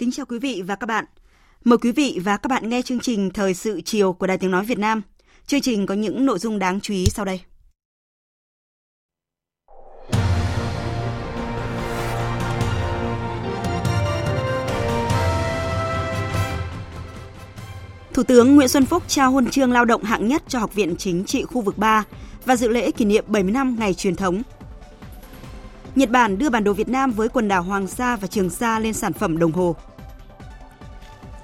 Kính 0.00 0.10
chào 0.10 0.26
quý 0.26 0.38
vị 0.38 0.62
và 0.66 0.74
các 0.74 0.86
bạn. 0.86 1.04
Mời 1.64 1.78
quý 1.78 1.92
vị 1.92 2.20
và 2.24 2.36
các 2.36 2.48
bạn 2.48 2.68
nghe 2.68 2.82
chương 2.82 3.00
trình 3.00 3.30
Thời 3.30 3.54
sự 3.54 3.80
chiều 3.80 4.12
của 4.12 4.26
Đài 4.26 4.38
Tiếng 4.38 4.50
Nói 4.50 4.64
Việt 4.64 4.78
Nam. 4.78 5.02
Chương 5.46 5.60
trình 5.60 5.86
có 5.86 5.94
những 5.94 6.26
nội 6.26 6.38
dung 6.38 6.58
đáng 6.58 6.80
chú 6.80 6.94
ý 6.94 7.06
sau 7.06 7.24
đây. 7.24 7.40
Thủ 18.14 18.22
tướng 18.22 18.56
Nguyễn 18.56 18.68
Xuân 18.68 18.86
Phúc 18.86 19.02
trao 19.08 19.30
huân 19.30 19.50
chương 19.50 19.72
lao 19.72 19.84
động 19.84 20.02
hạng 20.02 20.28
nhất 20.28 20.42
cho 20.48 20.58
Học 20.58 20.74
viện 20.74 20.96
Chính 20.98 21.24
trị 21.24 21.42
khu 21.42 21.60
vực 21.60 21.78
3 21.78 22.04
và 22.44 22.56
dự 22.56 22.68
lễ 22.68 22.90
kỷ 22.90 23.04
niệm 23.04 23.24
70 23.28 23.52
năm 23.52 23.76
ngày 23.78 23.94
truyền 23.94 24.16
thống. 24.16 24.42
Nhật 25.94 26.10
Bản 26.10 26.38
đưa 26.38 26.50
bản 26.50 26.64
đồ 26.64 26.72
Việt 26.72 26.88
Nam 26.88 27.10
với 27.10 27.28
quần 27.28 27.48
đảo 27.48 27.62
Hoàng 27.62 27.86
Sa 27.86 28.16
và 28.16 28.26
Trường 28.26 28.50
Sa 28.50 28.78
lên 28.78 28.92
sản 28.92 29.12
phẩm 29.12 29.38
đồng 29.38 29.52
hồ. 29.52 29.76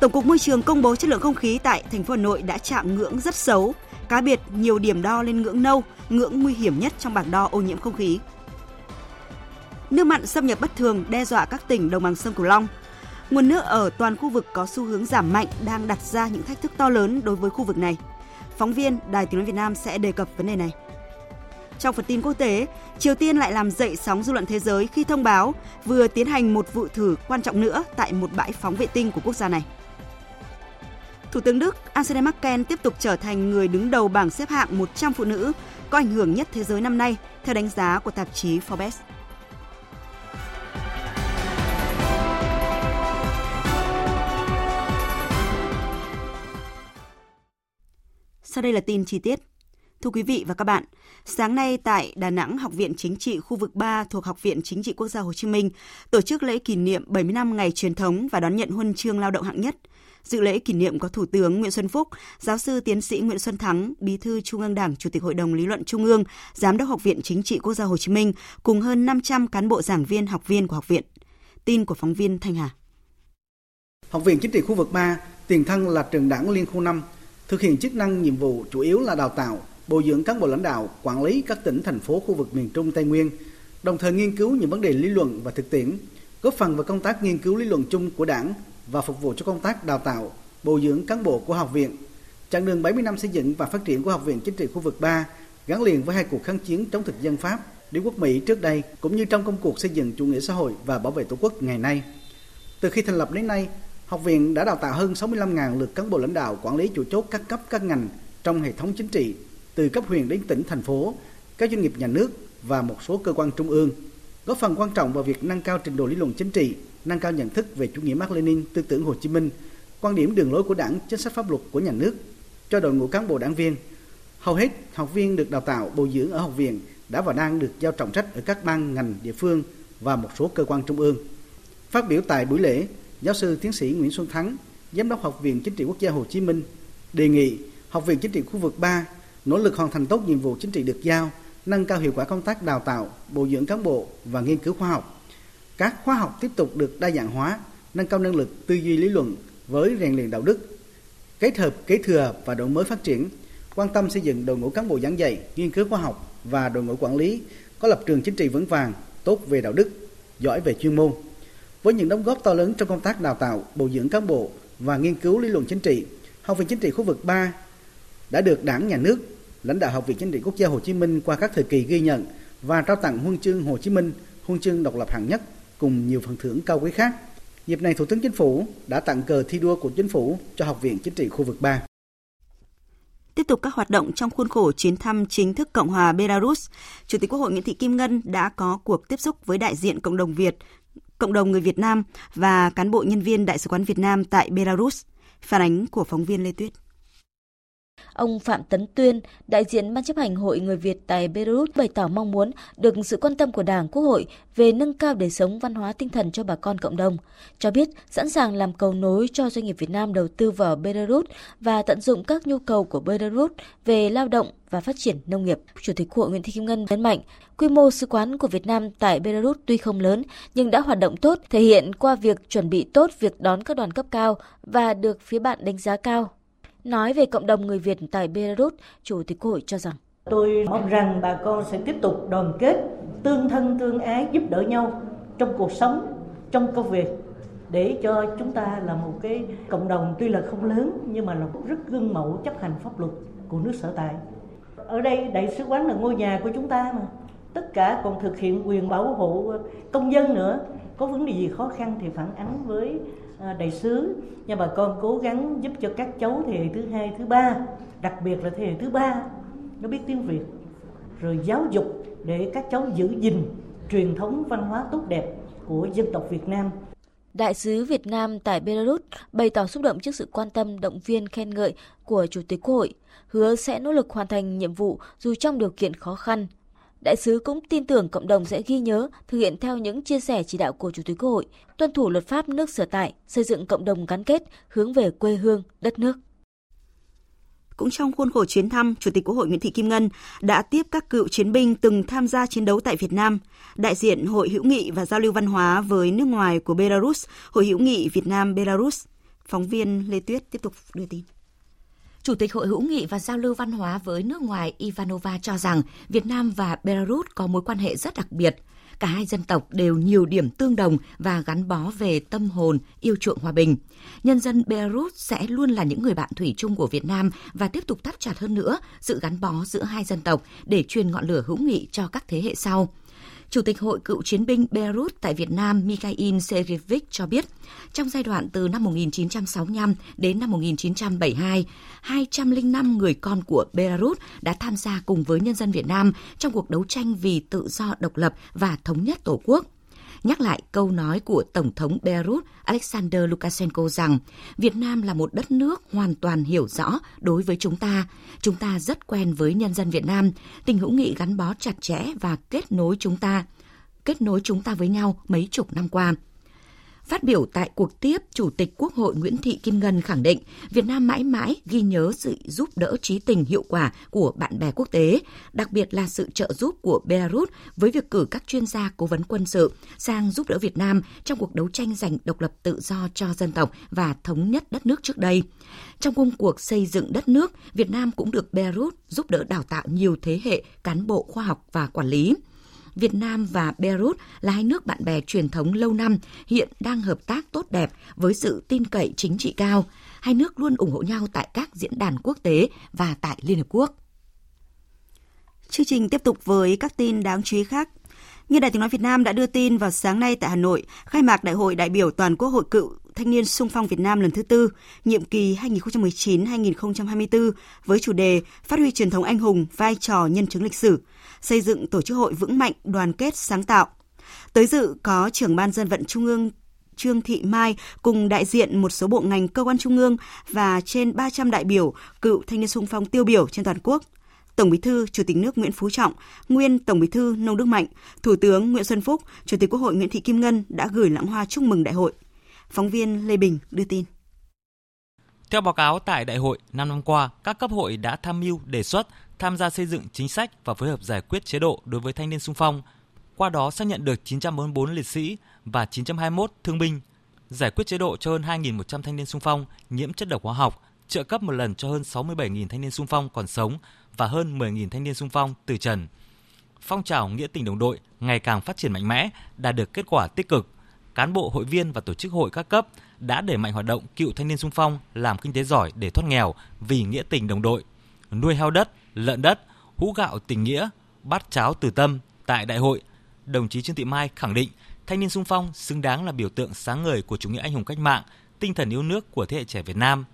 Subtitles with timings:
[0.00, 2.42] Tổng cục Môi trường công bố chất lượng không khí tại thành phố Hà Nội
[2.42, 3.74] đã chạm ngưỡng rất xấu,
[4.08, 7.48] cá biệt nhiều điểm đo lên ngưỡng nâu, ngưỡng nguy hiểm nhất trong bảng đo
[7.52, 8.18] ô nhiễm không khí.
[9.90, 12.66] Nước mặn xâm nhập bất thường đe dọa các tỉnh đồng bằng sông Cửu Long.
[13.30, 16.42] Nguồn nước ở toàn khu vực có xu hướng giảm mạnh đang đặt ra những
[16.42, 17.96] thách thức to lớn đối với khu vực này.
[18.58, 20.70] Phóng viên Đài Tiếng nói Việt Nam sẽ đề cập vấn đề này.
[21.78, 22.66] Trong phần tin quốc tế,
[22.98, 26.26] Triều Tiên lại làm dậy sóng dư luận thế giới khi thông báo vừa tiến
[26.26, 29.36] hành một vụ thử quan trọng nữa tại một bãi phóng vệ tinh của quốc
[29.36, 29.64] gia này.
[31.36, 34.78] Thủ tướng Đức Angela Merkel tiếp tục trở thành người đứng đầu bảng xếp hạng
[34.78, 35.52] 100 phụ nữ
[35.90, 38.90] có ảnh hưởng nhất thế giới năm nay theo đánh giá của tạp chí Forbes.
[48.42, 49.40] Sau đây là tin chi tiết.
[50.02, 50.84] Thưa quý vị và các bạn,
[51.24, 54.60] sáng nay tại Đà Nẵng, Học viện Chính trị khu vực 3 thuộc Học viện
[54.62, 55.70] Chính trị Quốc gia Hồ Chí Minh
[56.10, 59.18] tổ chức lễ kỷ niệm 70 năm ngày truyền thống và đón nhận huân chương
[59.18, 59.76] lao động hạng nhất.
[60.26, 62.08] Dự lễ kỷ niệm có Thủ tướng Nguyễn Xuân Phúc,
[62.40, 65.34] Giáo sư Tiến sĩ Nguyễn Xuân Thắng, Bí thư Trung ương Đảng, Chủ tịch Hội
[65.34, 68.12] đồng Lý luận Trung ương, Giám đốc Học viện Chính trị Quốc gia Hồ Chí
[68.12, 68.32] Minh
[68.62, 71.02] cùng hơn 500 cán bộ giảng viên, học viên của học viện.
[71.64, 72.70] Tin của phóng viên Thanh Hà.
[74.10, 77.02] Học viện Chính trị khu vực 3, tiền thân là trường đảng Liên khu 5,
[77.48, 80.46] thực hiện chức năng nhiệm vụ chủ yếu là đào tạo, bồi dưỡng cán bộ
[80.46, 83.30] lãnh đạo, quản lý các tỉnh, thành phố khu vực miền Trung Tây Nguyên,
[83.82, 85.98] đồng thời nghiên cứu những vấn đề lý luận và thực tiễn,
[86.42, 88.54] góp phần vào công tác nghiên cứu lý luận chung của Đảng
[88.86, 90.32] và phục vụ cho công tác đào tạo,
[90.62, 91.96] bồi dưỡng cán bộ của học viện.
[92.50, 94.80] Chặng đường 70 năm xây dựng và phát triển của Học viện Chính trị khu
[94.80, 95.26] vực 3
[95.66, 97.60] gắn liền với hai cuộc kháng chiến chống thực dân Pháp,
[97.90, 100.54] đế quốc Mỹ trước đây cũng như trong công cuộc xây dựng chủ nghĩa xã
[100.54, 102.02] hội và bảo vệ Tổ quốc ngày nay.
[102.80, 103.68] Từ khi thành lập đến nay,
[104.06, 107.04] học viện đã đào tạo hơn 65.000 lượt cán bộ lãnh đạo quản lý chủ
[107.10, 108.08] chốt các cấp các ngành
[108.42, 109.34] trong hệ thống chính trị,
[109.74, 111.14] từ cấp huyện đến tỉnh thành phố,
[111.58, 112.30] các doanh nghiệp nhà nước
[112.62, 113.90] và một số cơ quan trung ương,
[114.46, 116.74] góp phần quan trọng vào việc nâng cao trình độ lý luận chính trị,
[117.04, 119.50] nâng cao nhận thức về chủ nghĩa Mác Lênin, tư tưởng Hồ Chí Minh,
[120.00, 122.14] quan điểm đường lối của Đảng, chính sách pháp luật của nhà nước
[122.70, 123.76] cho đội ngũ cán bộ đảng viên.
[124.38, 127.58] Hầu hết học viên được đào tạo bồi dưỡng ở học viện đã và đang
[127.58, 129.62] được giao trọng trách ở các ban ngành địa phương
[130.00, 131.16] và một số cơ quan trung ương.
[131.90, 132.86] Phát biểu tại buổi lễ,
[133.22, 134.56] giáo sư tiến sĩ Nguyễn Xuân Thắng,
[134.92, 136.62] giám đốc Học viện Chính trị Quốc gia Hồ Chí Minh
[137.12, 137.58] đề nghị
[137.88, 139.06] Học viện Chính trị khu vực 3
[139.44, 141.30] nỗ lực hoàn thành tốt nhiệm vụ chính trị được giao,
[141.66, 144.74] nâng cao hiệu quả công tác đào tạo, bồi dưỡng cán bộ và nghiên cứu
[144.74, 145.24] khoa học.
[145.76, 147.58] Các khóa học tiếp tục được đa dạng hóa,
[147.94, 149.36] nâng cao năng lực tư duy lý luận
[149.68, 150.78] với rèn luyện đạo đức,
[151.38, 153.28] kết hợp kế thừa và đổi mới phát triển,
[153.74, 156.68] quan tâm xây dựng đội ngũ cán bộ giảng dạy, nghiên cứu khoa học và
[156.68, 157.42] đội ngũ quản lý
[157.78, 158.92] có lập trường chính trị vững vàng,
[159.24, 159.90] tốt về đạo đức,
[160.40, 161.12] giỏi về chuyên môn.
[161.82, 164.50] Với những đóng góp to lớn trong công tác đào tạo, bồi dưỡng cán bộ
[164.78, 166.04] và nghiên cứu lý luận chính trị,
[166.42, 167.52] Học viện Chính trị khu vực 3
[168.30, 169.18] đã được Đảng, Nhà nước,
[169.66, 171.82] lãnh đạo Học viện Chính trị Quốc gia Hồ Chí Minh qua các thời kỳ
[171.82, 172.26] ghi nhận
[172.62, 174.12] và trao tặng huân chương Hồ Chí Minh,
[174.44, 175.42] huân chương độc lập hạng nhất
[175.78, 177.14] cùng nhiều phần thưởng cao quý khác.
[177.66, 180.64] Dịp này, Thủ tướng Chính phủ đã tặng cờ thi đua của Chính phủ cho
[180.64, 181.82] Học viện Chính trị khu vực 3.
[183.34, 186.68] Tiếp tục các hoạt động trong khuôn khổ chuyến thăm chính thức Cộng hòa Belarus,
[187.06, 189.76] Chủ tịch Quốc hội Nguyễn Thị Kim Ngân đã có cuộc tiếp xúc với đại
[189.76, 190.56] diện cộng đồng Việt,
[191.18, 192.02] cộng đồng người Việt Nam
[192.34, 195.02] và cán bộ nhân viên Đại sứ quán Việt Nam tại Belarus.
[195.40, 196.72] Phản ánh của phóng viên Lê Tuyết.
[198.16, 201.88] Ông Phạm Tấn Tuyên, đại diện Ban chấp hành Hội Người Việt tại Beirut bày
[201.88, 204.26] tỏ mong muốn được sự quan tâm của Đảng, Quốc hội
[204.56, 207.16] về nâng cao đời sống văn hóa tinh thần cho bà con cộng đồng.
[207.58, 210.76] Cho biết sẵn sàng làm cầu nối cho doanh nghiệp Việt Nam đầu tư vào
[210.76, 211.26] Beirut
[211.60, 213.52] và tận dụng các nhu cầu của Beirut
[213.84, 215.58] về lao động và phát triển nông nghiệp.
[215.82, 217.18] Chủ tịch Hội Nguyễn Thị Kim Ngân nhấn mạnh,
[217.56, 220.22] quy mô sứ quán của Việt Nam tại Belarus tuy không lớn
[220.54, 223.76] nhưng đã hoạt động tốt, thể hiện qua việc chuẩn bị tốt việc đón các
[223.76, 226.36] đoàn cấp cao và được phía bạn đánh giá cao.
[226.86, 229.94] Nói về cộng đồng người Việt tại Belarus, Chủ tịch Quốc hội cho rằng
[230.24, 232.76] Tôi mong rằng bà con sẽ tiếp tục đoàn kết,
[233.22, 235.02] tương thân tương ái, giúp đỡ nhau
[235.38, 236.06] trong cuộc sống,
[236.50, 237.08] trong công việc
[237.70, 241.34] để cho chúng ta là một cái cộng đồng tuy là không lớn nhưng mà
[241.34, 243.12] là rất gương mẫu chấp hành pháp luật
[243.48, 244.14] của nước sở tại.
[244.76, 247.02] Ở đây đại sứ quán là ngôi nhà của chúng ta mà.
[247.54, 249.52] Tất cả còn thực hiện quyền bảo hộ
[249.92, 250.58] công dân nữa.
[250.96, 253.00] Có vấn đề gì khó khăn thì phản ánh với
[253.38, 254.16] à, đại sứ
[254.46, 257.56] nha bà con cố gắng giúp cho các cháu thế hệ thứ hai thứ ba
[258.02, 259.22] đặc biệt là thế hệ thứ ba
[259.80, 260.42] nó biết tiếng việt
[261.20, 263.42] rồi giáo dục để các cháu giữ gìn
[263.90, 265.34] truyền thống văn hóa tốt đẹp
[265.66, 266.70] của dân tộc Việt Nam.
[267.34, 269.00] Đại sứ Việt Nam tại Belarus
[269.32, 272.60] bày tỏ xúc động trước sự quan tâm động viên khen ngợi của Chủ tịch
[272.62, 272.94] Quốc hội,
[273.28, 276.46] hứa sẽ nỗ lực hoàn thành nhiệm vụ dù trong điều kiện khó khăn,
[277.06, 280.20] Đại sứ cũng tin tưởng cộng đồng sẽ ghi nhớ, thực hiện theo những chia
[280.20, 283.14] sẻ chỉ đạo của Chủ tịch Quốc hội, tuân thủ luật pháp nước sở tại,
[283.26, 286.16] xây dựng cộng đồng gắn kết, hướng về quê hương, đất nước.
[287.76, 290.08] Cũng trong khuôn khổ chuyến thăm, Chủ tịch Quốc hội Nguyễn Thị Kim Ngân
[290.40, 293.38] đã tiếp các cựu chiến binh từng tham gia chiến đấu tại Việt Nam,
[293.76, 297.24] đại diện Hội hữu nghị và giao lưu văn hóa với nước ngoài của Belarus,
[297.50, 299.04] Hội hữu nghị Việt Nam Belarus.
[299.46, 301.22] Phóng viên Lê Tuyết tiếp tục đưa tin.
[302.26, 305.58] Chủ tịch Hội hữu nghị và giao lưu văn hóa với nước ngoài Ivanova cho
[305.58, 308.56] rằng Việt Nam và Belarus có mối quan hệ rất đặc biệt.
[309.00, 312.78] Cả hai dân tộc đều nhiều điểm tương đồng và gắn bó về tâm hồn,
[313.00, 313.76] yêu chuộng hòa bình.
[314.22, 317.68] Nhân dân Belarus sẽ luôn là những người bạn thủy chung của Việt Nam và
[317.68, 321.10] tiếp tục thắt chặt hơn nữa sự gắn bó giữa hai dân tộc để truyền
[321.10, 322.92] ngọn lửa hữu nghị cho các thế hệ sau.
[323.50, 327.44] Chủ tịch Hội Cựu Chiến binh Beirut tại Việt Nam Mikhail Sergeyevich cho biết,
[327.92, 331.66] trong giai đoạn từ năm 1965 đến năm 1972,
[332.00, 336.52] 205 người con của Beirut đã tham gia cùng với nhân dân Việt Nam trong
[336.52, 339.66] cuộc đấu tranh vì tự do độc lập và thống nhất Tổ quốc
[340.24, 344.18] nhắc lại câu nói của Tổng thống Belarus Alexander Lukashenko rằng
[344.58, 348.08] Việt Nam là một đất nước hoàn toàn hiểu rõ đối với chúng ta.
[348.40, 350.30] Chúng ta rất quen với nhân dân Việt Nam,
[350.64, 353.44] tình hữu nghị gắn bó chặt chẽ và kết nối chúng ta,
[354.04, 356.14] kết nối chúng ta với nhau mấy chục năm qua.
[357.08, 360.38] Phát biểu tại cuộc tiếp, Chủ tịch Quốc hội Nguyễn Thị Kim Ngân khẳng định
[360.70, 364.58] Việt Nam mãi mãi ghi nhớ sự giúp đỡ trí tình hiệu quả của bạn
[364.58, 365.20] bè quốc tế,
[365.52, 369.06] đặc biệt là sự trợ giúp của Belarus với việc cử các chuyên gia cố
[369.06, 372.52] vấn quân sự sang giúp đỡ Việt Nam trong cuộc đấu tranh giành độc lập
[372.62, 375.42] tự do cho dân tộc và thống nhất đất nước trước đây.
[376.00, 379.62] Trong công cuộc xây dựng đất nước, Việt Nam cũng được Belarus giúp đỡ đào
[379.62, 382.34] tạo nhiều thế hệ cán bộ khoa học và quản lý.
[382.96, 387.00] Việt Nam và Belarus là hai nước bạn bè truyền thống lâu năm, hiện đang
[387.00, 389.84] hợp tác tốt đẹp với sự tin cậy chính trị cao.
[390.20, 393.58] Hai nước luôn ủng hộ nhau tại các diễn đàn quốc tế và tại Liên
[393.58, 393.94] Hợp Quốc.
[395.68, 397.88] Chương trình tiếp tục với các tin đáng chú ý khác.
[398.48, 400.82] Như Đài Tiếng Nói Việt Nam đã đưa tin vào sáng nay tại Hà Nội,
[401.04, 404.00] khai mạc Đại hội đại biểu Toàn Quốc hội cựu Thanh niên sung phong Việt
[404.00, 404.68] Nam lần thứ tư,
[405.04, 407.50] nhiệm kỳ 2019-2024
[407.84, 411.02] với chủ đề Phát huy truyền thống anh hùng, vai trò nhân chứng lịch sử,
[411.40, 413.86] xây dựng tổ chức hội vững mạnh, đoàn kết, sáng tạo.
[414.52, 416.50] Tới dự có trưởng ban dân vận Trung ương
[416.96, 420.16] Trương Thị Mai cùng đại diện một số bộ ngành cơ quan trung ương
[420.50, 424.02] và trên 300 đại biểu cựu thanh niên sung phong tiêu biểu trên toàn quốc.
[424.56, 426.12] Tổng Bí thư Chủ tịch nước Nguyễn Phú Trọng,
[426.48, 427.86] nguyên Tổng Bí thư Nông Đức Mạnh,
[428.22, 431.10] Thủ tướng Nguyễn Xuân Phúc, Chủ tịch Quốc hội Nguyễn Thị Kim Ngân đã gửi
[431.10, 432.12] lãng hoa chúc mừng đại hội.
[432.70, 434.04] Phóng viên Lê Bình đưa tin.
[435.50, 438.60] Theo báo cáo tại đại hội, năm năm qua, các cấp hội đã tham mưu,
[438.64, 441.82] đề xuất, tham gia xây dựng chính sách và phối hợp giải quyết chế độ
[441.84, 442.82] đối với thanh niên sung phong.
[443.36, 447.00] Qua đó xác nhận được 944 liệt sĩ và 921 thương binh,
[447.50, 450.54] giải quyết chế độ cho hơn 2.100 thanh niên sung phong nhiễm chất độc hóa
[450.54, 453.78] học, trợ cấp một lần cho hơn 67.000 thanh niên sung phong còn sống
[454.16, 456.06] và hơn 10.000 thanh niên sung phong từ trần.
[456.80, 460.06] Phong trào nghĩa tình đồng đội ngày càng phát triển mạnh mẽ, đạt được kết
[460.06, 460.68] quả tích cực.
[461.14, 462.86] Cán bộ, hội viên và tổ chức hội các cấp
[463.20, 466.10] đã đẩy mạnh hoạt động cựu thanh niên sung phong làm kinh tế giỏi để
[466.10, 467.84] thoát nghèo vì nghĩa tình đồng đội,
[468.30, 469.60] nuôi heo đất, lợn đất,
[469.96, 470.88] hũ gạo tình nghĩa,
[471.22, 473.02] bát cháo từ tâm tại đại hội.
[473.46, 474.68] Đồng chí Trương Thị Mai khẳng định
[475.06, 477.72] thanh niên sung phong xứng đáng là biểu tượng sáng ngời của chủ nghĩa anh
[477.72, 478.22] hùng cách mạng,
[478.58, 480.24] tinh thần yêu nước của thế hệ trẻ Việt Nam.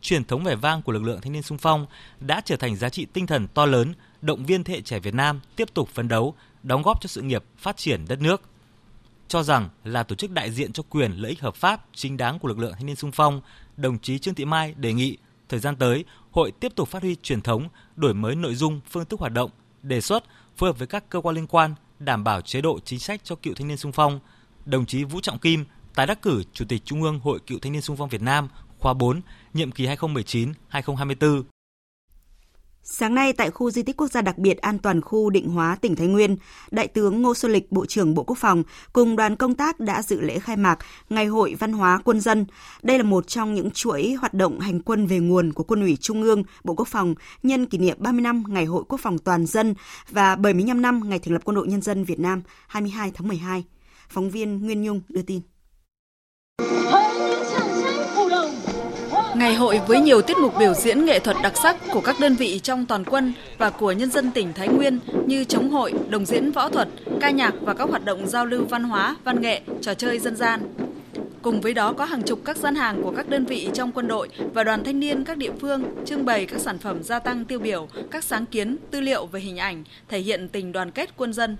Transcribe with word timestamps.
Truyền 0.00 0.24
thống 0.24 0.44
vẻ 0.44 0.56
vang 0.56 0.82
của 0.82 0.92
lực 0.92 1.02
lượng 1.02 1.20
thanh 1.20 1.32
niên 1.32 1.42
sung 1.42 1.58
phong 1.58 1.86
đã 2.20 2.40
trở 2.44 2.56
thành 2.56 2.76
giá 2.76 2.88
trị 2.88 3.06
tinh 3.12 3.26
thần 3.26 3.48
to 3.48 3.66
lớn, 3.66 3.94
động 4.22 4.46
viên 4.46 4.64
thế 4.64 4.74
hệ 4.74 4.80
trẻ 4.80 4.98
Việt 4.98 5.14
Nam 5.14 5.40
tiếp 5.56 5.74
tục 5.74 5.88
phấn 5.88 6.08
đấu, 6.08 6.34
đóng 6.62 6.82
góp 6.82 7.00
cho 7.00 7.06
sự 7.06 7.22
nghiệp 7.22 7.44
phát 7.58 7.76
triển 7.76 8.04
đất 8.08 8.20
nước 8.20 8.42
cho 9.28 9.42
rằng 9.42 9.68
là 9.84 10.02
tổ 10.02 10.14
chức 10.14 10.30
đại 10.30 10.50
diện 10.50 10.72
cho 10.72 10.82
quyền 10.90 11.12
lợi 11.12 11.30
ích 11.30 11.40
hợp 11.40 11.54
pháp 11.54 11.84
chính 11.92 12.16
đáng 12.16 12.38
của 12.38 12.48
lực 12.48 12.58
lượng 12.58 12.72
thanh 12.72 12.86
niên 12.86 12.96
sung 12.96 13.12
phong, 13.12 13.40
đồng 13.76 13.98
chí 13.98 14.18
Trương 14.18 14.34
Thị 14.34 14.44
Mai 14.44 14.74
đề 14.76 14.92
nghị 14.92 15.16
thời 15.48 15.60
gian 15.60 15.76
tới 15.76 16.04
hội 16.32 16.52
tiếp 16.52 16.72
tục 16.76 16.88
phát 16.88 17.02
huy 17.02 17.16
truyền 17.22 17.40
thống, 17.40 17.68
đổi 17.96 18.14
mới 18.14 18.34
nội 18.34 18.54
dung, 18.54 18.80
phương 18.90 19.04
thức 19.04 19.20
hoạt 19.20 19.32
động, 19.32 19.50
đề 19.82 20.00
xuất 20.00 20.24
phối 20.56 20.68
hợp 20.68 20.78
với 20.78 20.88
các 20.88 21.08
cơ 21.08 21.20
quan 21.20 21.34
liên 21.34 21.46
quan 21.46 21.74
đảm 21.98 22.24
bảo 22.24 22.40
chế 22.40 22.60
độ 22.60 22.78
chính 22.84 22.98
sách 22.98 23.20
cho 23.24 23.34
cựu 23.34 23.54
thanh 23.54 23.68
niên 23.68 23.76
sung 23.76 23.92
phong. 23.92 24.20
Đồng 24.64 24.86
chí 24.86 25.04
Vũ 25.04 25.20
Trọng 25.20 25.38
Kim 25.38 25.64
tái 25.94 26.06
đắc 26.06 26.22
cử 26.22 26.42
Chủ 26.52 26.64
tịch 26.68 26.82
Trung 26.84 27.02
ương 27.02 27.20
Hội 27.20 27.38
Cựu 27.46 27.58
Thanh 27.58 27.72
niên 27.72 27.82
Sung 27.82 27.96
phong 27.96 28.08
Việt 28.08 28.22
Nam 28.22 28.48
khóa 28.78 28.94
4, 28.94 29.20
nhiệm 29.54 29.72
kỳ 29.72 29.86
2019-2024. 29.86 31.42
Sáng 32.84 33.14
nay 33.14 33.32
tại 33.32 33.50
khu 33.50 33.70
di 33.70 33.82
tích 33.82 33.96
quốc 33.96 34.10
gia 34.10 34.22
đặc 34.22 34.38
biệt 34.38 34.58
an 34.58 34.78
toàn 34.78 35.00
khu 35.00 35.30
Định 35.30 35.48
Hóa 35.48 35.76
tỉnh 35.80 35.96
Thái 35.96 36.06
Nguyên, 36.06 36.36
Đại 36.70 36.88
tướng 36.88 37.22
Ngô 37.22 37.34
Xuân 37.34 37.52
Lịch, 37.52 37.72
Bộ 37.72 37.86
trưởng 37.86 38.14
Bộ 38.14 38.22
Quốc 38.22 38.38
phòng 38.38 38.62
cùng 38.92 39.16
đoàn 39.16 39.36
công 39.36 39.54
tác 39.54 39.80
đã 39.80 40.02
dự 40.02 40.20
lễ 40.20 40.38
khai 40.38 40.56
mạc 40.56 40.78
Ngày 41.10 41.26
hội 41.26 41.54
Văn 41.58 41.72
hóa 41.72 42.00
Quân 42.04 42.20
dân. 42.20 42.46
Đây 42.82 42.98
là 42.98 43.04
một 43.04 43.28
trong 43.28 43.54
những 43.54 43.70
chuỗi 43.70 44.12
hoạt 44.12 44.34
động 44.34 44.60
hành 44.60 44.80
quân 44.80 45.06
về 45.06 45.18
nguồn 45.18 45.52
của 45.52 45.64
Quân 45.64 45.80
ủy 45.80 45.96
Trung 46.00 46.22
ương, 46.22 46.42
Bộ 46.64 46.74
Quốc 46.74 46.88
phòng 46.88 47.14
nhân 47.42 47.66
kỷ 47.66 47.78
niệm 47.78 47.96
30 48.00 48.20
năm 48.20 48.44
Ngày 48.48 48.64
hội 48.64 48.84
Quốc 48.88 49.00
phòng 49.00 49.18
toàn 49.18 49.46
dân 49.46 49.74
và 50.10 50.36
75 50.36 50.82
năm 50.82 51.08
ngày 51.08 51.18
thành 51.18 51.32
lập 51.32 51.42
Quân 51.44 51.54
đội 51.54 51.68
Nhân 51.68 51.82
dân 51.82 52.04
Việt 52.04 52.20
Nam 52.20 52.42
22 52.66 53.10
tháng 53.14 53.28
12. 53.28 53.64
Phóng 54.08 54.30
viên 54.30 54.62
Nguyên 54.62 54.82
Nhung 54.82 55.00
đưa 55.08 55.22
tin. 55.22 55.40
Ngày 59.42 59.54
hội 59.54 59.80
với 59.86 60.00
nhiều 60.00 60.22
tiết 60.22 60.38
mục 60.38 60.58
biểu 60.58 60.74
diễn 60.74 61.04
nghệ 61.04 61.18
thuật 61.18 61.36
đặc 61.42 61.52
sắc 61.62 61.76
của 61.92 62.00
các 62.00 62.16
đơn 62.20 62.34
vị 62.34 62.60
trong 62.62 62.86
toàn 62.86 63.04
quân 63.04 63.32
và 63.58 63.70
của 63.70 63.92
nhân 63.92 64.10
dân 64.10 64.30
tỉnh 64.30 64.52
Thái 64.52 64.68
Nguyên 64.68 64.98
như 65.26 65.44
chống 65.44 65.70
hội, 65.70 65.92
đồng 66.08 66.24
diễn 66.24 66.52
võ 66.52 66.68
thuật, 66.68 66.88
ca 67.20 67.30
nhạc 67.30 67.54
và 67.60 67.74
các 67.74 67.88
hoạt 67.88 68.04
động 68.04 68.26
giao 68.26 68.46
lưu 68.46 68.64
văn 68.64 68.84
hóa, 68.84 69.16
văn 69.24 69.40
nghệ, 69.40 69.60
trò 69.80 69.94
chơi 69.94 70.18
dân 70.18 70.36
gian. 70.36 70.60
Cùng 71.42 71.60
với 71.60 71.74
đó 71.74 71.92
có 71.92 72.04
hàng 72.04 72.22
chục 72.22 72.40
các 72.44 72.56
gian 72.56 72.74
hàng 72.74 73.02
của 73.02 73.12
các 73.16 73.28
đơn 73.28 73.44
vị 73.44 73.68
trong 73.74 73.92
quân 73.92 74.08
đội 74.08 74.28
và 74.54 74.64
đoàn 74.64 74.84
thanh 74.84 75.00
niên 75.00 75.24
các 75.24 75.36
địa 75.36 75.52
phương 75.60 75.84
trưng 76.06 76.24
bày 76.24 76.46
các 76.46 76.60
sản 76.60 76.78
phẩm 76.78 77.02
gia 77.02 77.18
tăng 77.18 77.44
tiêu 77.44 77.58
biểu, 77.58 77.88
các 78.10 78.24
sáng 78.24 78.46
kiến, 78.46 78.76
tư 78.90 79.00
liệu 79.00 79.26
về 79.26 79.40
hình 79.40 79.56
ảnh, 79.56 79.84
thể 80.08 80.18
hiện 80.18 80.48
tình 80.48 80.72
đoàn 80.72 80.90
kết 80.90 81.10
quân 81.16 81.32
dân, 81.32 81.56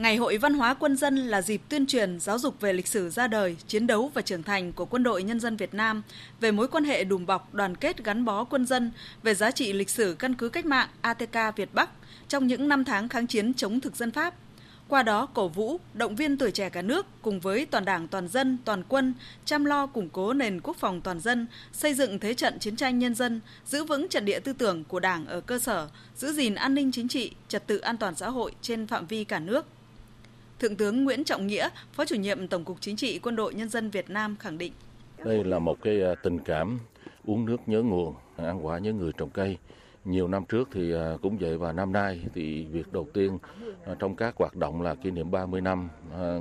Ngày 0.00 0.16
hội 0.16 0.38
văn 0.38 0.54
hóa 0.54 0.74
quân 0.74 0.96
dân 0.96 1.16
là 1.16 1.42
dịp 1.42 1.60
tuyên 1.68 1.86
truyền 1.86 2.20
giáo 2.20 2.38
dục 2.38 2.60
về 2.60 2.72
lịch 2.72 2.86
sử 2.86 3.10
ra 3.10 3.26
đời, 3.26 3.56
chiến 3.66 3.86
đấu 3.86 4.10
và 4.14 4.22
trưởng 4.22 4.42
thành 4.42 4.72
của 4.72 4.84
quân 4.84 5.02
đội 5.02 5.22
nhân 5.22 5.40
dân 5.40 5.56
Việt 5.56 5.74
Nam, 5.74 6.02
về 6.40 6.50
mối 6.50 6.68
quan 6.68 6.84
hệ 6.84 7.04
đùm 7.04 7.26
bọc, 7.26 7.54
đoàn 7.54 7.76
kết 7.76 8.04
gắn 8.04 8.24
bó 8.24 8.44
quân 8.44 8.66
dân, 8.66 8.90
về 9.22 9.34
giá 9.34 9.50
trị 9.50 9.72
lịch 9.72 9.90
sử 9.90 10.16
căn 10.18 10.34
cứ 10.34 10.48
cách 10.48 10.66
mạng 10.66 10.88
ATK 11.00 11.56
Việt 11.56 11.74
Bắc 11.74 11.90
trong 12.28 12.46
những 12.46 12.68
năm 12.68 12.84
tháng 12.84 13.08
kháng 13.08 13.26
chiến 13.26 13.54
chống 13.54 13.80
thực 13.80 13.96
dân 13.96 14.10
Pháp. 14.10 14.34
Qua 14.88 15.02
đó 15.02 15.26
cổ 15.26 15.48
vũ, 15.48 15.80
động 15.94 16.16
viên 16.16 16.36
tuổi 16.36 16.50
trẻ 16.50 16.70
cả 16.70 16.82
nước 16.82 17.06
cùng 17.22 17.40
với 17.40 17.66
toàn 17.66 17.84
đảng 17.84 18.08
toàn 18.08 18.28
dân, 18.28 18.58
toàn 18.64 18.82
quân 18.88 19.14
chăm 19.44 19.64
lo 19.64 19.86
củng 19.86 20.08
cố 20.10 20.32
nền 20.32 20.60
quốc 20.60 20.76
phòng 20.76 21.00
toàn 21.00 21.20
dân, 21.20 21.46
xây 21.72 21.94
dựng 21.94 22.18
thế 22.18 22.34
trận 22.34 22.58
chiến 22.58 22.76
tranh 22.76 22.98
nhân 22.98 23.14
dân, 23.14 23.40
giữ 23.66 23.84
vững 23.84 24.08
trận 24.08 24.24
địa 24.24 24.40
tư 24.40 24.52
tưởng 24.52 24.84
của 24.84 25.00
Đảng 25.00 25.26
ở 25.26 25.40
cơ 25.40 25.58
sở, 25.58 25.88
giữ 26.16 26.32
gìn 26.32 26.54
an 26.54 26.74
ninh 26.74 26.92
chính 26.92 27.08
trị, 27.08 27.32
trật 27.48 27.66
tự 27.66 27.78
an 27.78 27.96
toàn 27.96 28.14
xã 28.14 28.28
hội 28.28 28.52
trên 28.62 28.86
phạm 28.86 29.06
vi 29.06 29.24
cả 29.24 29.38
nước. 29.38 29.66
Thượng 30.60 30.76
tướng 30.76 31.04
Nguyễn 31.04 31.24
Trọng 31.24 31.46
Nghĩa, 31.46 31.68
Phó 31.92 32.04
chủ 32.04 32.16
nhiệm 32.16 32.48
Tổng 32.48 32.64
cục 32.64 32.80
Chính 32.80 32.96
trị 32.96 33.18
Quân 33.22 33.36
đội 33.36 33.54
Nhân 33.54 33.68
dân 33.68 33.90
Việt 33.90 34.10
Nam 34.10 34.36
khẳng 34.40 34.58
định. 34.58 34.72
Đây 35.24 35.44
là 35.44 35.58
một 35.58 35.82
cái 35.82 36.02
à, 36.02 36.14
tình 36.22 36.38
cảm 36.38 36.78
uống 37.26 37.44
nước 37.44 37.56
nhớ 37.66 37.82
nguồn, 37.82 38.14
ăn 38.36 38.66
quả 38.66 38.78
nhớ 38.78 38.92
người 38.92 39.12
trồng 39.16 39.30
cây. 39.30 39.58
Nhiều 40.04 40.28
năm 40.28 40.44
trước 40.48 40.68
thì 40.72 40.92
à, 40.92 41.16
cũng 41.22 41.38
vậy 41.38 41.58
và 41.58 41.72
năm 41.72 41.92
nay 41.92 42.20
thì 42.34 42.64
việc 42.64 42.92
đầu 42.92 43.06
tiên 43.14 43.38
à, 43.86 43.94
trong 43.98 44.16
các 44.16 44.36
hoạt 44.36 44.56
động 44.56 44.82
là 44.82 44.94
kỷ 44.94 45.10
niệm 45.10 45.30
30 45.30 45.60
năm 45.60 45.88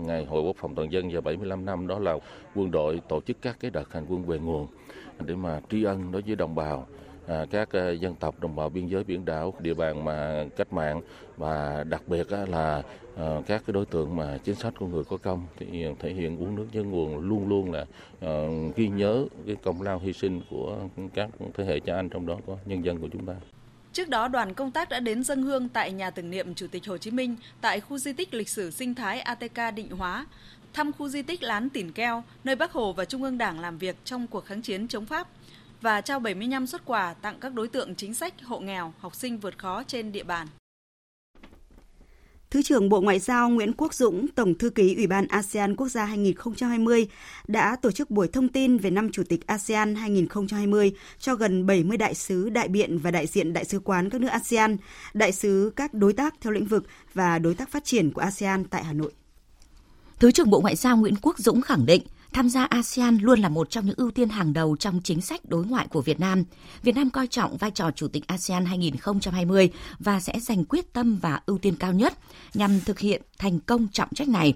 ngày 0.05 0.25
Hội 0.25 0.41
Quốc 0.41 0.55
phòng 0.59 0.75
toàn 0.75 0.91
dân 0.91 1.09
và 1.11 1.21
75 1.21 1.65
năm 1.65 1.87
đó 1.87 1.99
là 1.99 2.13
quân 2.55 2.71
đội 2.71 3.01
tổ 3.09 3.21
chức 3.21 3.37
các 3.41 3.57
cái 3.59 3.71
đợt 3.71 3.93
hành 3.93 4.05
quân 4.09 4.25
về 4.25 4.39
nguồn 4.39 4.67
để 5.25 5.35
mà 5.35 5.61
tri 5.69 5.83
ân 5.83 6.11
đối 6.11 6.21
với 6.21 6.35
đồng 6.35 6.55
bào 6.55 6.87
À, 7.29 7.45
các 7.51 7.71
à, 7.71 7.89
dân 7.89 8.15
tộc 8.15 8.39
đồng 8.39 8.55
bào 8.55 8.69
biên 8.69 8.87
giới 8.87 9.03
biển 9.03 9.25
đảo 9.25 9.53
địa 9.59 9.73
bàn 9.73 10.05
mà 10.05 10.45
cách 10.57 10.73
mạng 10.73 11.01
và 11.37 11.83
đặc 11.83 12.07
biệt 12.07 12.31
là 12.31 12.81
à, 13.17 13.25
các 13.47 13.63
cái 13.65 13.73
đối 13.73 13.85
tượng 13.85 14.15
mà 14.15 14.37
chính 14.43 14.55
sách 14.55 14.73
của 14.79 14.87
người 14.87 15.03
có 15.03 15.17
công 15.17 15.47
thì 15.57 15.85
thể 15.99 16.13
hiện 16.13 16.37
uống 16.37 16.55
nước 16.55 16.67
nhớ 16.71 16.83
nguồn 16.83 17.19
luôn 17.19 17.47
luôn 17.47 17.71
là 17.71 17.85
ghi 18.75 18.87
nhớ 18.87 19.25
cái 19.47 19.55
công 19.63 19.81
lao 19.81 19.99
hy 19.99 20.13
sinh 20.13 20.41
của 20.49 20.77
các 21.13 21.29
thế 21.53 21.65
hệ 21.65 21.79
cha 21.79 21.95
anh 21.95 22.09
trong 22.09 22.27
đó 22.27 22.37
có 22.47 22.57
nhân 22.65 22.85
dân 22.85 22.99
của 22.99 23.07
chúng 23.13 23.25
ta. 23.25 23.33
Trước 23.93 24.09
đó, 24.09 24.27
đoàn 24.27 24.53
công 24.53 24.71
tác 24.71 24.89
đã 24.89 24.99
đến 24.99 25.23
dân 25.23 25.43
hương 25.43 25.69
tại 25.69 25.91
nhà 25.91 26.09
tưởng 26.09 26.29
niệm 26.29 26.55
Chủ 26.55 26.67
tịch 26.71 26.87
Hồ 26.87 26.97
Chí 26.97 27.11
Minh 27.11 27.35
tại 27.61 27.79
khu 27.79 27.97
di 27.97 28.13
tích 28.13 28.33
lịch 28.33 28.49
sử 28.49 28.71
sinh 28.71 28.95
thái 28.95 29.21
ATK 29.21 29.75
Định 29.75 29.89
Hóa, 29.89 30.25
thăm 30.73 30.91
khu 30.91 31.09
di 31.09 31.21
tích 31.21 31.43
Lán 31.43 31.69
Tỉn 31.69 31.91
Keo, 31.91 32.23
nơi 32.43 32.55
bắc 32.55 32.71
Hồ 32.71 32.93
và 32.93 33.05
Trung 33.05 33.23
ương 33.23 33.37
Đảng 33.37 33.59
làm 33.59 33.77
việc 33.77 33.95
trong 34.03 34.27
cuộc 34.27 34.45
kháng 34.45 34.61
chiến 34.61 34.87
chống 34.87 35.05
Pháp 35.05 35.27
và 35.81 36.01
trao 36.01 36.19
75 36.19 36.67
xuất 36.67 36.85
quà 36.85 37.13
tặng 37.13 37.37
các 37.41 37.53
đối 37.53 37.67
tượng 37.67 37.95
chính 37.95 38.13
sách, 38.13 38.33
hộ 38.43 38.59
nghèo, 38.59 38.93
học 38.99 39.15
sinh 39.15 39.37
vượt 39.37 39.57
khó 39.57 39.83
trên 39.83 40.11
địa 40.11 40.23
bàn. 40.23 40.47
Thứ 42.51 42.61
trưởng 42.61 42.89
Bộ 42.89 43.01
Ngoại 43.01 43.19
giao 43.19 43.49
Nguyễn 43.49 43.73
Quốc 43.73 43.93
Dũng, 43.93 44.27
Tổng 44.27 44.57
thư 44.57 44.69
ký 44.69 44.95
Ủy 44.95 45.07
ban 45.07 45.27
ASEAN 45.27 45.75
Quốc 45.75 45.87
gia 45.87 46.05
2020 46.05 47.07
đã 47.47 47.75
tổ 47.81 47.91
chức 47.91 48.09
buổi 48.09 48.27
thông 48.27 48.47
tin 48.47 48.77
về 48.77 48.89
năm 48.89 49.11
Chủ 49.11 49.23
tịch 49.29 49.47
ASEAN 49.47 49.95
2020 49.95 50.91
cho 51.19 51.35
gần 51.35 51.65
70 51.65 51.97
đại 51.97 52.13
sứ, 52.13 52.49
đại 52.49 52.67
biện 52.67 52.97
và 52.97 53.11
đại 53.11 53.27
diện 53.27 53.53
đại 53.53 53.65
sứ 53.65 53.79
quán 53.79 54.09
các 54.09 54.21
nước 54.21 54.27
ASEAN, 54.27 54.77
đại 55.13 55.31
sứ 55.31 55.71
các 55.75 55.93
đối 55.93 56.13
tác 56.13 56.35
theo 56.41 56.53
lĩnh 56.53 56.65
vực 56.65 56.83
và 57.13 57.39
đối 57.39 57.55
tác 57.55 57.69
phát 57.69 57.85
triển 57.85 58.11
của 58.11 58.21
ASEAN 58.21 58.65
tại 58.65 58.83
Hà 58.83 58.93
Nội. 58.93 59.11
Thứ 60.19 60.31
trưởng 60.31 60.49
Bộ 60.49 60.61
Ngoại 60.61 60.75
giao 60.75 60.97
Nguyễn 60.97 61.15
Quốc 61.21 61.39
Dũng 61.39 61.61
khẳng 61.61 61.85
định, 61.85 62.01
Tham 62.33 62.49
gia 62.49 62.65
ASEAN 62.65 63.17
luôn 63.17 63.39
là 63.39 63.49
một 63.49 63.69
trong 63.69 63.85
những 63.85 63.95
ưu 63.97 64.11
tiên 64.11 64.29
hàng 64.29 64.53
đầu 64.53 64.75
trong 64.79 65.01
chính 65.03 65.21
sách 65.21 65.41
đối 65.45 65.65
ngoại 65.65 65.87
của 65.87 66.01
Việt 66.01 66.19
Nam. 66.19 66.43
Việt 66.83 66.95
Nam 66.95 67.09
coi 67.09 67.27
trọng 67.27 67.57
vai 67.57 67.71
trò 67.71 67.91
Chủ 67.91 68.07
tịch 68.07 68.27
ASEAN 68.27 68.65
2020 68.65 69.69
và 69.99 70.19
sẽ 70.19 70.39
dành 70.39 70.65
quyết 70.65 70.93
tâm 70.93 71.17
và 71.21 71.41
ưu 71.45 71.57
tiên 71.57 71.75
cao 71.75 71.93
nhất 71.93 72.13
nhằm 72.53 72.79
thực 72.79 72.99
hiện 72.99 73.21
thành 73.37 73.59
công 73.59 73.87
trọng 73.91 74.13
trách 74.13 74.27
này 74.27 74.53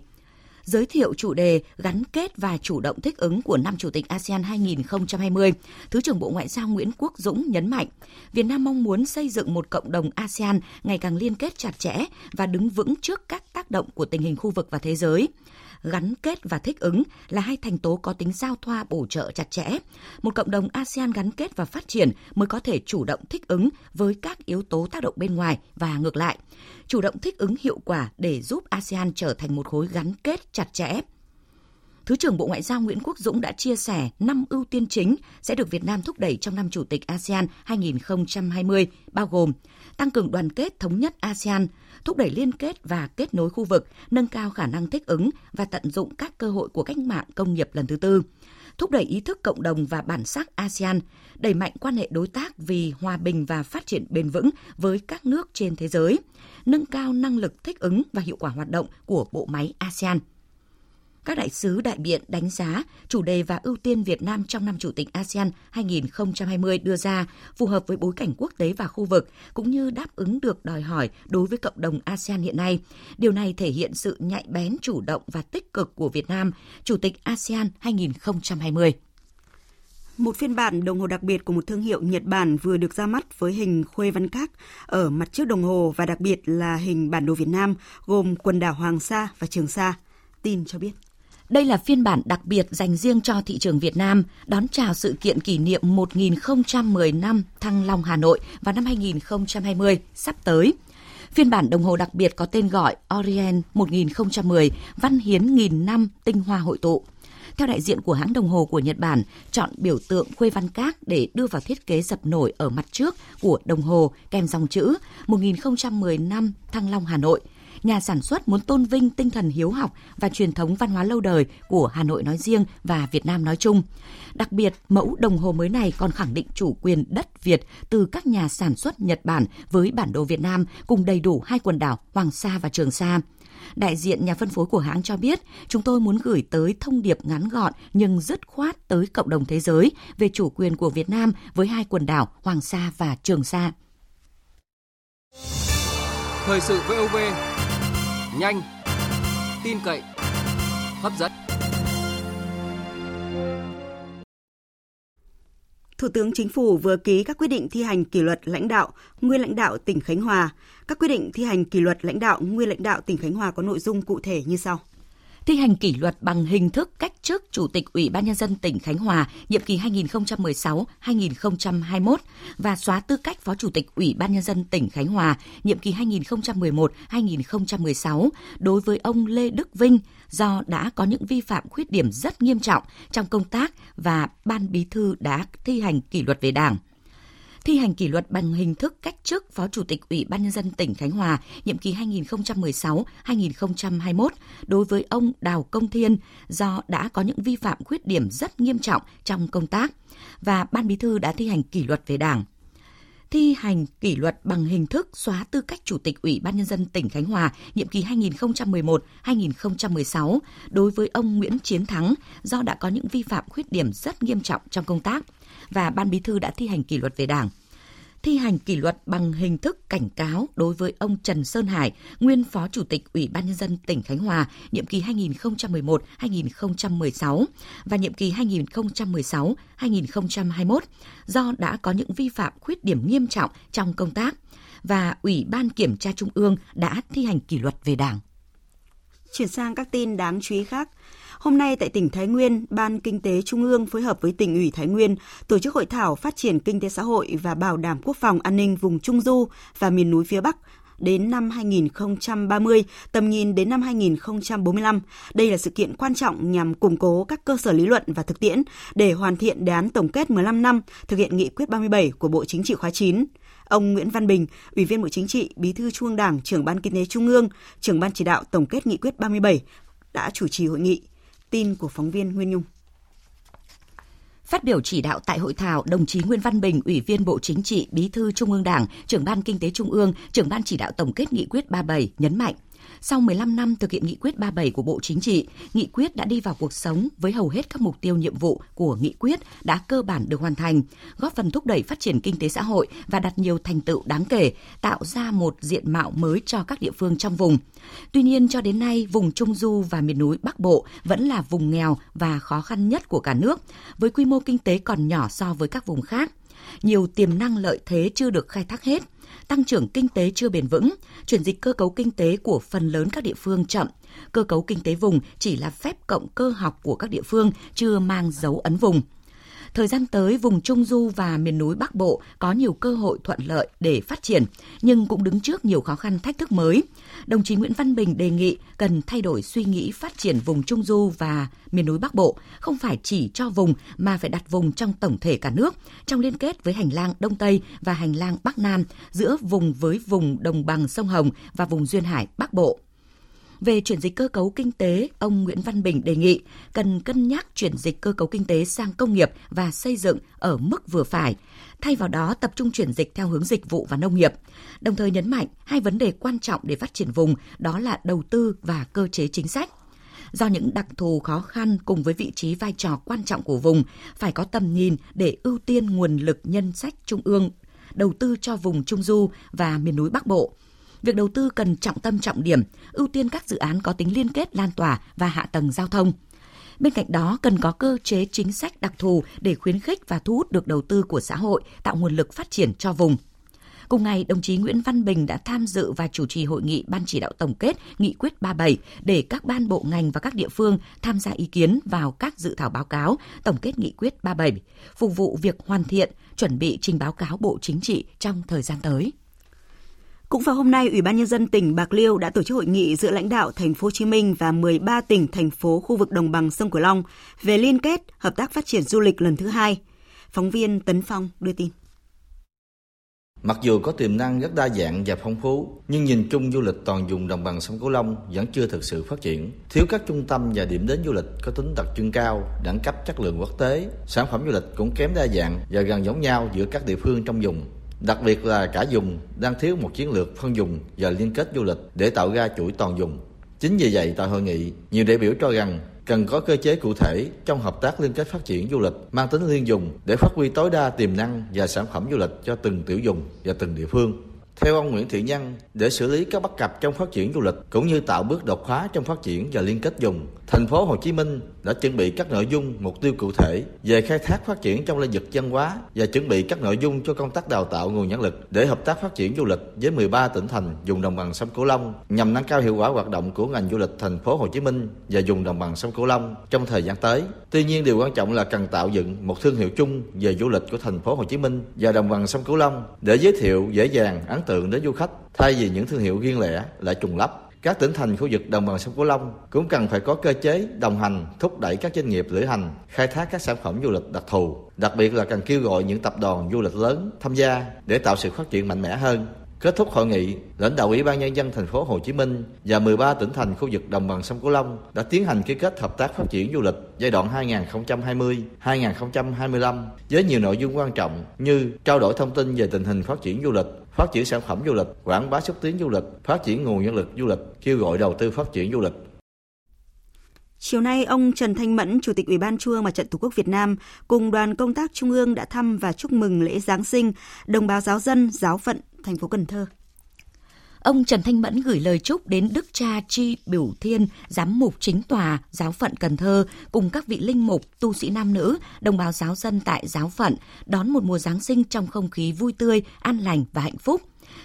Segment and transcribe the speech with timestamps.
[0.63, 4.07] giới thiệu chủ đề gắn kết và chủ động thích ứng của năm Chủ tịch
[4.07, 5.53] ASEAN 2020,
[5.91, 7.87] Thứ trưởng Bộ Ngoại giao Nguyễn Quốc Dũng nhấn mạnh,
[8.33, 11.79] Việt Nam mong muốn xây dựng một cộng đồng ASEAN ngày càng liên kết chặt
[11.79, 15.29] chẽ và đứng vững trước các động của tình hình khu vực và thế giới
[15.83, 19.31] gắn kết và thích ứng là hai thành tố có tính giao thoa bổ trợ
[19.31, 19.65] chặt chẽ.
[20.21, 23.47] Một cộng đồng ASEAN gắn kết và phát triển mới có thể chủ động thích
[23.47, 26.37] ứng với các yếu tố tác động bên ngoài và ngược lại.
[26.87, 30.53] Chủ động thích ứng hiệu quả để giúp ASEAN trở thành một khối gắn kết
[30.53, 31.01] chặt chẽ,
[32.05, 35.15] Thứ trưởng Bộ Ngoại giao Nguyễn Quốc Dũng đã chia sẻ 5 ưu tiên chính
[35.41, 39.51] sẽ được Việt Nam thúc đẩy trong năm Chủ tịch ASEAN 2020, bao gồm
[39.97, 41.67] tăng cường đoàn kết thống nhất ASEAN,
[42.05, 45.29] thúc đẩy liên kết và kết nối khu vực, nâng cao khả năng thích ứng
[45.53, 48.21] và tận dụng các cơ hội của cách mạng công nghiệp lần thứ tư,
[48.77, 50.99] thúc đẩy ý thức cộng đồng và bản sắc ASEAN,
[51.35, 54.99] đẩy mạnh quan hệ đối tác vì hòa bình và phát triển bền vững với
[54.99, 56.19] các nước trên thế giới,
[56.65, 60.19] nâng cao năng lực thích ứng và hiệu quả hoạt động của bộ máy ASEAN
[61.25, 64.65] các đại sứ đại biện đánh giá chủ đề và ưu tiên Việt Nam trong
[64.65, 67.25] năm Chủ tịch ASEAN 2020 đưa ra
[67.55, 70.65] phù hợp với bối cảnh quốc tế và khu vực, cũng như đáp ứng được
[70.65, 72.79] đòi hỏi đối với cộng đồng ASEAN hiện nay.
[73.17, 76.51] Điều này thể hiện sự nhạy bén, chủ động và tích cực của Việt Nam,
[76.83, 78.93] Chủ tịch ASEAN 2020.
[80.17, 82.93] Một phiên bản đồng hồ đặc biệt của một thương hiệu Nhật Bản vừa được
[82.93, 84.51] ra mắt với hình khuê văn các
[84.85, 87.75] ở mặt trước đồng hồ và đặc biệt là hình bản đồ Việt Nam
[88.05, 89.93] gồm quần đảo Hoàng Sa và Trường Sa.
[90.41, 90.91] Tin cho biết.
[91.53, 94.93] Đây là phiên bản đặc biệt dành riêng cho thị trường Việt Nam, đón chào
[94.93, 100.73] sự kiện kỷ niệm 1010 năm Thăng Long Hà Nội vào năm 2020 sắp tới.
[101.31, 106.07] Phiên bản đồng hồ đặc biệt có tên gọi Orient 1010 Văn Hiến nghìn năm
[106.23, 107.03] tinh hoa hội tụ.
[107.57, 110.69] Theo đại diện của hãng đồng hồ của Nhật Bản, chọn biểu tượng khuê văn
[110.69, 114.47] các để đưa vào thiết kế dập nổi ở mặt trước của đồng hồ kèm
[114.47, 114.93] dòng chữ
[115.27, 117.41] 1010 năm Thăng Long Hà Nội–
[117.83, 121.03] nhà sản xuất muốn tôn vinh tinh thần hiếu học và truyền thống văn hóa
[121.03, 123.83] lâu đời của Hà Nội nói riêng và Việt Nam nói chung.
[124.33, 128.05] Đặc biệt, mẫu đồng hồ mới này còn khẳng định chủ quyền đất Việt từ
[128.05, 131.59] các nhà sản xuất Nhật Bản với bản đồ Việt Nam cùng đầy đủ hai
[131.59, 133.19] quần đảo Hoàng Sa và Trường Sa.
[133.75, 137.01] Đại diện nhà phân phối của hãng cho biết, chúng tôi muốn gửi tới thông
[137.01, 140.89] điệp ngắn gọn nhưng dứt khoát tới cộng đồng thế giới về chủ quyền của
[140.89, 143.71] Việt Nam với hai quần đảo Hoàng Sa và Trường Sa.
[146.45, 147.15] Thời sự VOV
[148.39, 148.61] nhanh,
[149.63, 150.01] tin cậy,
[151.01, 151.31] hấp dẫn.
[155.97, 158.93] Thủ tướng Chính phủ vừa ký các quyết định thi hành kỷ luật lãnh đạo,
[159.21, 160.49] nguyên lãnh đạo tỉnh Khánh Hòa.
[160.87, 163.51] Các quyết định thi hành kỷ luật lãnh đạo, nguyên lãnh đạo tỉnh Khánh Hòa
[163.51, 164.79] có nội dung cụ thể như sau
[165.45, 168.55] thi hành kỷ luật bằng hình thức cách chức Chủ tịch Ủy ban Nhân dân
[168.55, 172.15] tỉnh Khánh Hòa nhiệm kỳ 2016-2021
[172.57, 175.79] và xóa tư cách Phó Chủ tịch Ủy ban Nhân dân tỉnh Khánh Hòa nhiệm
[175.79, 181.91] kỳ 2011-2016 đối với ông Lê Đức Vinh do đã có những vi phạm khuyết
[181.91, 186.23] điểm rất nghiêm trọng trong công tác và Ban Bí thư đã thi hành kỷ
[186.23, 186.77] luật về Đảng
[187.63, 190.51] thi hành kỷ luật bằng hình thức cách chức Phó Chủ tịch Ủy ban Nhân
[190.51, 194.29] dân tỉnh Khánh Hòa, nhiệm kỳ 2016-2021
[194.67, 196.17] đối với ông Đào Công Thiên,
[196.47, 199.93] do đã có những vi phạm khuyết điểm rất nghiêm trọng trong công tác
[200.41, 202.43] và Ban Bí thư đã thi hành kỷ luật về Đảng.
[203.31, 206.65] Thi hành kỷ luật bằng hình thức xóa tư cách Chủ tịch Ủy ban Nhân
[206.65, 210.39] dân tỉnh Khánh Hòa, nhiệm kỳ 2011-2016
[210.69, 214.23] đối với ông Nguyễn Chiến Thắng, do đã có những vi phạm khuyết điểm rất
[214.23, 215.25] nghiêm trọng trong công tác
[215.69, 217.49] và Ban Bí thư đã thi hành kỷ luật về Đảng
[218.23, 221.91] thi hành kỷ luật bằng hình thức cảnh cáo đối với ông Trần Sơn Hải,
[222.19, 227.45] nguyên Phó Chủ tịch Ủy ban Nhân dân tỉnh Khánh Hòa, nhiệm kỳ 2011-2016
[227.85, 230.79] và nhiệm kỳ 2016-2021
[231.25, 234.35] do đã có những vi phạm khuyết điểm nghiêm trọng trong công tác
[234.83, 238.19] và Ủy ban Kiểm tra Trung ương đã thi hành kỷ luật về Đảng.
[239.33, 240.89] Chuyển sang các tin đáng chú ý khác.
[241.39, 244.55] Hôm nay tại tỉnh Thái Nguyên, Ban Kinh tế Trung ương phối hợp với tỉnh
[244.55, 245.15] ủy Thái Nguyên
[245.47, 248.39] tổ chức hội thảo phát triển kinh tế xã hội và bảo đảm quốc phòng
[248.43, 249.47] an ninh vùng Trung Du
[249.79, 250.57] và miền núi phía Bắc
[250.99, 255.01] đến năm 2030, tầm nhìn đến năm 2045.
[255.33, 258.23] Đây là sự kiện quan trọng nhằm củng cố các cơ sở lý luận và
[258.23, 258.63] thực tiễn
[258.95, 262.27] để hoàn thiện đề án tổng kết 15 năm thực hiện nghị quyết 37 của
[262.27, 263.25] Bộ Chính trị khóa 9.
[263.65, 266.65] Ông Nguyễn Văn Bình, Ủy viên Bộ Chính trị, Bí thư Trung ương Đảng, trưởng
[266.65, 267.49] Ban Kinh tế Trung ương,
[267.81, 269.61] trưởng Ban chỉ đạo tổng kết nghị quyết 37
[270.13, 271.01] đã chủ trì hội nghị.
[271.49, 272.63] Tin của phóng viên Nguyên Nhung.
[274.45, 277.39] Phát biểu chỉ đạo tại hội thảo, đồng chí Nguyễn Văn Bình, Ủy viên Bộ
[277.39, 280.63] Chính trị, Bí thư Trung ương Đảng, trưởng ban Kinh tế Trung ương, trưởng ban
[280.63, 282.53] chỉ đạo tổng kết nghị quyết 37 nhấn mạnh
[283.05, 286.25] sau 15 năm thực hiện nghị quyết 37 của Bộ Chính trị, nghị quyết đã
[286.25, 289.39] đi vào cuộc sống với hầu hết các mục tiêu nhiệm vụ của nghị quyết
[289.63, 290.81] đã cơ bản được hoàn thành,
[291.17, 294.03] góp phần thúc đẩy phát triển kinh tế xã hội và đạt nhiều thành tựu
[294.05, 297.57] đáng kể, tạo ra một diện mạo mới cho các địa phương trong vùng.
[298.11, 301.41] Tuy nhiên cho đến nay, vùng Trung Du và miền núi Bắc Bộ vẫn là
[301.41, 303.61] vùng nghèo và khó khăn nhất của cả nước,
[303.97, 306.31] với quy mô kinh tế còn nhỏ so với các vùng khác
[306.83, 309.03] nhiều tiềm năng lợi thế chưa được khai thác hết
[309.47, 310.93] tăng trưởng kinh tế chưa bền vững,
[311.25, 313.87] chuyển dịch cơ cấu kinh tế của phần lớn các địa phương chậm,
[314.31, 317.51] cơ cấu kinh tế vùng chỉ là phép cộng cơ học của các địa phương,
[317.75, 319.01] chưa mang dấu ấn vùng.
[319.73, 323.19] Thời gian tới, vùng Trung Du và miền núi Bắc Bộ có nhiều cơ hội
[323.23, 324.45] thuận lợi để phát triển,
[324.81, 326.83] nhưng cũng đứng trước nhiều khó khăn thách thức mới.
[327.27, 330.63] Đồng chí Nguyễn Văn Bình đề nghị cần thay đổi suy nghĩ phát triển vùng
[330.63, 334.51] Trung Du và miền núi Bắc Bộ, không phải chỉ cho vùng mà phải đặt
[334.51, 337.93] vùng trong tổng thể cả nước, trong liên kết với hành lang Đông Tây và
[337.93, 342.03] hành lang Bắc Nam, giữa vùng với vùng đồng bằng sông Hồng và vùng duyên
[342.03, 342.79] hải Bắc Bộ.
[343.65, 346.41] Về chuyển dịch cơ cấu kinh tế, ông Nguyễn Văn Bình đề nghị
[346.73, 350.17] cần cân nhắc chuyển dịch cơ cấu kinh tế sang công nghiệp và xây dựng
[350.39, 351.35] ở mức vừa phải,
[351.81, 354.33] thay vào đó tập trung chuyển dịch theo hướng dịch vụ và nông nghiệp.
[354.81, 357.99] Đồng thời nhấn mạnh hai vấn đề quan trọng để phát triển vùng đó là
[358.03, 359.69] đầu tư và cơ chế chính sách.
[360.31, 363.57] Do những đặc thù khó khăn cùng với vị trí vai trò quan trọng của
[363.57, 363.83] vùng
[364.15, 367.51] phải có tầm nhìn để ưu tiên nguồn lực nhân sách trung ương
[367.93, 370.53] đầu tư cho vùng Trung Du và miền núi Bắc Bộ
[371.03, 374.13] việc đầu tư cần trọng tâm trọng điểm, ưu tiên các dự án có tính
[374.13, 376.13] liên kết lan tỏa và hạ tầng giao thông.
[376.79, 380.19] Bên cạnh đó, cần có cơ chế chính sách đặc thù để khuyến khích và
[380.19, 383.17] thu hút được đầu tư của xã hội, tạo nguồn lực phát triển cho vùng.
[383.89, 386.83] Cùng ngày, đồng chí Nguyễn Văn Bình đã tham dự và chủ trì hội nghị
[386.87, 390.33] Ban chỉ đạo tổng kết Nghị quyết 37 để các ban bộ ngành và các
[390.33, 393.91] địa phương tham gia ý kiến vào các dự thảo báo cáo tổng kết Nghị
[393.91, 394.61] quyết 37,
[394.95, 398.61] phục vụ việc hoàn thiện, chuẩn bị trình báo cáo Bộ Chính trị trong thời
[398.61, 399.11] gian tới.
[400.29, 402.65] Cũng vào hôm nay, Ủy ban nhân dân tỉnh Bạc Liêu đã tổ chức hội
[402.65, 405.97] nghị giữa lãnh đạo thành phố Hồ Chí Minh và 13 tỉnh thành phố khu
[405.97, 407.03] vực đồng bằng sông Cửu Long
[407.41, 409.81] về liên kết hợp tác phát triển du lịch lần thứ hai.
[410.31, 411.69] Phóng viên Tấn Phong đưa tin.
[413.43, 416.61] Mặc dù có tiềm năng rất đa dạng và phong phú, nhưng nhìn chung du
[416.61, 419.51] lịch toàn vùng đồng bằng sông Cửu Long vẫn chưa thực sự phát triển.
[419.69, 422.79] Thiếu các trung tâm và điểm đến du lịch có tính đặc trưng cao, đẳng
[422.83, 423.89] cấp chất lượng quốc tế.
[424.07, 426.95] Sản phẩm du lịch cũng kém đa dạng và gần giống nhau giữa các địa
[426.95, 427.65] phương trong vùng.
[428.03, 431.51] Đặc biệt là cả vùng đang thiếu một chiến lược phân vùng và liên kết
[431.55, 433.19] du lịch để tạo ra chuỗi toàn vùng.
[433.59, 436.75] Chính vì vậy tại hội nghị, nhiều đại biểu cho rằng cần có cơ chế
[436.75, 439.91] cụ thể trong hợp tác liên kết phát triển du lịch mang tính liên dùng
[440.05, 442.99] để phát huy tối đa tiềm năng và sản phẩm du lịch cho từng tiểu
[442.99, 444.21] dùng và từng địa phương.
[444.55, 447.41] Theo ông Nguyễn Thị Nhân, để xử lý các bất cập trong phát triển du
[447.41, 450.67] lịch cũng như tạo bước đột phá trong phát triển và liên kết dùng, thành
[450.67, 454.01] phố Hồ Chí Minh đã chuẩn bị các nội dung, mục tiêu cụ thể về
[454.01, 457.03] khai thác phát triển trong lĩnh vực văn hóa và chuẩn bị các nội dung
[457.03, 459.59] cho công tác đào tạo nguồn nhân lực để hợp tác phát triển du lịch
[459.75, 462.89] với 13 tỉnh thành vùng đồng bằng sông Cửu Long nhằm nâng cao hiệu quả
[462.89, 465.75] hoạt động của ngành du lịch thành phố Hồ Chí Minh và vùng đồng bằng
[465.75, 467.23] sông Cửu Long trong thời gian tới.
[467.49, 470.49] Tuy nhiên, điều quan trọng là cần tạo dựng một thương hiệu chung về du
[470.49, 473.33] lịch của thành phố Hồ Chí Minh và đồng bằng sông Cửu Long để giới
[473.41, 476.63] thiệu dễ dàng, ấn tượng đến du khách thay vì những thương hiệu riêng lẻ
[476.79, 479.87] lại trùng lắp các tỉnh thành khu vực đồng bằng sông Cửu Long cũng cần
[479.87, 483.31] phải có cơ chế đồng hành thúc đẩy các doanh nghiệp lữ hành khai thác
[483.31, 486.19] các sản phẩm du lịch đặc thù, đặc biệt là cần kêu gọi những tập
[486.19, 489.27] đoàn du lịch lớn tham gia để tạo sự phát triển mạnh mẽ hơn.
[489.59, 492.43] Kết thúc hội nghị, lãnh đạo Ủy ban nhân dân thành phố Hồ Chí Minh
[492.65, 495.55] và 13 tỉnh thành khu vực đồng bằng sông Cửu Long đã tiến hành ký
[495.55, 497.47] kết hợp tác phát triển du lịch giai đoạn
[498.63, 503.03] 2020-2025 với nhiều nội dung quan trọng như trao đổi thông tin về tình hình
[503.03, 503.65] phát triển du lịch,
[503.95, 506.83] phát triển sản phẩm du lịch, quảng bá xúc tiến du lịch, phát triển nguồn
[506.83, 508.93] nhân lực du lịch, kêu gọi đầu tư phát triển du lịch.
[510.59, 513.17] Chiều nay, ông Trần Thanh Mẫn, Chủ tịch Ủy ban Trung ương Mặt trận Tổ
[513.21, 513.75] quốc Việt Nam,
[514.07, 517.11] cùng đoàn công tác Trung ương đã thăm và chúc mừng lễ Giáng sinh
[517.47, 519.65] đồng bào giáo dân, giáo phận thành phố Cần Thơ.
[520.83, 524.75] Ông Trần Thanh Mẫn gửi lời chúc đến Đức cha Chi Biểu Thiên, giám mục
[524.79, 528.57] chính tòa giáo phận Cần Thơ cùng các vị linh mục, tu sĩ nam nữ,
[528.81, 532.31] đồng bào giáo dân tại giáo phận đón một mùa Giáng sinh trong không khí
[532.31, 534.01] vui tươi, an lành và hạnh phúc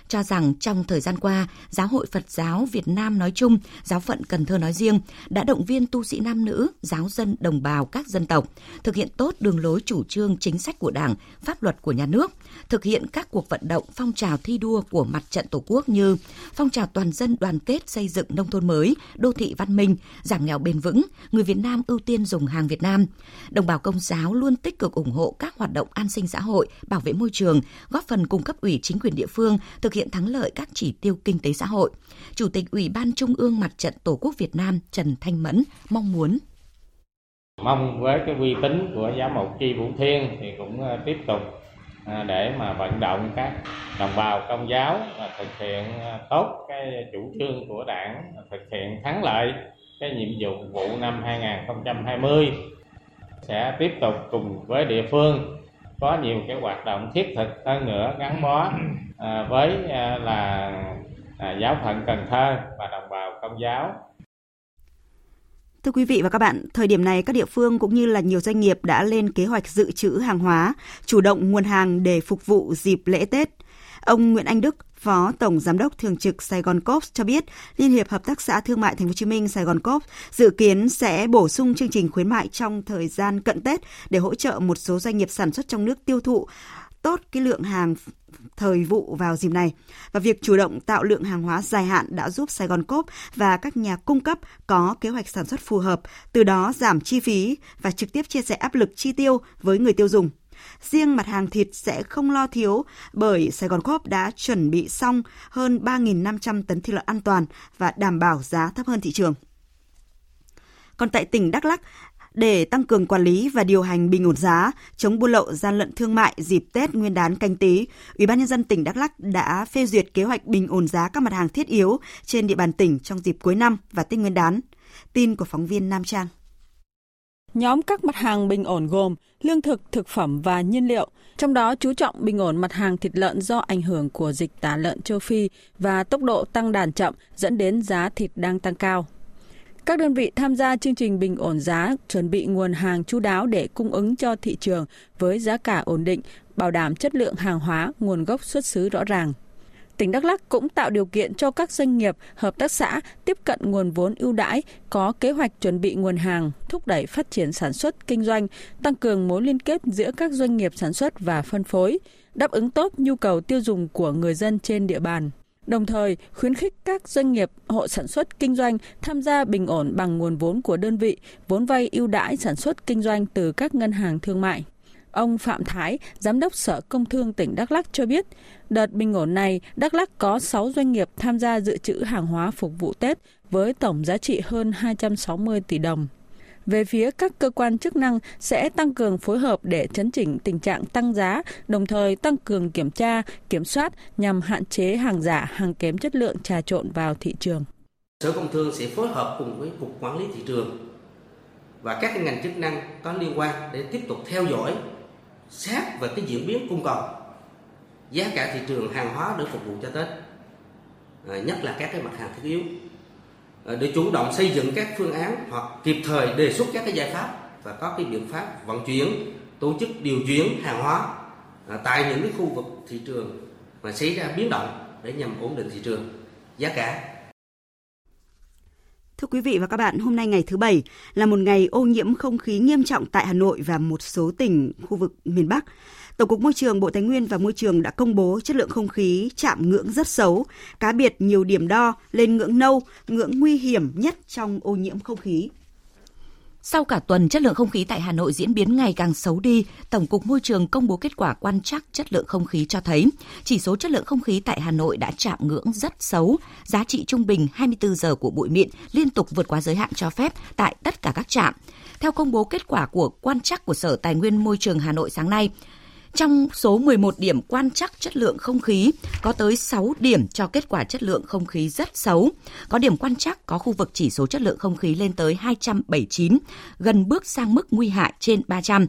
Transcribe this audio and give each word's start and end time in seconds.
cho 0.08 0.22
rằng 0.22 0.54
trong 0.54 0.84
thời 0.84 1.00
gian 1.00 1.18
qua, 1.18 1.48
Giáo 1.70 1.86
hội 1.86 2.06
Phật 2.12 2.30
giáo 2.30 2.68
Việt 2.72 2.88
Nam 2.88 3.18
nói 3.18 3.32
chung, 3.34 3.58
giáo 3.84 4.00
phận 4.00 4.24
Cần 4.24 4.44
Thơ 4.44 4.58
nói 4.58 4.72
riêng 4.72 5.00
đã 5.30 5.44
động 5.44 5.64
viên 5.64 5.86
tu 5.86 6.04
sĩ 6.04 6.20
nam 6.20 6.44
nữ, 6.44 6.66
giáo 6.82 7.08
dân 7.08 7.36
đồng 7.40 7.62
bào 7.62 7.84
các 7.84 8.08
dân 8.08 8.26
tộc 8.26 8.48
thực 8.84 8.94
hiện 8.94 9.08
tốt 9.16 9.34
đường 9.40 9.60
lối 9.60 9.80
chủ 9.80 10.04
trương 10.04 10.36
chính 10.36 10.58
sách 10.58 10.78
của 10.78 10.90
Đảng, 10.90 11.14
pháp 11.42 11.62
luật 11.62 11.82
của 11.82 11.92
nhà 11.92 12.06
nước, 12.06 12.32
thực 12.68 12.84
hiện 12.84 13.06
các 13.06 13.30
cuộc 13.30 13.48
vận 13.48 13.60
động 13.68 13.84
phong 13.92 14.12
trào 14.12 14.36
thi 14.36 14.58
đua 14.58 14.82
của 14.90 15.04
mặt 15.04 15.22
trận 15.30 15.48
Tổ 15.48 15.62
quốc 15.66 15.88
như 15.88 16.16
phong 16.54 16.70
trào 16.70 16.86
toàn 16.86 17.12
dân 17.12 17.36
đoàn 17.40 17.58
kết 17.58 17.90
xây 17.90 18.08
dựng 18.08 18.26
nông 18.28 18.50
thôn 18.50 18.66
mới, 18.66 18.96
đô 19.16 19.32
thị 19.32 19.54
văn 19.58 19.76
minh, 19.76 19.96
giảm 20.22 20.46
nghèo 20.46 20.58
bền 20.58 20.78
vững, 20.80 21.02
người 21.32 21.42
Việt 21.42 21.56
Nam 21.56 21.82
ưu 21.86 21.98
tiên 21.98 22.24
dùng 22.24 22.46
hàng 22.46 22.68
Việt 22.68 22.82
Nam. 22.82 23.06
Đồng 23.50 23.66
bào 23.66 23.78
công 23.78 24.00
giáo 24.00 24.34
luôn 24.34 24.56
tích 24.56 24.78
cực 24.78 24.92
ủng 24.92 25.12
hộ 25.12 25.36
các 25.38 25.54
hoạt 25.56 25.72
động 25.72 25.88
an 25.90 26.08
sinh 26.08 26.28
xã 26.28 26.40
hội, 26.40 26.68
bảo 26.86 27.00
vệ 27.00 27.12
môi 27.12 27.30
trường, 27.32 27.60
góp 27.90 28.08
phần 28.08 28.26
cung 28.26 28.42
cấp 28.42 28.56
ủy 28.60 28.80
chính 28.82 28.98
quyền 28.98 29.14
địa 29.14 29.26
phương 29.26 29.58
thực 29.80 29.92
hiện 29.92 29.97
thắng 30.12 30.26
lợi 30.26 30.50
các 30.54 30.68
chỉ 30.74 30.94
tiêu 31.00 31.18
kinh 31.24 31.38
tế 31.38 31.52
xã 31.52 31.66
hội. 31.66 31.90
Chủ 32.34 32.48
tịch 32.48 32.64
Ủy 32.70 32.88
ban 32.88 33.12
Trung 33.12 33.34
ương 33.38 33.60
Mặt 33.60 33.78
trận 33.78 33.94
Tổ 34.04 34.18
quốc 34.20 34.34
Việt 34.38 34.56
Nam 34.56 34.78
Trần 34.90 35.16
Thanh 35.20 35.42
Mẫn 35.42 35.62
mong 35.90 36.12
muốn 36.12 36.38
mong 37.62 38.00
với 38.00 38.20
cái 38.26 38.34
uy 38.38 38.56
tín 38.62 38.92
của 38.94 39.12
giáo 39.18 39.28
mục 39.28 39.46
Chi 39.58 39.72
Vũ 39.72 39.90
Thiên 39.98 40.36
thì 40.40 40.52
cũng 40.58 40.82
ờ, 40.82 40.98
tiếp 41.04 41.16
tục 41.26 41.40
ờ, 42.04 42.24
để 42.24 42.52
mà 42.58 42.72
vận 42.72 43.00
động 43.00 43.30
các 43.36 43.52
đồng 43.98 44.10
bào 44.16 44.46
công 44.48 44.68
giáo 44.70 45.00
và 45.18 45.30
thực 45.38 45.58
hiện 45.58 45.84
ờ, 46.00 46.18
tốt 46.30 46.66
cái 46.68 47.06
chủ 47.12 47.32
trương 47.38 47.68
của 47.68 47.84
đảng 47.84 48.32
thực 48.50 48.60
hiện 48.72 49.00
thắng 49.04 49.24
lợi 49.24 49.52
cái 50.00 50.10
nhiệm 50.10 50.28
vụ 50.40 50.64
vụ 50.72 50.96
năm 50.96 51.22
2020 51.24 52.52
sẽ 53.42 53.76
tiếp 53.78 53.92
tục 54.00 54.14
cùng 54.30 54.66
với 54.66 54.84
địa 54.84 55.06
phương 55.10 55.58
có 56.00 56.18
nhiều 56.22 56.36
cái 56.48 56.56
hoạt 56.60 56.84
động 56.84 57.10
thiết 57.14 57.26
thực 57.36 57.48
hơn 57.66 57.86
nữa 57.86 58.14
gắn 58.18 58.42
bó 58.42 58.72
à, 59.18 59.46
với 59.50 59.90
à, 59.90 60.18
là 60.18 60.70
à, 61.38 61.58
giáo 61.60 61.76
phận 61.84 62.02
Cần 62.06 62.26
Thơ 62.30 62.56
và 62.78 62.88
đồng 62.92 63.08
bào 63.10 63.38
công 63.42 63.60
giáo. 63.60 63.94
Thưa 65.82 65.92
quý 65.92 66.04
vị 66.04 66.20
và 66.22 66.28
các 66.28 66.38
bạn, 66.38 66.64
thời 66.74 66.86
điểm 66.86 67.04
này 67.04 67.22
các 67.22 67.32
địa 67.32 67.44
phương 67.44 67.78
cũng 67.78 67.94
như 67.94 68.06
là 68.06 68.20
nhiều 68.20 68.40
doanh 68.40 68.60
nghiệp 68.60 68.78
đã 68.82 69.02
lên 69.02 69.32
kế 69.32 69.46
hoạch 69.46 69.68
dự 69.68 69.92
trữ 69.92 70.18
hàng 70.18 70.38
hóa, 70.38 70.74
chủ 71.04 71.20
động 71.20 71.50
nguồn 71.50 71.64
hàng 71.64 72.02
để 72.02 72.20
phục 72.20 72.46
vụ 72.46 72.74
dịp 72.74 73.00
lễ 73.04 73.24
Tết. 73.24 73.48
Ông 74.06 74.32
Nguyễn 74.32 74.46
Anh 74.46 74.60
Đức, 74.60 74.76
Phó 74.98 75.32
Tổng 75.38 75.60
Giám 75.60 75.78
đốc 75.78 75.98
Thường 75.98 76.16
trực 76.16 76.42
Sài 76.42 76.62
Gòn 76.62 76.80
Cốp 76.80 77.02
cho 77.12 77.24
biết, 77.24 77.44
Liên 77.76 77.90
hiệp 77.90 78.08
Hợp 78.08 78.24
tác 78.24 78.40
xã 78.40 78.60
Thương 78.60 78.80
mại 78.80 78.94
Thành 78.94 79.06
phố 79.06 79.10
Hồ 79.10 79.14
Chí 79.14 79.26
Minh 79.26 79.48
Sài 79.48 79.64
Gòn 79.64 79.80
Cốp 79.80 80.02
dự 80.30 80.50
kiến 80.50 80.88
sẽ 80.88 81.26
bổ 81.26 81.48
sung 81.48 81.74
chương 81.74 81.88
trình 81.88 82.10
khuyến 82.12 82.28
mại 82.28 82.48
trong 82.48 82.82
thời 82.82 83.08
gian 83.08 83.40
cận 83.40 83.60
Tết 83.60 83.80
để 84.10 84.18
hỗ 84.18 84.34
trợ 84.34 84.58
một 84.58 84.78
số 84.78 84.98
doanh 84.98 85.18
nghiệp 85.18 85.30
sản 85.30 85.52
xuất 85.52 85.68
trong 85.68 85.84
nước 85.84 85.98
tiêu 86.04 86.20
thụ 86.20 86.46
tốt 87.02 87.20
cái 87.32 87.42
lượng 87.42 87.62
hàng 87.62 87.94
thời 88.56 88.84
vụ 88.84 89.16
vào 89.18 89.36
dịp 89.36 89.48
này. 89.48 89.74
Và 90.12 90.20
việc 90.20 90.42
chủ 90.42 90.56
động 90.56 90.80
tạo 90.80 91.02
lượng 91.02 91.24
hàng 91.24 91.42
hóa 91.42 91.62
dài 91.62 91.84
hạn 91.84 92.06
đã 92.10 92.30
giúp 92.30 92.50
Sài 92.50 92.68
Gòn 92.68 92.82
Cốp 92.82 93.06
và 93.34 93.56
các 93.56 93.76
nhà 93.76 93.96
cung 93.96 94.20
cấp 94.20 94.38
có 94.66 94.94
kế 95.00 95.08
hoạch 95.08 95.28
sản 95.28 95.46
xuất 95.46 95.60
phù 95.60 95.78
hợp, 95.78 96.00
từ 96.32 96.44
đó 96.44 96.72
giảm 96.76 97.00
chi 97.00 97.20
phí 97.20 97.56
và 97.80 97.90
trực 97.90 98.12
tiếp 98.12 98.28
chia 98.28 98.42
sẻ 98.42 98.54
áp 98.54 98.74
lực 98.74 98.90
chi 98.96 99.12
tiêu 99.12 99.40
với 99.62 99.78
người 99.78 99.92
tiêu 99.92 100.08
dùng. 100.08 100.30
Riêng 100.82 101.16
mặt 101.16 101.26
hàng 101.26 101.50
thịt 101.50 101.68
sẽ 101.72 102.02
không 102.02 102.30
lo 102.30 102.46
thiếu 102.46 102.84
bởi 103.12 103.50
Sài 103.50 103.68
Gòn 103.68 103.82
Coop 103.82 104.06
đã 104.06 104.30
chuẩn 104.36 104.70
bị 104.70 104.88
xong 104.88 105.22
hơn 105.50 105.78
3.500 105.84 106.62
tấn 106.62 106.80
thịt 106.80 106.94
lợn 106.94 107.04
an 107.06 107.20
toàn 107.20 107.46
và 107.78 107.92
đảm 107.96 108.18
bảo 108.18 108.42
giá 108.42 108.70
thấp 108.74 108.86
hơn 108.86 109.00
thị 109.00 109.12
trường. 109.12 109.34
Còn 110.96 111.08
tại 111.08 111.24
tỉnh 111.24 111.50
Đắk 111.50 111.64
Lắk, 111.64 111.80
để 112.34 112.64
tăng 112.64 112.84
cường 112.84 113.06
quản 113.06 113.24
lý 113.24 113.48
và 113.48 113.64
điều 113.64 113.82
hành 113.82 114.10
bình 114.10 114.24
ổn 114.24 114.36
giá, 114.36 114.72
chống 114.96 115.18
buôn 115.18 115.32
lậu 115.32 115.52
gian 115.52 115.78
lận 115.78 115.94
thương 115.94 116.14
mại 116.14 116.34
dịp 116.36 116.64
Tết 116.72 116.94
Nguyên 116.94 117.14
đán 117.14 117.36
canh 117.36 117.56
tí, 117.56 117.86
Ủy 118.18 118.26
ban 118.26 118.38
nhân 118.38 118.46
dân 118.46 118.64
tỉnh 118.64 118.84
Đắk 118.84 118.96
Lắk 118.96 119.20
đã 119.20 119.64
phê 119.64 119.86
duyệt 119.86 120.14
kế 120.14 120.24
hoạch 120.24 120.46
bình 120.46 120.66
ổn 120.68 120.88
giá 120.88 121.08
các 121.08 121.22
mặt 121.22 121.32
hàng 121.32 121.48
thiết 121.48 121.66
yếu 121.66 122.00
trên 122.24 122.46
địa 122.46 122.54
bàn 122.54 122.72
tỉnh 122.72 122.98
trong 122.98 123.18
dịp 123.18 123.36
cuối 123.42 123.54
năm 123.54 123.76
và 123.92 124.02
Tết 124.02 124.18
Nguyên 124.18 124.34
đán. 124.34 124.60
Tin 125.12 125.36
của 125.36 125.44
phóng 125.44 125.66
viên 125.66 125.88
Nam 125.88 126.04
Trang. 126.04 126.26
Nhóm 127.54 127.82
các 127.82 128.04
mặt 128.04 128.16
hàng 128.16 128.48
bình 128.48 128.64
ổn 128.64 128.86
gồm 128.86 129.14
lương 129.42 129.62
thực, 129.62 129.80
thực 129.92 130.08
phẩm 130.08 130.40
và 130.42 130.60
nhiên 130.60 130.88
liệu, 130.88 131.08
trong 131.36 131.54
đó 131.54 131.74
chú 131.74 131.94
trọng 131.94 132.24
bình 132.24 132.38
ổn 132.38 132.56
mặt 132.56 132.72
hàng 132.72 132.96
thịt 132.96 133.16
lợn 133.16 133.40
do 133.40 133.58
ảnh 133.58 133.82
hưởng 133.82 134.10
của 134.10 134.32
dịch 134.32 134.50
tả 134.60 134.76
lợn 134.76 135.02
châu 135.02 135.18
Phi 135.18 135.48
và 135.78 136.04
tốc 136.04 136.22
độ 136.22 136.44
tăng 136.44 136.72
đàn 136.72 136.92
chậm 136.92 137.14
dẫn 137.36 137.58
đến 137.58 137.82
giá 137.82 138.08
thịt 138.08 138.30
đang 138.36 138.60
tăng 138.60 138.74
cao. 138.74 139.06
Các 139.86 139.98
đơn 139.98 140.14
vị 140.14 140.32
tham 140.36 140.56
gia 140.56 140.76
chương 140.76 140.94
trình 140.94 141.18
bình 141.18 141.36
ổn 141.36 141.60
giá 141.60 141.94
chuẩn 142.08 142.30
bị 142.30 142.46
nguồn 142.46 142.72
hàng 142.72 143.04
chú 143.04 143.20
đáo 143.20 143.46
để 143.46 143.68
cung 143.74 143.92
ứng 143.92 144.16
cho 144.16 144.36
thị 144.36 144.56
trường 144.60 144.86
với 145.18 145.38
giá 145.38 145.56
cả 145.56 145.82
ổn 145.84 146.04
định, 146.04 146.20
bảo 146.56 146.70
đảm 146.70 146.96
chất 146.96 147.14
lượng 147.14 147.34
hàng 147.34 147.60
hóa, 147.60 147.92
nguồn 147.98 148.24
gốc 148.24 148.44
xuất 148.44 148.64
xứ 148.64 148.88
rõ 148.88 149.04
ràng. 149.04 149.32
Tỉnh 149.98 150.10
Đắk 150.10 150.24
Lắk 150.24 150.48
cũng 150.48 150.68
tạo 150.68 150.90
điều 150.90 151.06
kiện 151.06 151.34
cho 151.34 151.50
các 151.50 151.72
doanh 151.72 151.98
nghiệp, 151.98 152.16
hợp 152.34 152.58
tác 152.58 152.70
xã 152.72 153.00
tiếp 153.24 153.38
cận 153.44 153.60
nguồn 153.62 153.90
vốn 153.90 154.14
ưu 154.14 154.32
đãi, 154.32 154.62
có 154.90 155.12
kế 155.12 155.30
hoạch 155.30 155.60
chuẩn 155.60 155.80
bị 155.80 155.94
nguồn 155.94 156.16
hàng, 156.16 156.50
thúc 156.68 156.86
đẩy 156.86 157.06
phát 157.06 157.30
triển 157.30 157.52
sản 157.52 157.72
xuất 157.72 158.06
kinh 158.06 158.24
doanh, 158.24 158.46
tăng 158.82 158.94
cường 158.94 159.28
mối 159.28 159.42
liên 159.42 159.60
kết 159.60 159.82
giữa 159.84 160.10
các 160.16 160.32
doanh 160.32 160.56
nghiệp 160.56 160.72
sản 160.76 160.92
xuất 160.92 161.20
và 161.20 161.42
phân 161.42 161.64
phối, 161.64 161.98
đáp 162.34 162.50
ứng 162.50 162.70
tốt 162.70 162.92
nhu 162.96 163.16
cầu 163.16 163.40
tiêu 163.40 163.60
dùng 163.60 163.88
của 163.88 164.12
người 164.12 164.34
dân 164.34 164.58
trên 164.58 164.86
địa 164.86 165.00
bàn. 165.00 165.30
đồng 165.66 165.86
thời 165.86 166.16
khuyến 166.32 166.54
khích 166.54 166.74
các 166.84 167.08
doanh 167.08 167.32
nghiệp, 167.32 167.50
hộ 167.68 167.88
sản 167.88 168.06
xuất 168.06 168.38
kinh 168.38 168.56
doanh 168.56 168.78
tham 169.00 169.22
gia 169.22 169.44
bình 169.44 169.66
ổn 169.66 169.96
bằng 169.96 170.18
nguồn 170.18 170.36
vốn 170.36 170.62
của 170.62 170.76
đơn 170.76 170.96
vị, 170.96 171.16
vốn 171.48 171.66
vay 171.66 171.88
ưu 171.92 172.06
đãi 172.06 172.36
sản 172.36 172.56
xuất 172.56 172.86
kinh 172.86 173.02
doanh 173.02 173.26
từ 173.26 173.52
các 173.52 173.74
ngân 173.74 173.92
hàng 173.92 174.18
thương 174.20 174.40
mại. 174.40 174.64
Ông 175.18 175.38
Phạm 175.38 175.64
Thái, 175.64 175.98
Giám 176.18 176.40
đốc 176.40 176.54
Sở 176.54 176.80
Công 176.88 177.04
Thương 177.04 177.32
tỉnh 177.32 177.54
Đắk 177.54 177.72
Lắk 177.72 177.92
cho 177.92 178.06
biết, 178.06 178.26
đợt 178.70 178.92
bình 178.92 179.12
ổn 179.12 179.34
này, 179.34 179.60
Đắk 179.76 179.94
Lắk 179.94 180.18
có 180.18 180.38
6 180.38 180.70
doanh 180.76 180.92
nghiệp 180.92 181.08
tham 181.16 181.38
gia 181.38 181.60
dự 181.60 181.76
trữ 181.76 182.02
hàng 182.02 182.26
hóa 182.26 182.50
phục 182.50 182.72
vụ 182.78 182.92
Tết 182.92 183.18
với 183.50 183.72
tổng 183.74 184.04
giá 184.04 184.18
trị 184.18 184.40
hơn 184.44 184.72
260 184.72 185.60
tỷ 185.60 185.78
đồng. 185.78 186.06
Về 186.66 186.84
phía 186.84 187.10
các 187.10 187.38
cơ 187.38 187.50
quan 187.50 187.78
chức 187.78 187.96
năng 187.96 188.18
sẽ 188.40 188.68
tăng 188.68 188.94
cường 188.94 189.18
phối 189.18 189.38
hợp 189.38 189.60
để 189.62 189.86
chấn 189.92 190.10
chỉnh 190.10 190.38
tình 190.38 190.58
trạng 190.58 190.84
tăng 190.84 191.14
giá, 191.14 191.42
đồng 191.68 191.86
thời 191.86 192.16
tăng 192.16 192.36
cường 192.36 192.70
kiểm 192.70 192.90
tra, 192.90 193.22
kiểm 193.50 193.64
soát 193.64 193.92
nhằm 194.16 194.40
hạn 194.40 194.64
chế 194.64 194.96
hàng 194.96 195.22
giả, 195.22 195.50
hàng 195.52 195.74
kém 195.74 195.98
chất 195.98 196.16
lượng 196.16 196.36
trà 196.42 196.60
trộn 196.60 196.90
vào 196.90 197.14
thị 197.14 197.34
trường. 197.40 197.64
Sở 198.24 198.32
Công 198.32 198.48
Thương 198.52 198.74
sẽ 198.74 198.86
phối 198.86 199.08
hợp 199.08 199.36
cùng 199.38 199.58
với 199.58 199.70
Cục 199.80 199.96
Quản 200.00 200.18
lý 200.18 200.24
Thị 200.34 200.42
trường 200.46 200.78
và 201.82 201.98
các 202.00 202.22
ngành 202.22 202.42
chức 202.42 202.56
năng 202.56 202.80
có 203.02 203.12
liên 203.12 203.38
quan 203.38 203.54
để 203.72 203.82
tiếp 203.82 204.00
tục 204.08 204.18
theo 204.26 204.44
dõi 204.44 204.72
sát 205.50 206.00
về 206.00 206.08
cái 206.16 206.24
diễn 206.28 206.46
biến 206.46 206.66
cung 206.68 206.84
cầu 206.84 207.02
giá 208.10 208.30
cả 208.34 208.50
thị 208.54 208.60
trường 208.68 208.92
hàng 208.92 209.14
hóa 209.14 209.34
để 209.38 209.44
phục 209.52 209.66
vụ 209.66 209.74
cho 209.82 209.88
Tết. 209.90 210.08
À, 211.28 211.38
nhất 211.38 211.56
là 211.62 211.76
các 211.78 211.90
cái 211.92 212.02
mặt 212.02 212.10
hàng 212.18 212.30
thiết 212.36 212.48
yếu. 212.48 212.60
À, 213.64 213.74
để 213.80 213.92
chủ 213.94 214.10
động 214.10 214.32
xây 214.32 214.50
dựng 214.50 214.72
các 214.74 214.88
phương 214.98 215.12
án 215.12 215.46
hoặc 215.50 215.64
kịp 215.84 215.96
thời 216.04 216.34
đề 216.34 216.52
xuất 216.52 216.66
các 216.72 216.82
cái 216.84 216.94
giải 216.94 217.10
pháp 217.10 217.50
và 217.62 217.72
có 217.72 217.94
cái 217.96 218.06
biện 218.06 218.28
pháp 218.32 218.66
vận 218.66 218.84
chuyển 218.86 219.34
tổ 219.58 219.74
chức 219.80 219.88
điều 220.02 220.18
chuyển 220.26 220.62
hàng 220.62 220.82
hóa 220.82 221.14
à, 221.68 221.76
tại 221.84 222.06
những 222.08 222.22
cái 222.22 222.32
khu 222.38 222.46
vực 222.46 222.64
thị 222.88 223.00
trường 223.06 223.48
mà 223.82 223.92
xảy 223.92 224.14
ra 224.14 224.32
biến 224.36 224.50
động 224.50 224.98
để 225.02 225.12
nhằm 225.12 225.40
ổn 225.40 225.56
định 225.56 225.70
thị 225.70 225.80
trường 225.84 226.08
giá 226.58 226.68
cả. 226.68 227.17
Thưa 229.18 229.28
quý 229.30 229.40
vị 229.40 229.58
và 229.58 229.66
các 229.66 229.76
bạn, 229.76 229.98
hôm 229.98 230.16
nay 230.16 230.26
ngày 230.26 230.42
thứ 230.42 230.56
Bảy 230.56 230.82
là 231.14 231.26
một 231.26 231.38
ngày 231.38 231.68
ô 231.70 231.82
nhiễm 231.82 232.14
không 232.14 232.38
khí 232.38 232.58
nghiêm 232.58 232.84
trọng 232.84 233.06
tại 233.06 233.26
Hà 233.26 233.32
Nội 233.32 233.60
và 233.60 233.78
một 233.78 234.02
số 234.02 234.30
tỉnh 234.38 234.72
khu 234.82 234.96
vực 234.96 235.14
miền 235.24 235.48
Bắc. 235.48 235.64
Tổng 236.16 236.28
cục 236.28 236.40
Môi 236.40 236.52
trường 236.52 236.80
Bộ 236.80 236.90
Tài 236.90 237.02
nguyên 237.02 237.26
và 237.26 237.38
Môi 237.38 237.52
trường 237.52 237.82
đã 237.82 237.90
công 237.90 238.14
bố 238.14 238.40
chất 238.44 238.56
lượng 238.56 238.68
không 238.68 238.88
khí 238.88 239.30
chạm 239.36 239.70
ngưỡng 239.70 239.92
rất 239.92 240.08
xấu, 240.08 240.46
cá 240.80 240.92
biệt 240.92 241.16
nhiều 241.18 241.44
điểm 241.44 241.68
đo 241.68 241.94
lên 242.12 242.36
ngưỡng 242.36 242.58
nâu, 242.58 242.82
ngưỡng 243.08 243.30
nguy 243.40 243.56
hiểm 243.56 243.92
nhất 243.94 244.16
trong 244.26 244.60
ô 244.62 244.76
nhiễm 244.76 245.00
không 245.00 245.18
khí. 245.18 245.48
Sau 246.62 246.84
cả 246.84 246.98
tuần, 246.98 247.28
chất 247.28 247.42
lượng 247.42 247.54
không 247.54 247.70
khí 247.70 247.84
tại 247.84 248.00
Hà 248.00 248.12
Nội 248.12 248.32
diễn 248.32 248.54
biến 248.54 248.76
ngày 248.76 248.92
càng 248.92 249.14
xấu 249.14 249.40
đi, 249.40 249.64
Tổng 249.90 250.06
cục 250.06 250.26
Môi 250.26 250.40
trường 250.40 250.66
công 250.66 250.86
bố 250.86 250.96
kết 250.96 251.16
quả 251.16 251.34
quan 251.34 251.60
trắc 251.60 251.84
chất 251.92 252.12
lượng 252.12 252.26
không 252.26 252.44
khí 252.44 252.66
cho 252.68 252.80
thấy 252.80 253.06
chỉ 253.44 253.58
số 253.58 253.76
chất 253.76 253.90
lượng 253.90 254.04
không 254.04 254.20
khí 254.20 254.40
tại 254.40 254.60
Hà 254.60 254.70
Nội 254.70 254.96
đã 254.96 255.10
chạm 255.16 255.38
ngưỡng 255.40 255.72
rất 255.72 255.94
xấu, 255.98 256.38
giá 256.64 256.84
trị 256.84 257.04
trung 257.04 257.26
bình 257.26 257.46
24 257.52 257.94
giờ 257.94 258.14
của 258.14 258.30
bụi 258.30 258.48
mịn 258.48 258.68
liên 258.92 259.10
tục 259.10 259.28
vượt 259.30 259.48
quá 259.48 259.60
giới 259.60 259.74
hạn 259.74 259.90
cho 259.94 260.10
phép 260.10 260.32
tại 260.56 260.76
tất 260.82 261.02
cả 261.02 261.12
các 261.14 261.28
trạm. 261.28 261.54
Theo 262.00 262.12
công 262.12 262.32
bố 262.32 262.44
kết 262.44 262.66
quả 262.66 262.86
của 262.86 263.08
quan 263.08 263.40
trắc 263.40 263.64
của 263.64 263.74
Sở 263.74 263.96
Tài 263.96 264.14
nguyên 264.14 264.44
Môi 264.44 264.56
trường 264.56 264.78
Hà 264.78 264.92
Nội 264.92 265.10
sáng 265.10 265.30
nay, 265.30 265.50
trong 266.14 266.48
số 266.52 266.78
11 266.78 267.14
điểm 267.18 267.42
quan 267.42 267.70
trắc 267.70 268.00
chất 268.00 268.16
lượng 268.16 268.38
không 268.38 268.60
khí, 268.60 268.90
có 269.22 269.32
tới 269.32 269.56
6 269.56 269.94
điểm 270.00 270.28
cho 270.28 270.46
kết 270.46 270.68
quả 270.68 270.84
chất 270.84 271.02
lượng 271.02 271.22
không 271.26 271.46
khí 271.46 271.68
rất 271.68 271.96
xấu. 271.96 272.30
Có 272.68 272.78
điểm 272.78 272.96
quan 272.96 273.16
trắc 273.16 273.46
có 273.46 273.58
khu 273.58 273.72
vực 273.72 273.90
chỉ 273.92 274.10
số 274.10 274.26
chất 274.26 274.42
lượng 274.42 274.58
không 274.58 274.76
khí 274.76 274.94
lên 274.94 275.12
tới 275.12 275.34
279, 275.34 276.38
gần 276.78 277.08
bước 277.08 277.26
sang 277.26 277.54
mức 277.54 277.66
nguy 277.70 277.88
hại 277.88 278.12
trên 278.20 278.42
300. 278.48 278.86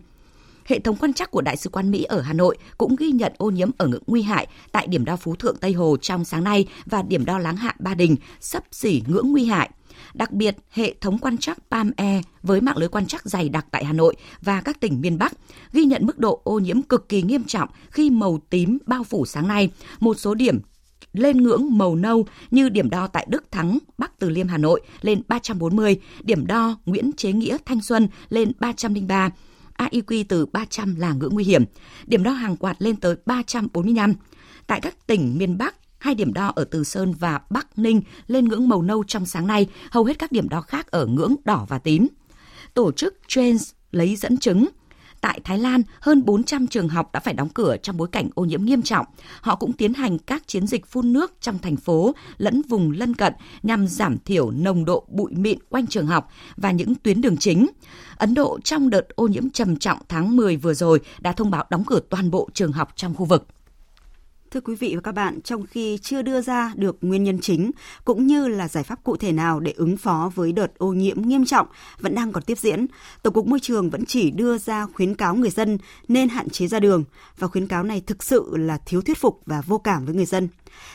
Hệ 0.65 0.79
thống 0.79 0.95
quan 0.95 1.13
trắc 1.13 1.31
của 1.31 1.41
Đại 1.41 1.57
sứ 1.57 1.69
quán 1.69 1.91
Mỹ 1.91 2.03
ở 2.03 2.21
Hà 2.21 2.33
Nội 2.33 2.57
cũng 2.77 2.95
ghi 2.95 3.11
nhận 3.11 3.33
ô 3.37 3.49
nhiễm 3.49 3.69
ở 3.77 3.87
ngưỡng 3.87 4.03
nguy 4.07 4.21
hại 4.21 4.47
tại 4.71 4.87
điểm 4.87 5.05
đo 5.05 5.15
Phú 5.15 5.35
Thượng 5.35 5.57
Tây 5.57 5.73
Hồ 5.73 5.97
trong 6.01 6.25
sáng 6.25 6.43
nay 6.43 6.65
và 6.85 7.01
điểm 7.01 7.25
đo 7.25 7.37
Láng 7.37 7.57
Hạ 7.57 7.75
Ba 7.79 7.93
Đình 7.93 8.15
sấp 8.39 8.63
xỉ 8.71 9.03
ngưỡng 9.07 9.31
nguy 9.31 9.45
hại. 9.45 9.69
Đặc 10.13 10.31
biệt, 10.31 10.57
hệ 10.69 10.93
thống 11.01 11.17
quan 11.17 11.37
trắc 11.37 11.57
PAM-E 11.69 12.21
với 12.43 12.61
mạng 12.61 12.77
lưới 12.77 12.89
quan 12.89 13.05
trắc 13.05 13.25
dày 13.25 13.49
đặc 13.49 13.65
tại 13.71 13.85
Hà 13.85 13.93
Nội 13.93 14.15
và 14.41 14.61
các 14.61 14.79
tỉnh 14.79 15.01
miền 15.01 15.17
Bắc 15.17 15.33
ghi 15.73 15.85
nhận 15.85 16.05
mức 16.05 16.19
độ 16.19 16.41
ô 16.43 16.59
nhiễm 16.59 16.81
cực 16.81 17.09
kỳ 17.09 17.21
nghiêm 17.21 17.43
trọng 17.43 17.69
khi 17.91 18.09
màu 18.09 18.39
tím 18.49 18.77
bao 18.85 19.03
phủ 19.03 19.25
sáng 19.25 19.47
nay. 19.47 19.69
Một 19.99 20.19
số 20.19 20.33
điểm 20.33 20.59
lên 21.13 21.37
ngưỡng 21.37 21.77
màu 21.77 21.95
nâu 21.95 22.25
như 22.51 22.69
điểm 22.69 22.89
đo 22.89 23.07
tại 23.07 23.25
Đức 23.29 23.51
Thắng, 23.51 23.77
Bắc 23.97 24.19
Từ 24.19 24.29
Liêm, 24.29 24.47
Hà 24.47 24.57
Nội 24.57 24.81
lên 25.01 25.21
340, 25.27 25.99
điểm 26.21 26.47
đo 26.47 26.77
Nguyễn 26.85 27.11
Chế 27.17 27.31
Nghĩa, 27.31 27.57
Thanh 27.65 27.81
Xuân 27.81 28.07
lên 28.29 28.51
303, 28.59 29.29
AIQ 29.77 30.23
từ 30.29 30.45
300 30.45 30.95
là 30.95 31.13
ngưỡng 31.13 31.33
nguy 31.33 31.43
hiểm, 31.43 31.63
điểm 32.05 32.23
đo 32.23 32.31
hàng 32.31 32.57
quạt 32.57 32.75
lên 32.79 32.95
tới 32.95 33.15
345. 33.25 34.13
Tại 34.67 34.81
các 34.81 35.07
tỉnh 35.07 35.37
miền 35.37 35.57
Bắc, 35.57 35.75
Hai 35.99 36.15
điểm 36.15 36.33
đo 36.33 36.51
ở 36.55 36.63
Từ 36.63 36.83
Sơn 36.83 37.13
và 37.19 37.39
Bắc 37.49 37.79
Ninh 37.79 38.01
lên 38.27 38.45
ngưỡng 38.45 38.69
màu 38.69 38.81
nâu 38.81 39.03
trong 39.03 39.25
sáng 39.25 39.47
nay, 39.47 39.67
hầu 39.91 40.03
hết 40.03 40.19
các 40.19 40.31
điểm 40.31 40.49
đo 40.49 40.61
khác 40.61 40.91
ở 40.91 41.05
ngưỡng 41.05 41.35
đỏ 41.45 41.65
và 41.69 41.79
tím. 41.79 42.07
Tổ 42.73 42.91
chức 42.91 43.15
Trends 43.27 43.71
lấy 43.91 44.15
dẫn 44.15 44.37
chứng 44.37 44.65
Tại 45.21 45.39
Thái 45.43 45.59
Lan, 45.59 45.81
hơn 45.99 46.25
400 46.25 46.67
trường 46.67 46.89
học 46.89 47.11
đã 47.13 47.19
phải 47.19 47.33
đóng 47.33 47.49
cửa 47.49 47.77
trong 47.83 47.97
bối 47.97 48.07
cảnh 48.11 48.29
ô 48.35 48.45
nhiễm 48.45 48.63
nghiêm 48.63 48.81
trọng. 48.81 49.05
Họ 49.41 49.55
cũng 49.55 49.73
tiến 49.73 49.93
hành 49.93 50.17
các 50.19 50.47
chiến 50.47 50.67
dịch 50.67 50.85
phun 50.85 51.13
nước 51.13 51.33
trong 51.41 51.59
thành 51.59 51.75
phố 51.75 52.15
lẫn 52.37 52.61
vùng 52.69 52.91
lân 52.91 53.13
cận 53.13 53.33
nhằm 53.63 53.87
giảm 53.87 54.17
thiểu 54.17 54.51
nồng 54.51 54.85
độ 54.85 55.05
bụi 55.07 55.31
mịn 55.31 55.59
quanh 55.69 55.87
trường 55.87 56.07
học 56.07 56.31
và 56.57 56.71
những 56.71 56.95
tuyến 56.95 57.21
đường 57.21 57.37
chính. 57.37 57.67
Ấn 58.17 58.33
Độ 58.33 58.59
trong 58.63 58.89
đợt 58.89 59.07
ô 59.15 59.27
nhiễm 59.27 59.49
trầm 59.49 59.75
trọng 59.75 59.97
tháng 60.09 60.35
10 60.35 60.57
vừa 60.57 60.73
rồi 60.73 60.99
đã 61.19 61.31
thông 61.31 61.51
báo 61.51 61.65
đóng 61.69 61.83
cửa 61.87 61.99
toàn 62.09 62.31
bộ 62.31 62.49
trường 62.53 62.71
học 62.71 62.93
trong 62.95 63.15
khu 63.15 63.25
vực. 63.25 63.47
Thưa 64.51 64.61
quý 64.61 64.75
vị 64.75 64.95
và 64.95 65.01
các 65.01 65.11
bạn, 65.11 65.41
trong 65.41 65.65
khi 65.65 65.97
chưa 66.01 66.21
đưa 66.21 66.41
ra 66.41 66.73
được 66.75 66.97
nguyên 67.01 67.23
nhân 67.23 67.39
chính 67.41 67.71
cũng 68.05 68.27
như 68.27 68.47
là 68.47 68.67
giải 68.67 68.83
pháp 68.83 69.03
cụ 69.03 69.17
thể 69.17 69.31
nào 69.31 69.59
để 69.59 69.73
ứng 69.77 69.97
phó 69.97 70.31
với 70.35 70.51
đợt 70.51 70.77
ô 70.77 70.93
nhiễm 70.93 71.21
nghiêm 71.21 71.45
trọng 71.45 71.67
vẫn 71.99 72.15
đang 72.15 72.31
còn 72.31 72.43
tiếp 72.43 72.57
diễn, 72.57 72.85
Tổng 73.23 73.33
cục 73.33 73.47
Môi 73.47 73.59
trường 73.59 73.89
vẫn 73.89 74.05
chỉ 74.05 74.31
đưa 74.31 74.57
ra 74.57 74.85
khuyến 74.85 75.15
cáo 75.15 75.35
người 75.35 75.49
dân 75.49 75.77
nên 76.07 76.29
hạn 76.29 76.49
chế 76.49 76.67
ra 76.67 76.79
đường 76.79 77.03
và 77.37 77.47
khuyến 77.47 77.67
cáo 77.67 77.83
này 77.83 78.01
thực 78.07 78.23
sự 78.23 78.57
là 78.57 78.77
thiếu 78.85 79.01
thuyết 79.01 79.17
phục 79.17 79.41
và 79.45 79.61
vô 79.61 79.77
cảm 79.77 80.05
với 80.05 80.15
người 80.15 80.25
dân. 80.25 80.47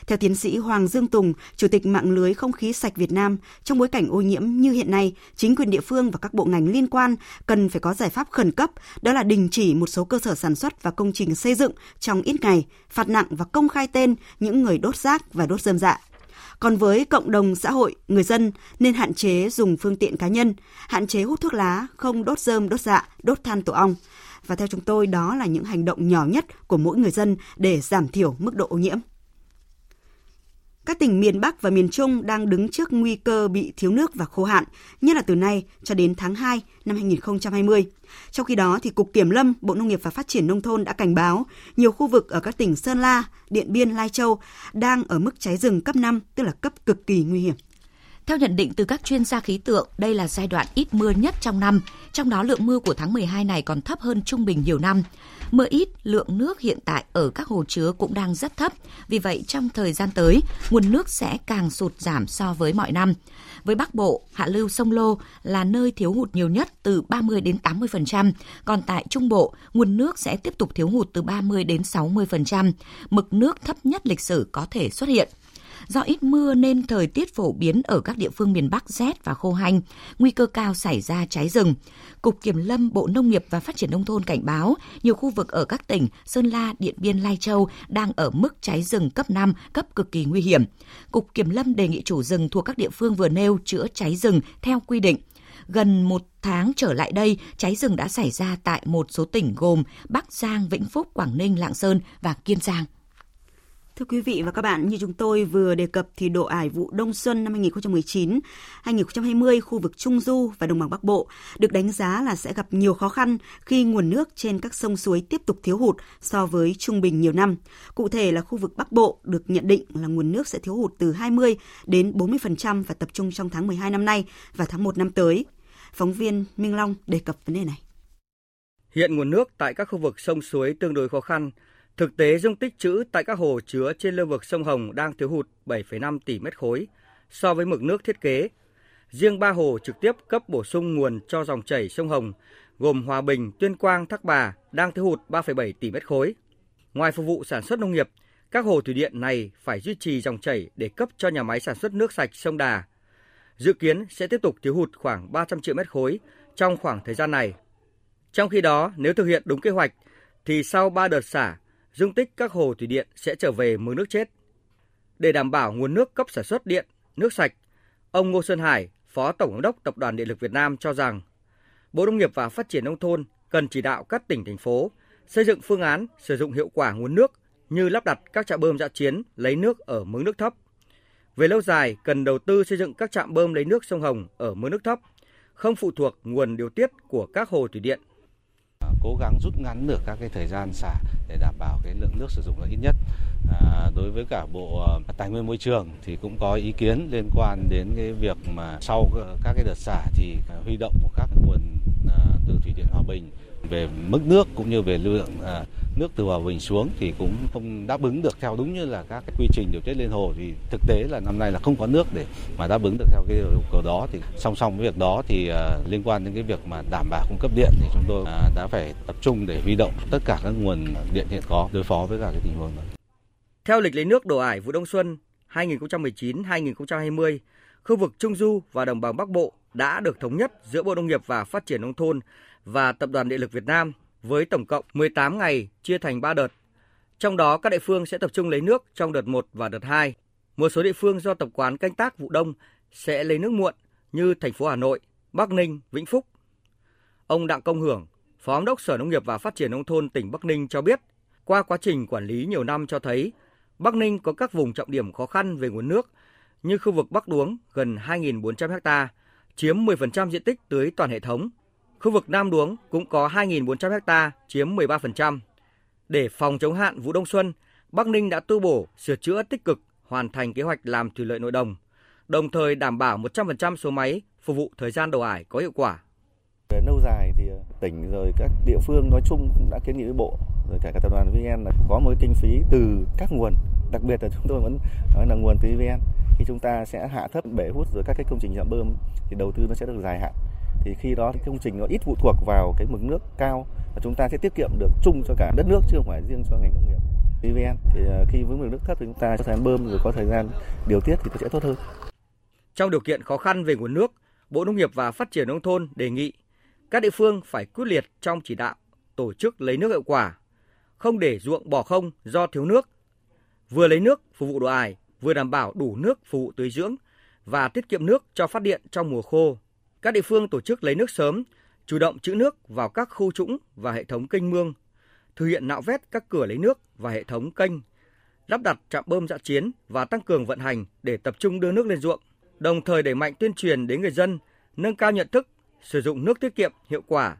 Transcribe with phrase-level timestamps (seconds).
[0.07, 3.37] Theo tiến sĩ Hoàng Dương Tùng, Chủ tịch mạng lưới không khí sạch Việt Nam,
[3.65, 6.45] trong bối cảnh ô nhiễm như hiện nay, chính quyền địa phương và các bộ
[6.45, 8.71] ngành liên quan cần phải có giải pháp khẩn cấp,
[9.03, 11.73] đó là đình chỉ một số cơ sở sản xuất và công trình xây dựng
[11.99, 15.61] trong ít ngày, phạt nặng và công khai tên những người đốt rác và đốt
[15.61, 16.01] dơm dạ.
[16.61, 20.29] Còn với cộng đồng xã hội, người dân nên hạn chế dùng phương tiện cá
[20.29, 20.55] nhân,
[20.89, 23.95] hạn chế hút thuốc lá, không đốt dơm, đốt dạ, đốt than tổ ong.
[24.47, 27.37] Và theo chúng tôi, đó là những hành động nhỏ nhất của mỗi người dân
[27.57, 28.99] để giảm thiểu mức độ ô nhiễm.
[30.87, 34.15] Các tỉnh miền Bắc và miền Trung đang đứng trước nguy cơ bị thiếu nước
[34.15, 34.65] và khô hạn,
[35.01, 37.87] nhất là từ nay cho đến tháng 2 năm 2020.
[38.31, 40.85] Trong khi đó, thì Cục Kiểm lâm, Bộ Nông nghiệp và Phát triển Nông thôn
[40.85, 44.39] đã cảnh báo nhiều khu vực ở các tỉnh Sơn La, Điện Biên, Lai Châu
[44.73, 47.55] đang ở mức cháy rừng cấp 5, tức là cấp cực kỳ nguy hiểm.
[48.27, 51.11] Theo nhận định từ các chuyên gia khí tượng, đây là giai đoạn ít mưa
[51.11, 51.81] nhất trong năm,
[52.15, 55.03] trong đó lượng mưa của tháng 12 này còn thấp hơn trung bình nhiều năm.
[55.51, 58.73] Mưa ít, lượng nước hiện tại ở các hồ chứa cũng đang rất thấp,
[59.09, 62.93] vì vậy trong thời gian tới, nguồn nước sẽ càng sụt giảm so với mọi
[62.93, 63.15] năm.
[63.65, 67.41] Với Bắc Bộ, hạ lưu sông Lô là nơi thiếu hụt nhiều nhất từ 30
[67.41, 68.33] đến 80%,
[68.65, 72.73] còn tại Trung Bộ, nguồn nước sẽ tiếp tục thiếu hụt từ 30 đến 60%,
[73.11, 75.29] mực nước thấp nhất lịch sử có thể xuất hiện.
[75.89, 79.25] Do ít mưa nên thời tiết phổ biến ở các địa phương miền Bắc rét
[79.25, 79.81] và khô hanh,
[80.19, 81.75] nguy cơ cao xảy ra cháy rừng.
[82.23, 85.31] Cục Kiểm lâm Bộ Nông nghiệp và Phát triển Nông thôn cảnh báo nhiều khu
[85.31, 89.11] vực ở các tỉnh Sơn La, Điện Biên, Lai Châu đang ở mức cháy rừng
[89.11, 90.65] cấp 5, cấp cực kỳ nguy hiểm.
[91.11, 94.17] Cục Kiểm lâm đề nghị chủ rừng thuộc các địa phương vừa nêu chữa cháy
[94.17, 95.17] rừng theo quy định
[95.69, 99.55] gần một tháng trở lại đây, cháy rừng đã xảy ra tại một số tỉnh
[99.57, 102.85] gồm Bắc Giang, Vĩnh Phúc, Quảng Ninh, Lạng Sơn và Kiên Giang.
[103.97, 106.69] Thưa quý vị và các bạn, như chúng tôi vừa đề cập thì độ ải
[106.69, 107.55] vụ đông xuân năm
[108.85, 111.29] 2019-2020 khu vực Trung Du và Đồng bằng Bắc Bộ
[111.59, 114.97] được đánh giá là sẽ gặp nhiều khó khăn khi nguồn nước trên các sông
[114.97, 117.57] suối tiếp tục thiếu hụt so với trung bình nhiều năm.
[117.95, 120.75] Cụ thể là khu vực Bắc Bộ được nhận định là nguồn nước sẽ thiếu
[120.75, 124.25] hụt từ 20 đến 40% và tập trung trong tháng 12 năm nay
[124.57, 125.45] và tháng 1 năm tới.
[125.93, 127.83] Phóng viên Minh Long đề cập vấn đề này.
[128.95, 131.51] Hiện nguồn nước tại các khu vực sông suối tương đối khó khăn,
[131.97, 135.17] Thực tế dung tích trữ tại các hồ chứa trên lưu vực sông Hồng đang
[135.17, 136.87] thiếu hụt 7,5 tỷ mét khối
[137.31, 138.49] so với mực nước thiết kế.
[139.11, 142.33] Riêng ba hồ trực tiếp cấp bổ sung nguồn cho dòng chảy sông Hồng
[142.79, 146.35] gồm Hòa Bình, Tuyên Quang, Thác Bà đang thiếu hụt 3,7 tỷ mét khối.
[146.95, 148.09] Ngoài phục vụ sản xuất nông nghiệp,
[148.51, 151.61] các hồ thủy điện này phải duy trì dòng chảy để cấp cho nhà máy
[151.61, 152.83] sản xuất nước sạch sông Đà.
[153.57, 156.19] Dự kiến sẽ tiếp tục thiếu hụt khoảng 300 triệu mét khối
[156.55, 157.55] trong khoảng thời gian này.
[158.33, 159.93] Trong khi đó, nếu thực hiện đúng kế hoạch,
[160.45, 161.57] thì sau 3 đợt xả,
[161.95, 164.31] dung tích các hồ thủy điện sẽ trở về mực nước chết.
[165.19, 167.55] Để đảm bảo nguồn nước cấp sản xuất điện, nước sạch,
[168.11, 170.95] ông Ngô Xuân Hải, Phó Tổng giám đốc Tập đoàn Điện lực Việt Nam cho
[170.95, 171.21] rằng
[171.93, 174.91] Bộ Nông nghiệp và Phát triển nông thôn cần chỉ đạo các tỉnh thành phố
[175.27, 177.33] xây dựng phương án sử dụng hiệu quả nguồn nước
[177.71, 180.55] như lắp đặt các trạm bơm dã chiến lấy nước ở mực nước thấp.
[181.37, 184.29] Về lâu dài, cần đầu tư xây dựng các trạm bơm lấy nước sông Hồng
[184.37, 185.01] ở mực nước thấp,
[185.55, 188.01] không phụ thuộc nguồn điều tiết của các hồ thủy điện
[189.05, 190.95] cố gắng rút ngắn được các cái thời gian xả
[191.29, 192.97] để đảm bảo cái lượng nước sử dụng là ít nhất.
[193.51, 197.09] À, đối với cả bộ à, tài nguyên môi trường thì cũng có ý kiến
[197.11, 199.11] liên quan đến cái việc mà sau
[199.43, 201.61] các cái đợt xả thì à, huy động một các nguồn
[202.09, 203.31] à, từ thủy điện Hòa Bình
[203.71, 205.65] về mức nước cũng như về lưu lượng à,
[205.97, 209.03] nước từ Hòa Bình xuống thì cũng không đáp ứng được theo đúng như là
[209.09, 211.59] các cái quy trình điều tiết liên hồ thì thực tế là năm nay là
[211.59, 212.27] không có nước để
[212.59, 215.23] mà đáp ứng được theo cái yêu cầu đó thì song song với việc đó
[215.27, 218.05] thì uh, liên quan đến cái việc mà đảm bảo cung cấp điện thì chúng
[218.09, 221.43] tôi uh, đã phải tập trung để huy động tất cả các nguồn điện hiện
[221.49, 222.83] có đối phó với cả cái tình huống đó.
[223.65, 225.17] Theo lịch lấy nước đổ ải vụ đông xuân
[225.53, 227.39] 2019-2020,
[227.85, 230.95] khu vực Trung Du và Đồng bằng Bắc Bộ đã được thống nhất giữa Bộ
[230.95, 232.21] Nông nghiệp và Phát triển Nông thôn
[232.65, 236.35] và Tập đoàn Điện lực Việt Nam với tổng cộng 18 ngày chia thành 3
[236.35, 236.49] đợt.
[237.19, 239.85] Trong đó các địa phương sẽ tập trung lấy nước trong đợt 1 và đợt
[239.85, 240.15] 2.
[240.57, 242.53] Một số địa phương do tập quán canh tác vụ đông
[242.93, 243.75] sẽ lấy nước muộn
[244.13, 245.01] như thành phố Hà Nội,
[245.33, 246.27] Bắc Ninh, Vĩnh Phúc.
[247.27, 248.07] Ông Đặng Công Hưởng,
[248.39, 250.83] Phó Giám đốc Sở Nông nghiệp và Phát triển Nông thôn tỉnh Bắc Ninh cho
[250.83, 251.01] biết,
[251.45, 253.33] qua quá trình quản lý nhiều năm cho thấy,
[253.79, 256.11] Bắc Ninh có các vùng trọng điểm khó khăn về nguồn nước
[256.63, 259.09] như khu vực Bắc Đuống gần 2.400 ha,
[259.57, 261.49] chiếm 10% diện tích tưới toàn hệ thống
[262.05, 265.39] Khu vực Nam Đuống cũng có 2.400 ha, chiếm 13%.
[266.09, 267.53] Để phòng chống hạn vụ đông xuân,
[267.93, 271.27] Bắc Ninh đã tu bổ, sửa chữa tích cực, hoàn thành kế hoạch làm thủy
[271.27, 271.77] lợi nội đồng,
[272.29, 275.73] đồng thời đảm bảo 100% số máy phục vụ thời gian đầu ải có hiệu
[275.75, 275.99] quả.
[276.69, 279.97] Về lâu dài thì ờ, tỉnh rồi các địa phương nói chung cũng đã kiến
[279.97, 280.39] nghị với bộ
[280.71, 283.55] rồi cả, các tập đoàn VN là có một kinh phí từ các nguồn,
[283.93, 284.79] đặc biệt là chúng tôi vẫn
[285.15, 286.01] nói là nguồn từ VN
[286.39, 288.97] khi chúng ta sẽ hạ thấp bể hút rồi các cái công trình trạm bơm
[289.29, 290.33] thì đầu tư nó sẽ được dài hạn
[290.81, 293.67] thì khi đó thì công trình nó ít phụ thuộc vào cái mực nước cao
[293.95, 296.23] và chúng ta sẽ tiết kiệm được chung cho cả đất nước chứ không phải
[296.29, 296.99] riêng cho ngành nông nghiệp.
[297.43, 299.87] EVN thì ờ, khi với mực nước thấp thì chúng ta có thời gian bơm
[299.87, 300.49] rồi có thời gian
[300.89, 301.77] điều tiết thì nó sẽ tốt hơn.
[302.75, 304.13] Trong điều kiện khó khăn về nguồn nước,
[304.51, 306.33] Bộ Nông nghiệp và Phát triển nông thôn đề nghị
[306.91, 308.75] các địa phương phải quyết liệt trong chỉ đạo
[309.17, 310.39] tổ chức lấy nước hiệu quả,
[310.97, 312.89] không để ruộng bỏ không do thiếu nước.
[313.71, 316.71] Vừa lấy nước phục vụ đồ ải, vừa đảm bảo đủ nước phục vụ tưới
[316.71, 316.95] dưỡng
[317.45, 319.59] và tiết kiệm nước cho phát điện trong mùa khô
[320.05, 321.45] các địa phương tổ chức lấy nước sớm,
[321.87, 324.73] chủ động trữ nước vào các khu trũng và hệ thống kênh mương,
[325.37, 327.73] thực hiện nạo vét các cửa lấy nước và hệ thống kênh,
[328.47, 331.73] lắp đặt trạm bơm dã chiến và tăng cường vận hành để tập trung đưa
[331.73, 332.21] nước lên ruộng,
[332.59, 334.39] đồng thời đẩy mạnh tuyên truyền đến người dân
[334.77, 335.49] nâng cao nhận thức,
[335.83, 337.37] sử dụng nước tiết kiệm hiệu quả,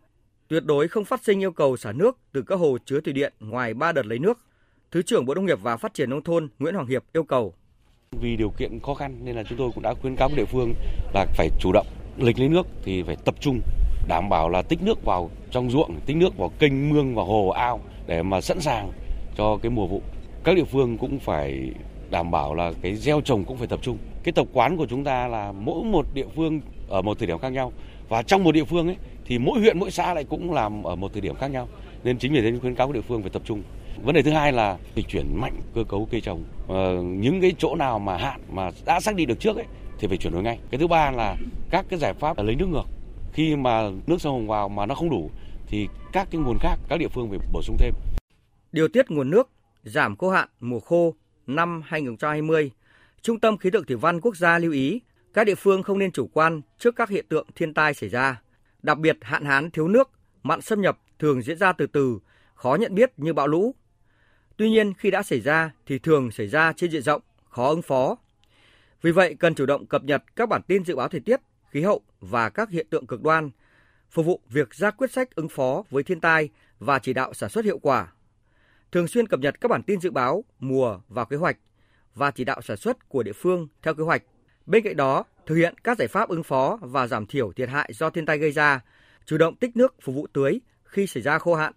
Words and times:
tuyệt 0.49 0.65
đối 0.65 0.89
không 0.89 1.05
phát 1.05 1.25
sinh 1.25 1.43
yêu 1.43 1.53
cầu 1.53 1.77
xả 1.77 1.93
nước 1.93 2.19
từ 2.33 2.43
các 2.43 2.57
hồ 2.57 2.79
chứa 2.85 3.01
thủy 3.01 3.13
điện 3.13 3.33
ngoài 3.41 3.75
3 3.75 3.93
đợt 3.93 4.07
lấy 4.07 4.19
nước. 4.19 4.39
Thứ 4.91 5.03
trưởng 5.03 5.27
Bộ 5.27 5.35
Nông 5.35 5.47
nghiệp 5.47 5.59
và 5.63 5.77
Phát 5.77 5.95
triển 5.95 6.11
nông 6.11 6.23
thôn 6.23 6.49
Nguyễn 6.59 6.75
Hoàng 6.75 6.87
Hiệp 6.87 7.05
yêu 7.13 7.25
cầu 7.25 7.55
vì 8.19 8.37
điều 8.37 8.51
kiện 8.51 8.81
khó 8.81 8.95
khăn 8.95 9.19
nên 9.25 9.37
là 9.37 9.43
chúng 9.49 9.59
tôi 9.59 9.71
cũng 9.75 9.83
đã 9.83 9.95
khuyến 9.95 10.17
cáo 10.17 10.29
địa 10.37 10.45
phương 10.45 10.75
là 11.15 11.27
phải 11.35 11.49
chủ 11.61 11.73
động 11.73 11.87
lịch 12.17 12.39
lấy 12.39 12.49
nước 12.49 12.67
thì 12.85 13.03
phải 13.03 13.17
tập 13.25 13.35
trung 13.41 13.61
đảm 14.09 14.29
bảo 14.29 14.49
là 14.49 14.63
tích 14.63 14.83
nước 14.83 15.05
vào 15.05 15.31
trong 15.51 15.71
ruộng, 15.71 16.01
tích 16.07 16.17
nước 16.17 16.37
vào 16.37 16.51
kênh, 16.59 16.91
mương 16.91 17.15
và 17.15 17.23
hồ 17.23 17.49
ao 17.49 17.81
để 18.07 18.23
mà 18.23 18.41
sẵn 18.41 18.61
sàng 18.61 18.93
cho 19.37 19.57
cái 19.57 19.71
mùa 19.71 19.87
vụ. 19.87 20.03
Các 20.45 20.57
địa 20.57 20.65
phương 20.65 20.99
cũng 20.99 21.19
phải 21.19 21.71
đảm 22.11 22.31
bảo 22.31 22.55
là 22.55 22.73
cái 22.83 22.95
gieo 22.95 23.21
trồng 23.21 23.45
cũng 23.45 23.57
phải 23.57 23.67
tập 23.67 23.81
trung. 23.83 23.99
Cái 24.23 24.33
tập 24.33 24.47
quán 24.53 24.77
của 24.77 24.87
chúng 24.87 25.05
ta 25.05 25.29
là 25.29 25.53
mỗi 25.53 25.85
một 25.85 26.07
địa 26.15 26.27
phương 26.37 26.61
ở 26.89 27.03
một 27.03 27.19
thời 27.19 27.27
điểm 27.27 27.39
khác 27.39 27.49
nhau 27.49 27.73
và 28.09 28.23
trong 28.23 28.45
một 28.45 28.53
địa 28.53 28.65
phương 28.65 28.87
ấy 28.87 28.97
thì 29.27 29.39
mỗi 29.39 29.61
huyện 29.61 29.79
mỗi 29.79 29.91
xã 29.91 30.15
lại 30.15 30.25
cũng 30.25 30.53
làm 30.53 30.83
ở 30.83 30.97
một 30.97 31.13
thời 31.13 31.21
điểm 31.21 31.35
khác 31.35 31.51
nhau. 31.51 31.69
Nên 32.05 32.19
chính 32.19 32.33
vì 32.33 32.41
thế 32.41 32.59
khuyến 32.61 32.75
cáo 32.75 32.87
các 32.87 32.95
địa 32.95 33.01
phương 33.01 33.23
phải 33.23 33.31
tập 33.31 33.43
trung. 33.45 33.63
Vấn 34.03 34.15
đề 34.15 34.23
thứ 34.23 34.31
hai 34.31 34.53
là 34.53 34.79
dịch 34.95 35.09
chuyển 35.09 35.41
mạnh 35.41 35.61
cơ 35.75 35.85
cấu 35.89 36.09
cây 36.11 36.21
trồng. 36.21 36.45
Ờ, 36.69 37.03
những 37.03 37.41
cái 37.41 37.53
chỗ 37.59 37.75
nào 37.75 37.99
mà 37.99 38.17
hạn 38.17 38.41
mà 38.53 38.71
đã 38.87 39.01
xác 39.01 39.15
định 39.15 39.29
được 39.29 39.41
trước 39.41 39.57
ấy 39.57 39.67
thì 39.99 40.09
phải 40.09 40.17
chuyển 40.17 40.33
đổi 40.33 40.43
ngay. 40.43 40.59
Cái 40.71 40.79
thứ 40.79 40.87
ba 40.87 41.11
là 41.11 41.37
các 41.71 41.87
cái 41.89 41.99
giải 41.99 42.15
pháp 42.15 42.39
là 42.39 42.45
lấy 42.45 42.55
nước 42.55 42.67
ngược. 42.67 42.85
Khi 43.33 43.57
mà 43.57 43.91
nước 44.07 44.21
sông 44.21 44.33
Hồng 44.33 44.47
vào 44.47 44.69
mà 44.69 44.87
nó 44.87 44.95
không 44.95 45.11
đủ 45.11 45.31
thì 45.67 45.89
các 46.13 46.29
cái 46.31 46.41
nguồn 46.41 46.59
khác 46.61 46.77
các 46.89 46.97
địa 46.97 47.09
phương 47.09 47.31
phải 47.31 47.39
bổ 47.53 47.63
sung 47.63 47.77
thêm. 47.79 47.95
Điều 48.73 48.89
tiết 48.89 49.11
nguồn 49.11 49.31
nước, 49.31 49.51
giảm 49.83 50.17
khô 50.17 50.31
hạn 50.31 50.49
mùa 50.61 50.81
khô 50.81 51.15
năm 51.47 51.83
2020, 51.87 52.71
Trung 53.23 53.41
tâm 53.41 53.59
Khí 53.59 53.71
tượng 53.71 53.85
Thủy 53.85 53.97
văn 53.97 54.21
Quốc 54.21 54.37
gia 54.37 54.59
lưu 54.59 54.73
ý 54.73 55.01
các 55.35 55.45
địa 55.45 55.55
phương 55.55 55.83
không 55.83 55.99
nên 55.99 56.13
chủ 56.13 56.31
quan 56.33 56.61
trước 56.79 56.97
các 56.97 57.09
hiện 57.09 57.27
tượng 57.29 57.47
thiên 57.55 57.75
tai 57.75 57.95
xảy 57.95 58.09
ra, 58.09 58.43
đặc 58.83 58.99
biệt 58.99 59.17
hạn 59.23 59.45
hán 59.45 59.71
thiếu 59.71 59.89
nước, 59.89 60.11
mặn 60.43 60.61
xâm 60.61 60.81
nhập 60.81 60.99
thường 61.19 61.43
diễn 61.43 61.59
ra 61.59 61.73
từ 61.73 61.87
từ, 61.87 62.19
khó 62.55 62.77
nhận 62.81 62.95
biết 62.95 63.13
như 63.17 63.33
bão 63.33 63.47
lũ. 63.47 63.75
Tuy 64.57 64.71
nhiên 64.71 64.95
khi 64.95 65.11
đã 65.11 65.23
xảy 65.23 65.41
ra 65.41 65.71
thì 65.87 65.99
thường 65.99 66.31
xảy 66.31 66.47
ra 66.47 66.73
trên 66.77 66.91
diện 66.91 67.03
rộng, 67.03 67.23
khó 67.51 67.69
ứng 67.69 67.83
phó. 67.83 68.17
Vì 69.03 69.11
vậy 69.11 69.37
cần 69.39 69.55
chủ 69.55 69.67
động 69.67 69.87
cập 69.87 70.05
nhật 70.05 70.23
các 70.37 70.49
bản 70.49 70.63
tin 70.63 70.85
dự 70.85 70.97
báo 70.97 71.09
thời 71.09 71.21
tiết, 71.21 71.41
khí 71.71 71.83
hậu 71.83 72.01
và 72.21 72.49
các 72.49 72.71
hiện 72.71 72.87
tượng 72.91 73.07
cực 73.07 73.23
đoan, 73.23 73.51
phục 74.11 74.27
vụ 74.27 74.41
việc 74.49 74.75
ra 74.75 74.91
quyết 74.91 75.13
sách 75.13 75.35
ứng 75.35 75.49
phó 75.49 75.83
với 75.91 76.03
thiên 76.03 76.21
tai 76.21 76.49
và 76.79 76.99
chỉ 76.99 77.13
đạo 77.13 77.35
sản 77.35 77.51
xuất 77.51 77.65
hiệu 77.65 77.79
quả. 77.79 78.13
Thường 78.93 79.09
xuyên 79.09 79.27
cập 79.27 79.41
nhật 79.41 79.61
các 79.61 79.69
bản 79.69 79.83
tin 79.83 80.01
dự 80.01 80.11
báo 80.11 80.45
mùa 80.61 81.01
và 81.09 81.25
kế 81.25 81.37
hoạch 81.37 81.57
và 82.15 82.31
chỉ 82.31 82.45
đạo 82.45 82.61
sản 82.63 82.77
xuất 82.77 83.09
của 83.09 83.23
địa 83.23 83.33
phương 83.33 83.69
theo 83.83 83.95
kế 83.95 84.05
hoạch. 84.05 84.23
Bên 84.67 84.85
cạnh 84.85 84.97
đó, 84.97 85.25
thực 85.47 85.55
hiện 85.55 85.75
các 85.85 85.99
giải 85.99 86.09
pháp 86.09 86.29
ứng 86.29 86.43
phó 86.43 86.79
và 86.81 87.07
giảm 87.07 87.27
thiểu 87.27 87.53
thiệt 87.53 87.69
hại 87.69 87.91
do 87.93 88.11
thiên 88.11 88.27
tai 88.27 88.39
gây 88.39 88.53
ra, 88.53 88.81
chủ 89.25 89.39
động 89.39 89.57
tích 89.57 89.77
nước 89.77 89.95
phục 90.03 90.15
vụ 90.15 90.27
tưới 90.33 90.61
khi 90.85 91.07
xảy 91.07 91.23
ra 91.23 91.39
khô 91.39 91.55
hạn. 91.55 91.73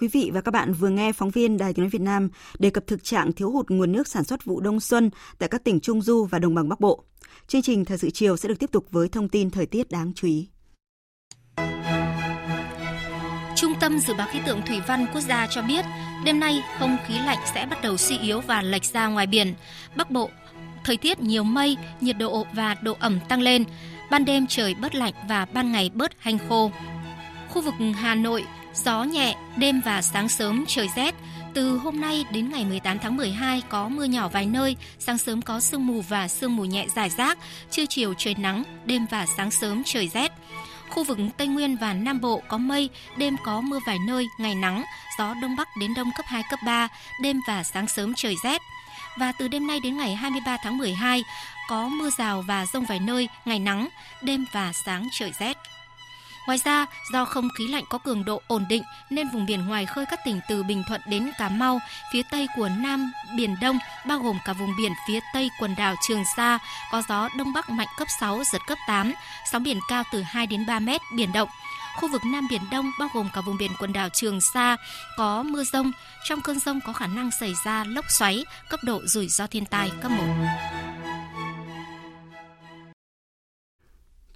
Quý 0.00 0.08
vị 0.08 0.30
và 0.34 0.40
các 0.40 0.50
bạn 0.50 0.72
vừa 0.72 0.88
nghe 0.88 1.12
phóng 1.12 1.30
viên 1.30 1.56
Đài 1.56 1.72
Tiếng 1.72 1.82
nói 1.82 1.90
Việt 1.90 2.00
Nam 2.00 2.28
đề 2.58 2.70
cập 2.70 2.86
thực 2.86 3.04
trạng 3.04 3.32
thiếu 3.32 3.50
hụt 3.50 3.70
nguồn 3.70 3.92
nước 3.92 4.08
sản 4.08 4.24
xuất 4.24 4.44
vụ 4.44 4.60
đông 4.60 4.80
xuân 4.80 5.10
tại 5.38 5.48
các 5.48 5.64
tỉnh 5.64 5.80
Trung 5.80 6.02
du 6.02 6.24
và 6.24 6.38
Đồng 6.38 6.54
bằng 6.54 6.68
Bắc 6.68 6.80
Bộ. 6.80 7.04
Chương 7.46 7.62
trình 7.62 7.84
Thời 7.84 7.98
sự 7.98 8.10
chiều 8.10 8.36
sẽ 8.36 8.48
được 8.48 8.58
tiếp 8.58 8.72
tục 8.72 8.86
với 8.90 9.08
thông 9.08 9.28
tin 9.28 9.50
thời 9.50 9.66
tiết 9.66 9.90
đáng 9.90 10.12
chú 10.14 10.26
ý. 10.26 10.48
Trung 13.56 13.72
tâm 13.80 13.98
Dự 13.98 14.14
báo 14.14 14.28
Khí 14.32 14.40
tượng 14.46 14.62
Thủy 14.66 14.80
văn 14.86 15.06
Quốc 15.12 15.20
gia 15.20 15.46
cho 15.46 15.62
biết, 15.62 15.84
đêm 16.24 16.40
nay 16.40 16.62
không 16.78 16.96
khí 17.06 17.14
lạnh 17.14 17.38
sẽ 17.54 17.66
bắt 17.70 17.82
đầu 17.82 17.96
suy 17.96 18.18
yếu 18.18 18.40
và 18.40 18.62
lệch 18.62 18.84
ra 18.84 19.06
ngoài 19.06 19.26
biển. 19.26 19.54
Bắc 19.96 20.10
Bộ, 20.10 20.30
thời 20.84 20.96
tiết 20.96 21.20
nhiều 21.20 21.42
mây, 21.42 21.76
nhiệt 22.00 22.18
độ 22.18 22.46
và 22.54 22.74
độ 22.82 22.96
ẩm 23.00 23.18
tăng 23.28 23.40
lên. 23.40 23.64
Ban 24.10 24.24
đêm 24.24 24.46
trời 24.46 24.74
bớt 24.74 24.94
lạnh 24.94 25.14
và 25.28 25.44
ban 25.44 25.72
ngày 25.72 25.90
bớt 25.94 26.12
hanh 26.18 26.38
khô. 26.48 26.70
Khu 27.48 27.62
vực 27.62 27.74
Hà 27.94 28.14
Nội, 28.14 28.44
gió 28.74 29.02
nhẹ, 29.02 29.36
đêm 29.56 29.80
và 29.84 30.02
sáng 30.02 30.28
sớm 30.28 30.64
trời 30.68 30.88
rét. 30.96 31.14
Từ 31.54 31.76
hôm 31.78 32.00
nay 32.00 32.24
đến 32.32 32.50
ngày 32.50 32.64
18 32.64 32.98
tháng 32.98 33.16
12 33.16 33.62
có 33.68 33.88
mưa 33.88 34.04
nhỏ 34.04 34.28
vài 34.28 34.46
nơi, 34.46 34.76
sáng 34.98 35.18
sớm 35.18 35.42
có 35.42 35.60
sương 35.60 35.86
mù 35.86 36.00
và 36.00 36.28
sương 36.28 36.56
mù 36.56 36.64
nhẹ 36.64 36.86
rải 36.94 37.10
rác, 37.10 37.38
trưa 37.70 37.86
chiều 37.88 38.14
trời 38.18 38.34
nắng, 38.34 38.62
đêm 38.84 39.06
và 39.10 39.26
sáng 39.36 39.50
sớm 39.50 39.82
trời 39.84 40.08
rét. 40.08 40.32
Khu 40.90 41.04
vực 41.04 41.18
Tây 41.36 41.46
Nguyên 41.46 41.76
và 41.76 41.92
Nam 41.92 42.20
Bộ 42.20 42.42
có 42.48 42.58
mây, 42.58 42.90
đêm 43.16 43.36
có 43.44 43.60
mưa 43.60 43.78
vài 43.86 43.98
nơi, 44.06 44.26
ngày 44.38 44.54
nắng, 44.54 44.84
gió 45.18 45.34
đông 45.42 45.56
bắc 45.56 45.68
đến 45.80 45.94
đông 45.94 46.10
cấp 46.16 46.26
2, 46.28 46.42
cấp 46.50 46.58
3, 46.66 46.88
đêm 47.22 47.40
và 47.48 47.62
sáng 47.62 47.88
sớm 47.88 48.14
trời 48.16 48.34
rét. 48.44 48.62
Và 49.18 49.32
từ 49.32 49.48
đêm 49.48 49.66
nay 49.66 49.80
đến 49.80 49.96
ngày 49.96 50.14
23 50.14 50.56
tháng 50.62 50.78
12 50.78 51.24
có 51.68 51.88
mưa 51.88 52.10
rào 52.18 52.42
và 52.42 52.66
rông 52.66 52.84
vài 52.84 53.00
nơi, 53.00 53.28
ngày 53.44 53.58
nắng, 53.58 53.88
đêm 54.22 54.44
và 54.52 54.72
sáng 54.72 55.08
trời 55.12 55.32
rét. 55.38 55.56
Ngoài 56.50 56.60
ra, 56.64 56.86
do 57.12 57.24
không 57.24 57.48
khí 57.58 57.68
lạnh 57.68 57.84
có 57.90 57.98
cường 57.98 58.24
độ 58.24 58.42
ổn 58.46 58.66
định 58.68 58.82
nên 59.10 59.28
vùng 59.28 59.46
biển 59.46 59.66
ngoài 59.66 59.86
khơi 59.86 60.04
các 60.10 60.20
tỉnh 60.24 60.40
từ 60.48 60.62
Bình 60.62 60.82
Thuận 60.88 61.00
đến 61.06 61.30
Cà 61.38 61.48
Mau, 61.48 61.80
phía 62.12 62.22
tây 62.30 62.46
của 62.56 62.68
Nam 62.68 63.12
Biển 63.36 63.56
Đông, 63.60 63.78
bao 64.06 64.18
gồm 64.18 64.38
cả 64.44 64.52
vùng 64.52 64.76
biển 64.78 64.92
phía 65.08 65.20
tây 65.34 65.50
quần 65.60 65.74
đảo 65.76 65.94
Trường 66.08 66.22
Sa, 66.36 66.58
có 66.92 67.02
gió 67.08 67.28
đông 67.38 67.52
bắc 67.52 67.70
mạnh 67.70 67.86
cấp 67.98 68.08
6, 68.20 68.42
giật 68.52 68.60
cấp 68.66 68.78
8, 68.86 69.12
sóng 69.52 69.62
biển 69.62 69.78
cao 69.88 70.02
từ 70.12 70.22
2 70.22 70.46
đến 70.46 70.66
3 70.66 70.78
mét, 70.78 71.00
biển 71.16 71.32
động. 71.32 71.48
Khu 71.96 72.08
vực 72.12 72.22
Nam 72.24 72.46
Biển 72.50 72.62
Đông 72.70 72.90
bao 72.98 73.08
gồm 73.14 73.28
cả 73.32 73.40
vùng 73.40 73.58
biển 73.58 73.70
quần 73.78 73.92
đảo 73.92 74.08
Trường 74.08 74.40
Sa 74.40 74.76
có 75.16 75.42
mưa 75.42 75.64
rông. 75.64 75.92
Trong 76.24 76.40
cơn 76.40 76.58
rông 76.58 76.80
có 76.80 76.92
khả 76.92 77.06
năng 77.06 77.30
xảy 77.40 77.52
ra 77.64 77.84
lốc 77.84 78.04
xoáy, 78.18 78.44
cấp 78.68 78.80
độ 78.84 79.00
rủi 79.04 79.28
ro 79.28 79.46
thiên 79.46 79.66
tai 79.66 79.90
cấp 80.02 80.10
1. 80.10 80.24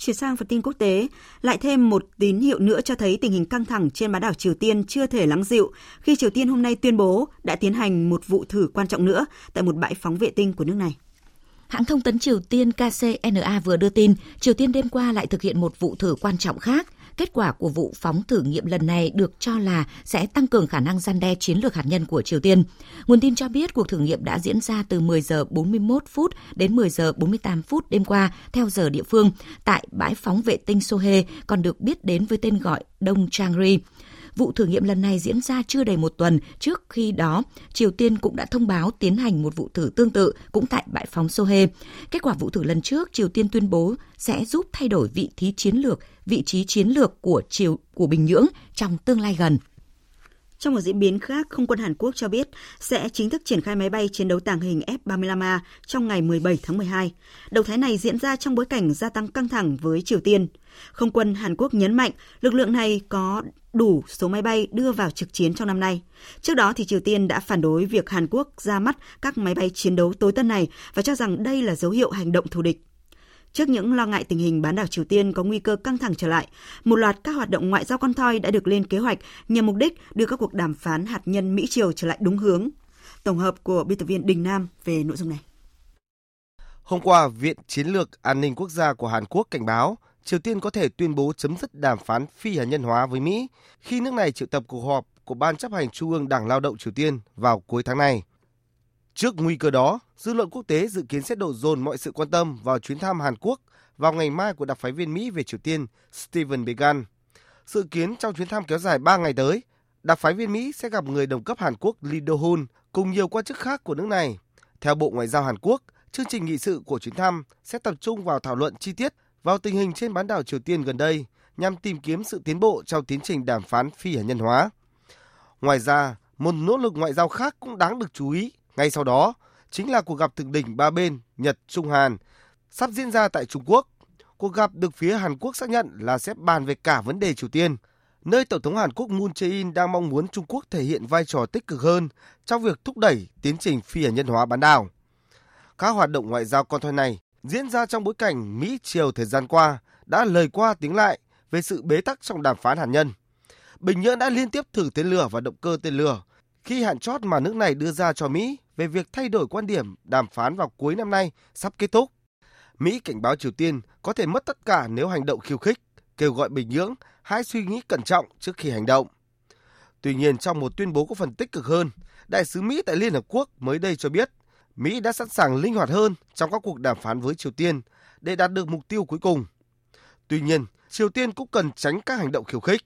Chuyển 0.05 0.17
sang 0.17 0.37
phần 0.37 0.49
tin 0.49 0.63
quốc 0.63 0.73
tế, 0.79 1.09
lại 1.43 1.59
thêm 1.59 1.91
một 1.91 2.07
tín 2.19 2.39
hiệu 2.39 2.59
nữa 2.59 2.81
cho 2.81 2.95
thấy 2.95 3.19
tình 3.21 3.33
hình 3.33 3.45
căng 3.45 3.65
thẳng 3.65 3.91
trên 3.91 4.13
bán 4.13 4.23
đảo 4.23 4.35
Triều 4.35 4.55
Tiên 4.55 4.85
chưa 4.85 5.07
thể 5.07 5.27
lắng 5.27 5.45
dịu 5.45 5.73
khi 6.01 6.17
Triều 6.17 6.31
Tiên 6.31 6.49
hôm 6.49 6.63
nay 6.63 6.75
tuyên 6.75 6.97
bố 6.97 7.29
đã 7.45 7.57
tiến 7.57 7.75
hành 7.75 8.11
một 8.11 8.29
vụ 8.29 8.45
thử 8.49 8.69
quan 8.75 8.87
trọng 8.87 9.05
nữa 9.05 9.27
tại 9.53 9.65
một 9.65 9.77
bãi 9.77 9.95
phóng 9.95 10.17
vệ 10.17 10.31
tinh 10.31 10.53
của 10.53 10.65
nước 10.65 10.75
này. 10.75 10.97
Hãng 11.69 11.85
thông 11.85 12.01
tấn 12.01 12.19
Triều 12.19 12.41
Tiên 12.41 12.71
KCNA 12.73 13.61
vừa 13.65 13.77
đưa 13.77 13.89
tin, 13.89 14.15
Triều 14.41 14.55
Tiên 14.55 14.73
đêm 14.73 14.89
qua 14.89 15.13
lại 15.13 15.27
thực 15.27 15.43
hiện 15.43 15.61
một 15.61 15.81
vụ 15.81 15.95
thử 15.95 16.15
quan 16.21 16.39
trọng 16.39 16.59
khác 16.59 16.87
Kết 17.17 17.33
quả 17.33 17.53
của 17.53 17.69
vụ 17.69 17.93
phóng 17.97 18.23
thử 18.29 18.43
nghiệm 18.43 18.67
lần 18.67 18.87
này 18.87 19.11
được 19.15 19.41
cho 19.41 19.59
là 19.59 19.85
sẽ 20.05 20.27
tăng 20.27 20.47
cường 20.47 20.67
khả 20.67 20.81
năng 20.81 21.01
gian 21.01 21.21
đe 21.21 21.35
chiến 21.35 21.59
lược 21.59 21.75
hạt 21.75 21.87
nhân 21.87 22.07
của 22.07 22.23
Triều 22.23 22.41
Tiên. 22.41 22.65
Nguồn 23.07 23.21
tin 23.21 23.35
cho 23.35 23.49
biết 23.49 23.75
cuộc 23.75 23.89
thử 23.89 23.99
nghiệm 23.99 24.25
đã 24.25 24.39
diễn 24.39 24.61
ra 24.61 24.85
từ 24.89 25.01
10 25.01 25.21
giờ 25.21 25.45
41 25.51 26.05
phút 26.09 26.35
đến 26.55 26.77
10 26.77 26.91
giờ 26.91 27.13
48 27.13 27.63
phút 27.63 27.91
đêm 27.91 28.05
qua 28.05 28.33
theo 28.53 28.71
giờ 28.71 28.91
địa 28.91 29.03
phương 29.03 29.31
tại 29.65 29.87
bãi 29.93 30.15
phóng 30.15 30.43
vệ 30.43 30.57
tinh 30.57 30.81
Sohe, 30.81 31.23
còn 31.47 31.63
được 31.63 31.81
biết 31.81 32.05
đến 32.05 32.25
với 32.25 32.39
tên 32.39 32.59
gọi 32.59 32.85
Đông 33.01 33.29
Changri. 33.31 33.79
Vụ 34.37 34.53
thử 34.53 34.65
nghiệm 34.65 34.85
lần 34.85 35.03
này 35.03 35.19
diễn 35.19 35.41
ra 35.41 35.63
chưa 35.67 35.85
đầy 35.85 35.97
một 35.97 36.15
tuần 36.17 36.39
trước 36.59 36.83
khi 36.91 37.13
đó, 37.13 37.43
Triều 37.73 37.91
Tiên 37.91 38.19
cũng 38.19 38.37
đã 38.37 38.45
thông 38.45 38.67
báo 38.67 38.91
tiến 38.91 39.17
hành 39.17 39.43
một 39.43 39.57
vụ 39.57 39.69
thử 39.75 39.91
tương 39.97 40.11
tự 40.11 40.33
cũng 40.53 40.67
tại 40.67 40.85
bãi 40.87 41.07
phóng 41.11 41.29
Sohe. 41.29 41.67
Kết 42.11 42.23
quả 42.23 42.35
vụ 42.35 42.51
thử 42.51 42.63
lần 42.63 42.83
trước, 42.83 43.13
Triều 43.13 43.29
Tiên 43.29 43.49
tuyên 43.49 43.71
bố 43.71 43.95
sẽ 44.19 44.45
giúp 44.45 44.67
thay 44.73 44.89
đổi 44.89 45.09
vị 45.09 45.31
trí 45.37 45.53
chiến 45.53 45.77
lược, 45.77 46.01
vị 46.27 46.43
trí 46.47 46.65
chiến 46.65 46.89
lược 46.89 47.21
của 47.21 47.43
Triều 47.49 47.79
của 47.95 48.07
Bình 48.07 48.25
Nhưỡng 48.25 48.47
trong 48.75 48.97
tương 49.05 49.21
lai 49.21 49.37
gần. 49.39 49.59
Trong 50.59 50.75
một 50.75 50.81
diễn 50.81 50.99
biến 50.99 51.19
khác, 51.19 51.47
không 51.51 51.67
quân 51.67 51.79
Hàn 51.79 51.95
Quốc 51.95 52.15
cho 52.15 52.29
biết 52.29 52.49
sẽ 52.81 53.09
chính 53.09 53.31
thức 53.31 53.43
triển 53.45 53.61
khai 53.61 53.77
máy 53.77 53.91
bay 53.91 54.09
chiến 54.13 54.29
đấu 54.29 54.41
tàng 54.41 54.61
hình 54.61 54.81
F-35A 54.87 55.59
trong 55.87 56.09
ngày 56.09 56.23
17 56.23 56.59
tháng 56.63 56.79
12. 56.79 57.13
Động 57.51 57.67
thái 57.67 57.79
này 57.79 57.99
diễn 57.99 58.19
ra 58.19 58.37
trong 58.37 58.55
bối 58.55 58.67
cảnh 58.67 58.95
gia 58.95 59.09
tăng 59.09 59.29
căng 59.29 59.49
thẳng 59.49 59.77
với 59.77 60.03
Triều 60.03 60.21
Tiên. 60.21 60.47
Không 60.93 61.11
quân 61.11 61.35
Hàn 61.35 61.57
Quốc 61.57 61.75
nhấn 61.75 61.95
mạnh 61.95 62.11
lực 62.41 62.55
lượng 62.55 62.73
này 62.73 63.01
có 63.09 63.43
đủ 63.73 64.05
số 64.09 64.29
máy 64.29 64.43
bay 64.43 64.69
đưa 64.73 64.93
vào 64.93 65.11
trực 65.11 65.33
chiến 65.33 65.55
trong 65.55 65.69
năm 65.69 65.81
nay. 65.81 66.03
Trước 66.41 66.55
đó 66.55 66.73
thì 66.73 66.85
Triều 66.85 67.01
Tiên 67.01 67.29
đã 67.29 67.41
phản 67.41 67.61
đối 67.61 67.85
việc 67.85 68.11
Hàn 68.11 68.27
Quốc 68.31 68.49
ra 68.61 68.79
mắt 68.79 68.97
các 69.23 69.39
máy 69.39 69.55
bay 69.55 69.71
chiến 69.75 69.97
đấu 69.97 70.13
tối 70.13 70.33
tân 70.33 70.49
này 70.49 70.69
và 70.95 71.03
cho 71.03 71.15
rằng 71.15 71.43
đây 71.43 71.63
là 71.63 71.75
dấu 71.75 71.91
hiệu 71.91 72.11
hành 72.11 72.33
động 72.33 72.49
thù 72.49 72.63
địch. 72.63 72.81
Trước 73.55 73.69
những 73.69 73.95
lo 73.95 74.07
ngại 74.07 74.25
tình 74.25 74.39
hình 74.39 74.63
bán 74.63 74.75
đảo 74.75 74.87
Triều 74.87 75.05
Tiên 75.05 75.33
có 75.33 75.43
nguy 75.43 75.59
cơ 75.59 75.77
căng 75.77 75.99
thẳng 75.99 76.15
trở 76.15 76.29
lại, 76.29 76.49
một 76.85 76.97
loạt 76.97 77.17
các 77.25 77.33
hoạt 77.33 77.51
động 77.51 77.71
ngoại 77.71 77.85
giao 77.85 77.99
con 77.99 78.15
thoi 78.15 78.39
đã 78.39 78.51
được 78.51 78.67
lên 78.67 78.87
kế 78.87 78.99
hoạch 78.99 79.19
nhằm 79.49 79.67
mục 79.67 79.77
đích 79.77 80.01
đưa 80.15 80.27
các 80.27 80.37
cuộc 80.37 80.55
đàm 80.55 80.75
phán 80.75 81.07
hạt 81.07 81.21
nhân 81.25 81.55
Mỹ-Triều 81.55 81.93
trở 81.93 82.09
lại 82.09 82.19
đúng 82.21 82.39
hướng. 82.39 82.69
Tổng 83.25 83.39
hợp 83.39 83.55
của 83.65 83.85
biên 83.85 83.99
tập 83.99 84.05
viên 84.05 84.27
Đình 84.27 84.43
Nam 84.43 84.69
về 84.85 85.05
nội 85.05 85.17
dung 85.17 85.29
này. 85.29 85.41
Hôm 86.83 87.01
qua, 87.01 87.29
Viện 87.29 87.57
Chiến 87.67 87.87
lược 87.87 88.23
An 88.23 88.41
ninh 88.41 88.55
Quốc 88.55 88.71
gia 88.71 88.95
của 88.95 89.09
Hàn 89.09 89.25
Quốc 89.25 89.47
cảnh 89.51 89.67
báo 89.67 89.99
Triều 90.25 90.39
Tiên 90.39 90.61
có 90.61 90.71
thể 90.71 90.89
tuyên 90.89 91.15
bố 91.15 91.33
chấm 91.37 91.57
dứt 91.57 91.75
đàm 91.75 91.99
phán 91.99 92.27
phi 92.37 92.59
hạt 92.59 92.65
nhân 92.65 92.83
hóa 92.83 93.07
với 93.07 93.21
Mỹ 93.21 93.49
khi 93.81 94.01
nước 94.01 94.15
này 94.15 94.33
triệu 94.33 94.49
tập 94.49 94.63
cuộc 94.67 94.81
họp 94.81 95.07
của 95.25 95.35
Ban 95.35 95.57
chấp 95.57 95.73
hành 95.73 95.91
Trung 95.91 96.11
ương 96.11 96.29
Đảng 96.29 96.47
Lao 96.47 96.61
động 96.61 96.79
Triều 96.79 96.93
Tiên 96.93 97.21
vào 97.37 97.61
cuối 97.61 97.83
tháng 97.83 97.99
này. 97.99 98.23
Trước 99.15 99.35
nguy 99.37 99.57
cơ 99.57 99.71
đó, 99.71 100.01
dư 100.17 100.33
luận 100.33 100.51
quốc 100.51 100.63
tế 100.67 100.89
dự 100.89 101.03
kiến 101.09 101.23
sẽ 101.23 101.35
đổ 101.35 101.53
dồn 101.53 101.81
mọi 101.81 101.99
sự 101.99 102.13
quan 102.13 102.31
tâm 102.31 102.57
vào 102.63 102.79
chuyến 102.79 102.99
thăm 102.99 103.21
Hàn 103.21 103.37
Quốc 103.37 103.61
vào 103.97 104.13
ngày 104.13 104.31
mai 104.31 104.55
của 104.55 104.65
đặc 104.65 104.79
phái 104.79 104.93
viên 104.93 105.15
Mỹ 105.15 105.31
về 105.31 105.43
Triều 105.43 105.59
Tiên 105.59 105.87
Stephen 106.13 106.65
Began. 106.65 107.05
Dự 107.67 107.83
kiến 107.91 108.17
trong 108.17 108.35
chuyến 108.35 108.49
thăm 108.49 108.65
kéo 108.65 108.79
dài 108.79 108.99
3 108.99 109.17
ngày 109.17 109.33
tới, 109.33 109.63
đặc 110.03 110.19
phái 110.19 110.35
viên 110.35 110.53
Mỹ 110.53 110.73
sẽ 110.73 110.89
gặp 110.89 111.05
người 111.05 111.27
đồng 111.27 111.45
cấp 111.45 111.59
Hàn 111.59 111.75
Quốc 111.77 111.97
Lee 112.03 112.21
Do-hun 112.21 112.67
cùng 112.93 113.11
nhiều 113.11 113.29
quan 113.29 113.45
chức 113.45 113.59
khác 113.59 113.85
của 113.85 113.95
nước 113.95 114.07
này. 114.07 114.39
Theo 114.81 114.95
Bộ 114.95 115.11
Ngoại 115.11 115.29
giao 115.29 115.43
Hàn 115.43 115.59
Quốc, 115.59 115.83
chương 116.13 116.27
trình 116.27 116.45
nghị 116.45 116.59
sự 116.59 116.81
của 116.87 116.99
chuyến 116.99 117.15
thăm 117.15 117.45
sẽ 117.65 117.79
tập 117.79 117.95
trung 118.01 118.25
vào 118.25 118.41
thảo 118.41 118.57
luận 118.57 118.75
chi 118.77 118.93
tiết 118.93 119.15
vào 119.43 119.59
tình 119.59 119.77
hình 119.77 119.93
trên 119.93 120.15
bán 120.15 120.27
đảo 120.27 120.43
Triều 120.43 120.61
Tiên 120.61 120.83
gần 120.83 120.97
đây 120.97 121.27
nhằm 121.57 121.77
tìm 121.77 122.01
kiếm 122.01 122.25
sự 122.25 122.41
tiến 122.45 122.61
bộ 122.61 122.83
trong 122.87 123.05
tiến 123.05 123.21
trình 123.21 123.45
đàm 123.45 123.63
phán 123.63 123.91
phi 123.91 124.17
hạt 124.17 124.23
nhân 124.23 124.39
hóa. 124.39 124.71
Ngoài 125.61 125.79
ra, 125.79 126.17
một 126.39 126.53
nỗ 126.53 126.77
lực 126.77 126.93
ngoại 126.97 127.13
giao 127.13 127.29
khác 127.29 127.57
cũng 127.61 127.79
đáng 127.79 127.99
được 127.99 128.15
chú 128.15 128.31
ý 128.31 128.53
ngay 128.77 128.91
sau 128.91 129.05
đó 129.05 129.35
chính 129.71 129.91
là 129.91 130.01
cuộc 130.01 130.15
gặp 130.15 130.37
thượng 130.37 130.53
đỉnh 130.53 130.77
ba 130.77 130.91
bên 130.91 131.21
Nhật 131.37 131.59
Trung 131.67 131.91
Hàn 131.91 132.17
sắp 132.71 132.91
diễn 132.91 133.11
ra 133.11 133.29
tại 133.29 133.47
Trung 133.47 133.63
Quốc. 133.67 133.89
Cuộc 134.37 134.55
gặp 134.55 134.75
được 134.75 134.97
phía 134.97 135.17
Hàn 135.17 135.39
Quốc 135.39 135.57
xác 135.57 135.69
nhận 135.69 135.99
là 136.01 136.19
sẽ 136.19 136.35
bàn 136.35 136.65
về 136.65 136.75
cả 136.75 137.01
vấn 137.01 137.21
đề 137.21 137.35
Triều 137.35 137.51
Tiên, 137.51 137.77
nơi 138.25 138.45
Tổng 138.45 138.63
thống 138.63 138.77
Hàn 138.77 138.93
Quốc 138.93 139.11
Moon 139.11 139.33
Jae-in 139.33 139.73
đang 139.73 139.93
mong 139.93 140.09
muốn 140.09 140.29
Trung 140.29 140.45
Quốc 140.49 140.65
thể 140.71 140.83
hiện 140.83 141.07
vai 141.07 141.25
trò 141.25 141.47
tích 141.47 141.67
cực 141.67 141.81
hơn 141.81 142.09
trong 142.45 142.63
việc 142.63 142.85
thúc 142.85 142.99
đẩy 142.99 143.29
tiến 143.43 143.59
trình 143.59 143.81
phi 143.81 144.05
hạt 144.05 144.11
nhân 144.11 144.27
hóa 144.27 144.47
bán 144.47 144.61
đảo. 144.61 144.89
Các 145.79 145.91
hoạt 145.91 146.11
động 146.11 146.31
ngoại 146.31 146.45
giao 146.45 146.65
con 146.65 146.81
thoi 146.81 146.93
này 146.93 147.21
diễn 147.43 147.71
ra 147.71 147.87
trong 147.87 148.05
bối 148.05 148.15
cảnh 148.15 148.61
Mỹ 148.61 148.79
Triều 148.83 149.13
thời 149.13 149.27
gian 149.27 149.47
qua 149.47 149.79
đã 150.07 150.25
lời 150.25 150.49
qua 150.53 150.75
tiếng 150.75 150.95
lại 150.95 151.19
về 151.51 151.63
sự 151.63 151.83
bế 151.83 152.01
tắc 152.01 152.21
trong 152.21 152.43
đàm 152.43 152.57
phán 152.57 152.79
hạt 152.79 152.87
nhân. 152.87 153.13
Bình 153.81 154.01
Nhưỡng 154.01 154.19
đã 154.19 154.31
liên 154.31 154.51
tiếp 154.51 154.67
thử 154.73 154.91
tên 154.95 155.11
lửa 155.11 155.29
và 155.31 155.41
động 155.41 155.57
cơ 155.61 155.77
tên 155.83 155.95
lửa 155.95 156.23
khi 156.65 156.83
hạn 156.83 156.99
chót 156.99 157.23
mà 157.23 157.41
nước 157.41 157.57
này 157.57 157.75
đưa 157.75 157.93
ra 157.93 158.13
cho 158.13 158.29
Mỹ 158.29 158.59
về 158.77 158.87
việc 158.87 159.13
thay 159.13 159.29
đổi 159.29 159.47
quan 159.47 159.67
điểm 159.67 159.95
đàm 160.05 160.27
phán 160.33 160.57
vào 160.57 160.69
cuối 160.77 160.95
năm 160.95 161.11
nay 161.11 161.33
sắp 161.55 161.75
kết 161.79 161.93
thúc. 161.93 162.11
Mỹ 162.79 163.01
cảnh 163.01 163.23
báo 163.23 163.37
Triều 163.37 163.53
Tiên 163.53 163.81
có 164.03 164.13
thể 164.13 164.27
mất 164.27 164.45
tất 164.45 164.67
cả 164.67 164.89
nếu 164.89 165.09
hành 165.09 165.27
động 165.27 165.41
khiêu 165.41 165.59
khích, 165.59 165.79
kêu 166.17 166.33
gọi 166.33 166.49
Bình 166.49 166.69
Nhưỡng 166.69 166.95
hãy 167.23 167.45
suy 167.45 167.65
nghĩ 167.65 167.81
cẩn 167.89 168.03
trọng 168.03 168.27
trước 168.39 168.57
khi 168.57 168.71
hành 168.71 168.87
động. 168.87 169.07
Tuy 170.01 170.15
nhiên, 170.15 170.39
trong 170.39 170.61
một 170.61 170.77
tuyên 170.77 170.93
bố 170.93 171.05
có 171.07 171.15
phần 171.15 171.35
tích 171.35 171.53
cực 171.53 171.67
hơn, 171.67 171.91
Đại 172.29 172.45
sứ 172.45 172.63
Mỹ 172.63 172.83
tại 172.87 172.97
Liên 172.97 173.15
Hợp 173.15 173.25
Quốc 173.29 173.51
mới 173.59 173.79
đây 173.79 173.97
cho 173.97 174.09
biết 174.09 174.31
Mỹ 174.77 175.01
đã 175.01 175.13
sẵn 175.13 175.29
sàng 175.29 175.57
linh 175.57 175.75
hoạt 175.75 175.89
hơn 175.89 176.15
trong 176.35 176.51
các 176.51 176.61
cuộc 176.63 176.81
đàm 176.81 176.97
phán 177.03 177.21
với 177.21 177.35
Triều 177.35 177.53
Tiên 177.53 177.81
để 178.21 178.37
đạt 178.37 178.53
được 178.53 178.69
mục 178.69 178.89
tiêu 178.89 179.05
cuối 179.05 179.19
cùng. 179.19 179.47
Tuy 180.29 180.41
nhiên, 180.41 180.67
Triều 180.89 181.09
Tiên 181.09 181.33
cũng 181.33 181.49
cần 181.49 181.71
tránh 181.77 182.01
các 182.01 182.19
hành 182.19 182.33
động 182.33 182.45
khiêu 182.45 182.61
khích. 182.61 182.81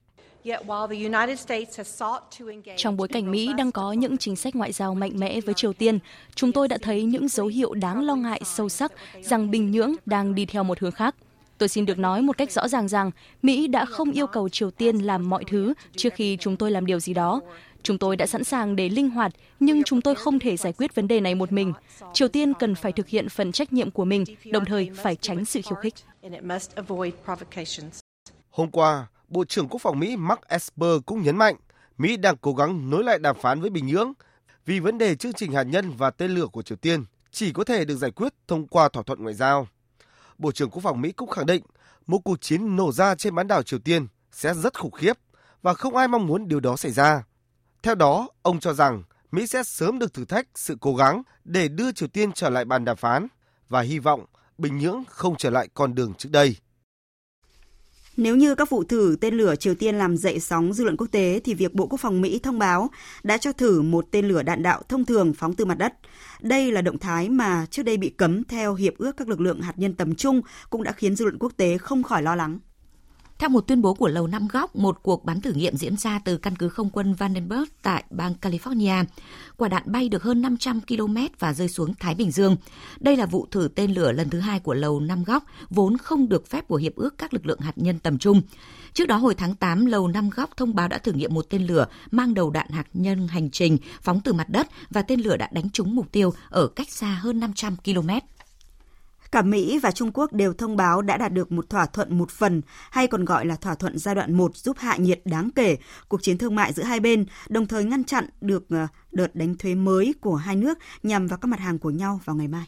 Trong 2.76 2.96
bối 2.96 3.08
cảnh 3.08 3.30
Mỹ 3.30 3.52
đang 3.56 3.72
có 3.72 3.92
những 3.92 4.18
chính 4.18 4.36
sách 4.36 4.56
ngoại 4.56 4.72
giao 4.72 4.94
mạnh 4.94 5.12
mẽ 5.14 5.40
với 5.40 5.54
Triều 5.54 5.72
Tiên, 5.72 5.98
chúng 6.34 6.52
tôi 6.52 6.68
đã 6.68 6.78
thấy 6.82 7.02
những 7.02 7.28
dấu 7.28 7.46
hiệu 7.46 7.74
đáng 7.74 8.04
lo 8.04 8.14
ngại 8.14 8.40
sâu 8.44 8.68
sắc 8.68 8.92
rằng 9.20 9.50
Bình 9.50 9.70
Nhưỡng 9.70 9.94
đang 10.06 10.34
đi 10.34 10.46
theo 10.46 10.64
một 10.64 10.78
hướng 10.78 10.92
khác. 10.92 11.14
Tôi 11.58 11.68
xin 11.68 11.86
được 11.86 11.98
nói 11.98 12.22
một 12.22 12.38
cách 12.38 12.52
rõ 12.52 12.68
ràng 12.68 12.88
rằng 12.88 13.10
Mỹ 13.42 13.66
đã 13.66 13.84
không 13.84 14.12
yêu 14.12 14.26
cầu 14.26 14.48
Triều 14.48 14.70
Tiên 14.70 14.98
làm 14.98 15.30
mọi 15.30 15.44
thứ 15.44 15.74
trước 15.96 16.14
khi 16.14 16.36
chúng 16.40 16.56
tôi 16.56 16.70
làm 16.70 16.86
điều 16.86 17.00
gì 17.00 17.14
đó. 17.14 17.40
Chúng 17.82 17.98
tôi 17.98 18.16
đã 18.16 18.26
sẵn 18.26 18.44
sàng 18.44 18.76
để 18.76 18.88
linh 18.88 19.10
hoạt, 19.10 19.32
nhưng 19.60 19.82
chúng 19.82 20.00
tôi 20.00 20.14
không 20.14 20.38
thể 20.38 20.56
giải 20.56 20.72
quyết 20.72 20.94
vấn 20.94 21.08
đề 21.08 21.20
này 21.20 21.34
một 21.34 21.52
mình. 21.52 21.72
Triều 22.12 22.28
Tiên 22.28 22.54
cần 22.54 22.74
phải 22.74 22.92
thực 22.92 23.08
hiện 23.08 23.28
phần 23.28 23.52
trách 23.52 23.72
nhiệm 23.72 23.90
của 23.90 24.04
mình, 24.04 24.24
đồng 24.44 24.64
thời 24.64 24.90
phải 24.94 25.16
tránh 25.16 25.44
sự 25.44 25.60
khiêu 25.62 25.74
khích. 25.74 25.94
Hôm 28.50 28.70
qua, 28.70 29.06
Bộ 29.28 29.44
trưởng 29.44 29.68
Quốc 29.68 29.80
phòng 29.82 30.00
Mỹ 30.00 30.16
Mark 30.16 30.40
Esper 30.48 30.98
cũng 31.06 31.22
nhấn 31.22 31.36
mạnh 31.36 31.56
Mỹ 31.98 32.16
đang 32.16 32.36
cố 32.36 32.54
gắng 32.54 32.90
nối 32.90 33.04
lại 33.04 33.18
đàm 33.18 33.36
phán 33.40 33.60
với 33.60 33.70
Bình 33.70 33.86
Nhưỡng 33.86 34.12
vì 34.66 34.80
vấn 34.80 34.98
đề 34.98 35.14
chương 35.14 35.32
trình 35.32 35.52
hạt 35.52 35.62
nhân 35.62 35.90
và 35.96 36.10
tên 36.10 36.30
lửa 36.30 36.46
của 36.46 36.62
Triều 36.62 36.76
Tiên 36.76 37.04
chỉ 37.30 37.52
có 37.52 37.64
thể 37.64 37.84
được 37.84 37.96
giải 37.96 38.10
quyết 38.10 38.34
thông 38.48 38.66
qua 38.66 38.88
thỏa 38.88 39.02
thuận 39.02 39.22
ngoại 39.22 39.34
giao. 39.34 39.68
Bộ 40.38 40.52
trưởng 40.52 40.70
Quốc 40.70 40.82
phòng 40.82 41.00
Mỹ 41.00 41.12
cũng 41.12 41.30
khẳng 41.30 41.46
định 41.46 41.62
một 42.06 42.18
cuộc 42.18 42.40
chiến 42.40 42.76
nổ 42.76 42.92
ra 42.92 43.14
trên 43.14 43.34
bán 43.34 43.46
đảo 43.46 43.62
Triều 43.62 43.78
Tiên 43.78 44.06
sẽ 44.32 44.54
rất 44.54 44.78
khủng 44.78 44.90
khiếp 44.90 45.12
và 45.62 45.74
không 45.74 45.96
ai 45.96 46.08
mong 46.08 46.26
muốn 46.26 46.48
điều 46.48 46.60
đó 46.60 46.76
xảy 46.76 46.92
ra. 46.92 47.22
Theo 47.82 47.94
đó, 47.94 48.28
ông 48.42 48.60
cho 48.60 48.72
rằng 48.72 49.02
Mỹ 49.32 49.46
sẽ 49.46 49.62
sớm 49.62 49.98
được 49.98 50.14
thử 50.14 50.24
thách 50.24 50.46
sự 50.54 50.76
cố 50.80 50.94
gắng 50.94 51.22
để 51.44 51.68
đưa 51.68 51.92
Triều 51.92 52.08
Tiên 52.08 52.32
trở 52.32 52.50
lại 52.50 52.64
bàn 52.64 52.84
đàm 52.84 52.96
phán 52.96 53.26
và 53.68 53.80
hy 53.80 53.98
vọng 53.98 54.24
Bình 54.58 54.78
Nhưỡng 54.78 55.04
không 55.08 55.36
trở 55.36 55.50
lại 55.50 55.68
con 55.74 55.94
đường 55.94 56.14
trước 56.14 56.28
đây. 56.32 56.56
Nếu 58.18 58.36
như 58.36 58.54
các 58.54 58.70
vụ 58.70 58.84
thử 58.84 59.16
tên 59.20 59.34
lửa 59.34 59.56
Triều 59.56 59.74
Tiên 59.74 59.94
làm 59.94 60.16
dậy 60.16 60.40
sóng 60.40 60.72
dư 60.72 60.84
luận 60.84 60.96
quốc 60.96 61.06
tế 61.12 61.40
thì 61.44 61.54
việc 61.54 61.74
Bộ 61.74 61.86
Quốc 61.86 62.00
phòng 62.00 62.20
Mỹ 62.20 62.40
thông 62.42 62.58
báo 62.58 62.90
đã 63.22 63.38
cho 63.38 63.52
thử 63.52 63.82
một 63.82 64.06
tên 64.10 64.28
lửa 64.28 64.42
đạn 64.42 64.62
đạo 64.62 64.82
thông 64.88 65.04
thường 65.04 65.34
phóng 65.34 65.54
từ 65.54 65.64
mặt 65.64 65.78
đất. 65.78 65.92
Đây 66.40 66.72
là 66.72 66.82
động 66.82 66.98
thái 66.98 67.28
mà 67.28 67.66
trước 67.70 67.82
đây 67.82 67.96
bị 67.96 68.08
cấm 68.08 68.44
theo 68.44 68.74
Hiệp 68.74 68.98
ước 68.98 69.16
các 69.16 69.28
lực 69.28 69.40
lượng 69.40 69.60
hạt 69.60 69.72
nhân 69.76 69.94
tầm 69.94 70.14
trung 70.14 70.40
cũng 70.70 70.82
đã 70.82 70.92
khiến 70.92 71.16
dư 71.16 71.24
luận 71.24 71.38
quốc 71.38 71.52
tế 71.56 71.78
không 71.78 72.02
khỏi 72.02 72.22
lo 72.22 72.34
lắng. 72.34 72.58
Theo 73.38 73.48
một 73.48 73.60
tuyên 73.66 73.82
bố 73.82 73.94
của 73.94 74.08
Lầu 74.08 74.26
Năm 74.26 74.48
Góc, 74.48 74.76
một 74.76 74.98
cuộc 75.02 75.24
bắn 75.24 75.40
thử 75.40 75.52
nghiệm 75.52 75.76
diễn 75.76 75.96
ra 75.96 76.20
từ 76.24 76.36
căn 76.36 76.56
cứ 76.56 76.68
không 76.68 76.90
quân 76.90 77.14
Vandenberg 77.14 77.64
tại 77.82 78.04
bang 78.10 78.34
California. 78.40 79.04
Quả 79.56 79.68
đạn 79.68 79.82
bay 79.86 80.08
được 80.08 80.22
hơn 80.22 80.42
500 80.42 80.80
km 80.80 81.16
và 81.38 81.52
rơi 81.52 81.68
xuống 81.68 81.94
Thái 81.94 82.14
Bình 82.14 82.30
Dương. 82.30 82.56
Đây 83.00 83.16
là 83.16 83.26
vụ 83.26 83.46
thử 83.50 83.68
tên 83.74 83.92
lửa 83.92 84.12
lần 84.12 84.30
thứ 84.30 84.40
hai 84.40 84.60
của 84.60 84.74
Lầu 84.74 85.00
Năm 85.00 85.24
Góc, 85.24 85.44
vốn 85.70 85.98
không 85.98 86.28
được 86.28 86.46
phép 86.46 86.68
của 86.68 86.76
Hiệp 86.76 86.96
ước 86.96 87.18
các 87.18 87.34
lực 87.34 87.46
lượng 87.46 87.60
hạt 87.60 87.72
nhân 87.76 87.98
tầm 87.98 88.18
trung. 88.18 88.42
Trước 88.92 89.06
đó 89.06 89.16
hồi 89.16 89.34
tháng 89.34 89.54
8, 89.54 89.86
Lầu 89.86 90.08
Năm 90.08 90.30
Góc 90.30 90.56
thông 90.56 90.74
báo 90.74 90.88
đã 90.88 90.98
thử 90.98 91.12
nghiệm 91.12 91.34
một 91.34 91.46
tên 91.50 91.66
lửa 91.66 91.86
mang 92.10 92.34
đầu 92.34 92.50
đạn 92.50 92.68
hạt 92.70 92.86
nhân 92.94 93.28
hành 93.28 93.50
trình 93.50 93.78
phóng 94.02 94.20
từ 94.20 94.32
mặt 94.32 94.48
đất 94.48 94.68
và 94.90 95.02
tên 95.02 95.20
lửa 95.20 95.36
đã 95.36 95.48
đánh 95.52 95.70
trúng 95.70 95.94
mục 95.94 96.12
tiêu 96.12 96.32
ở 96.48 96.66
cách 96.66 96.90
xa 96.90 97.18
hơn 97.22 97.40
500 97.40 97.76
km. 97.84 98.08
Cả 99.30 99.42
Mỹ 99.42 99.78
và 99.78 99.90
Trung 99.90 100.10
Quốc 100.14 100.32
đều 100.32 100.52
thông 100.52 100.76
báo 100.76 101.02
đã 101.02 101.16
đạt 101.16 101.32
được 101.32 101.52
một 101.52 101.70
thỏa 101.70 101.86
thuận 101.86 102.18
một 102.18 102.30
phần 102.30 102.62
hay 102.90 103.06
còn 103.06 103.24
gọi 103.24 103.46
là 103.46 103.56
thỏa 103.56 103.74
thuận 103.74 103.98
giai 103.98 104.14
đoạn 104.14 104.34
1 104.34 104.56
giúp 104.56 104.76
hạ 104.78 104.96
nhiệt 104.96 105.20
đáng 105.24 105.50
kể 105.50 105.76
cuộc 106.08 106.22
chiến 106.22 106.38
thương 106.38 106.54
mại 106.54 106.72
giữa 106.72 106.82
hai 106.82 107.00
bên, 107.00 107.26
đồng 107.48 107.66
thời 107.66 107.84
ngăn 107.84 108.04
chặn 108.04 108.26
được 108.40 108.66
ờ, 108.70 108.86
đợt 109.12 109.34
đánh 109.34 109.54
thuế 109.56 109.74
mới 109.74 110.14
của 110.20 110.36
hai 110.36 110.56
nước 110.56 110.78
nhằm 111.02 111.26
vào 111.26 111.38
các 111.38 111.48
mặt 111.48 111.60
hàng 111.60 111.78
của 111.78 111.90
nhau 111.90 112.20
vào 112.24 112.36
ngày 112.36 112.48
mai. 112.48 112.64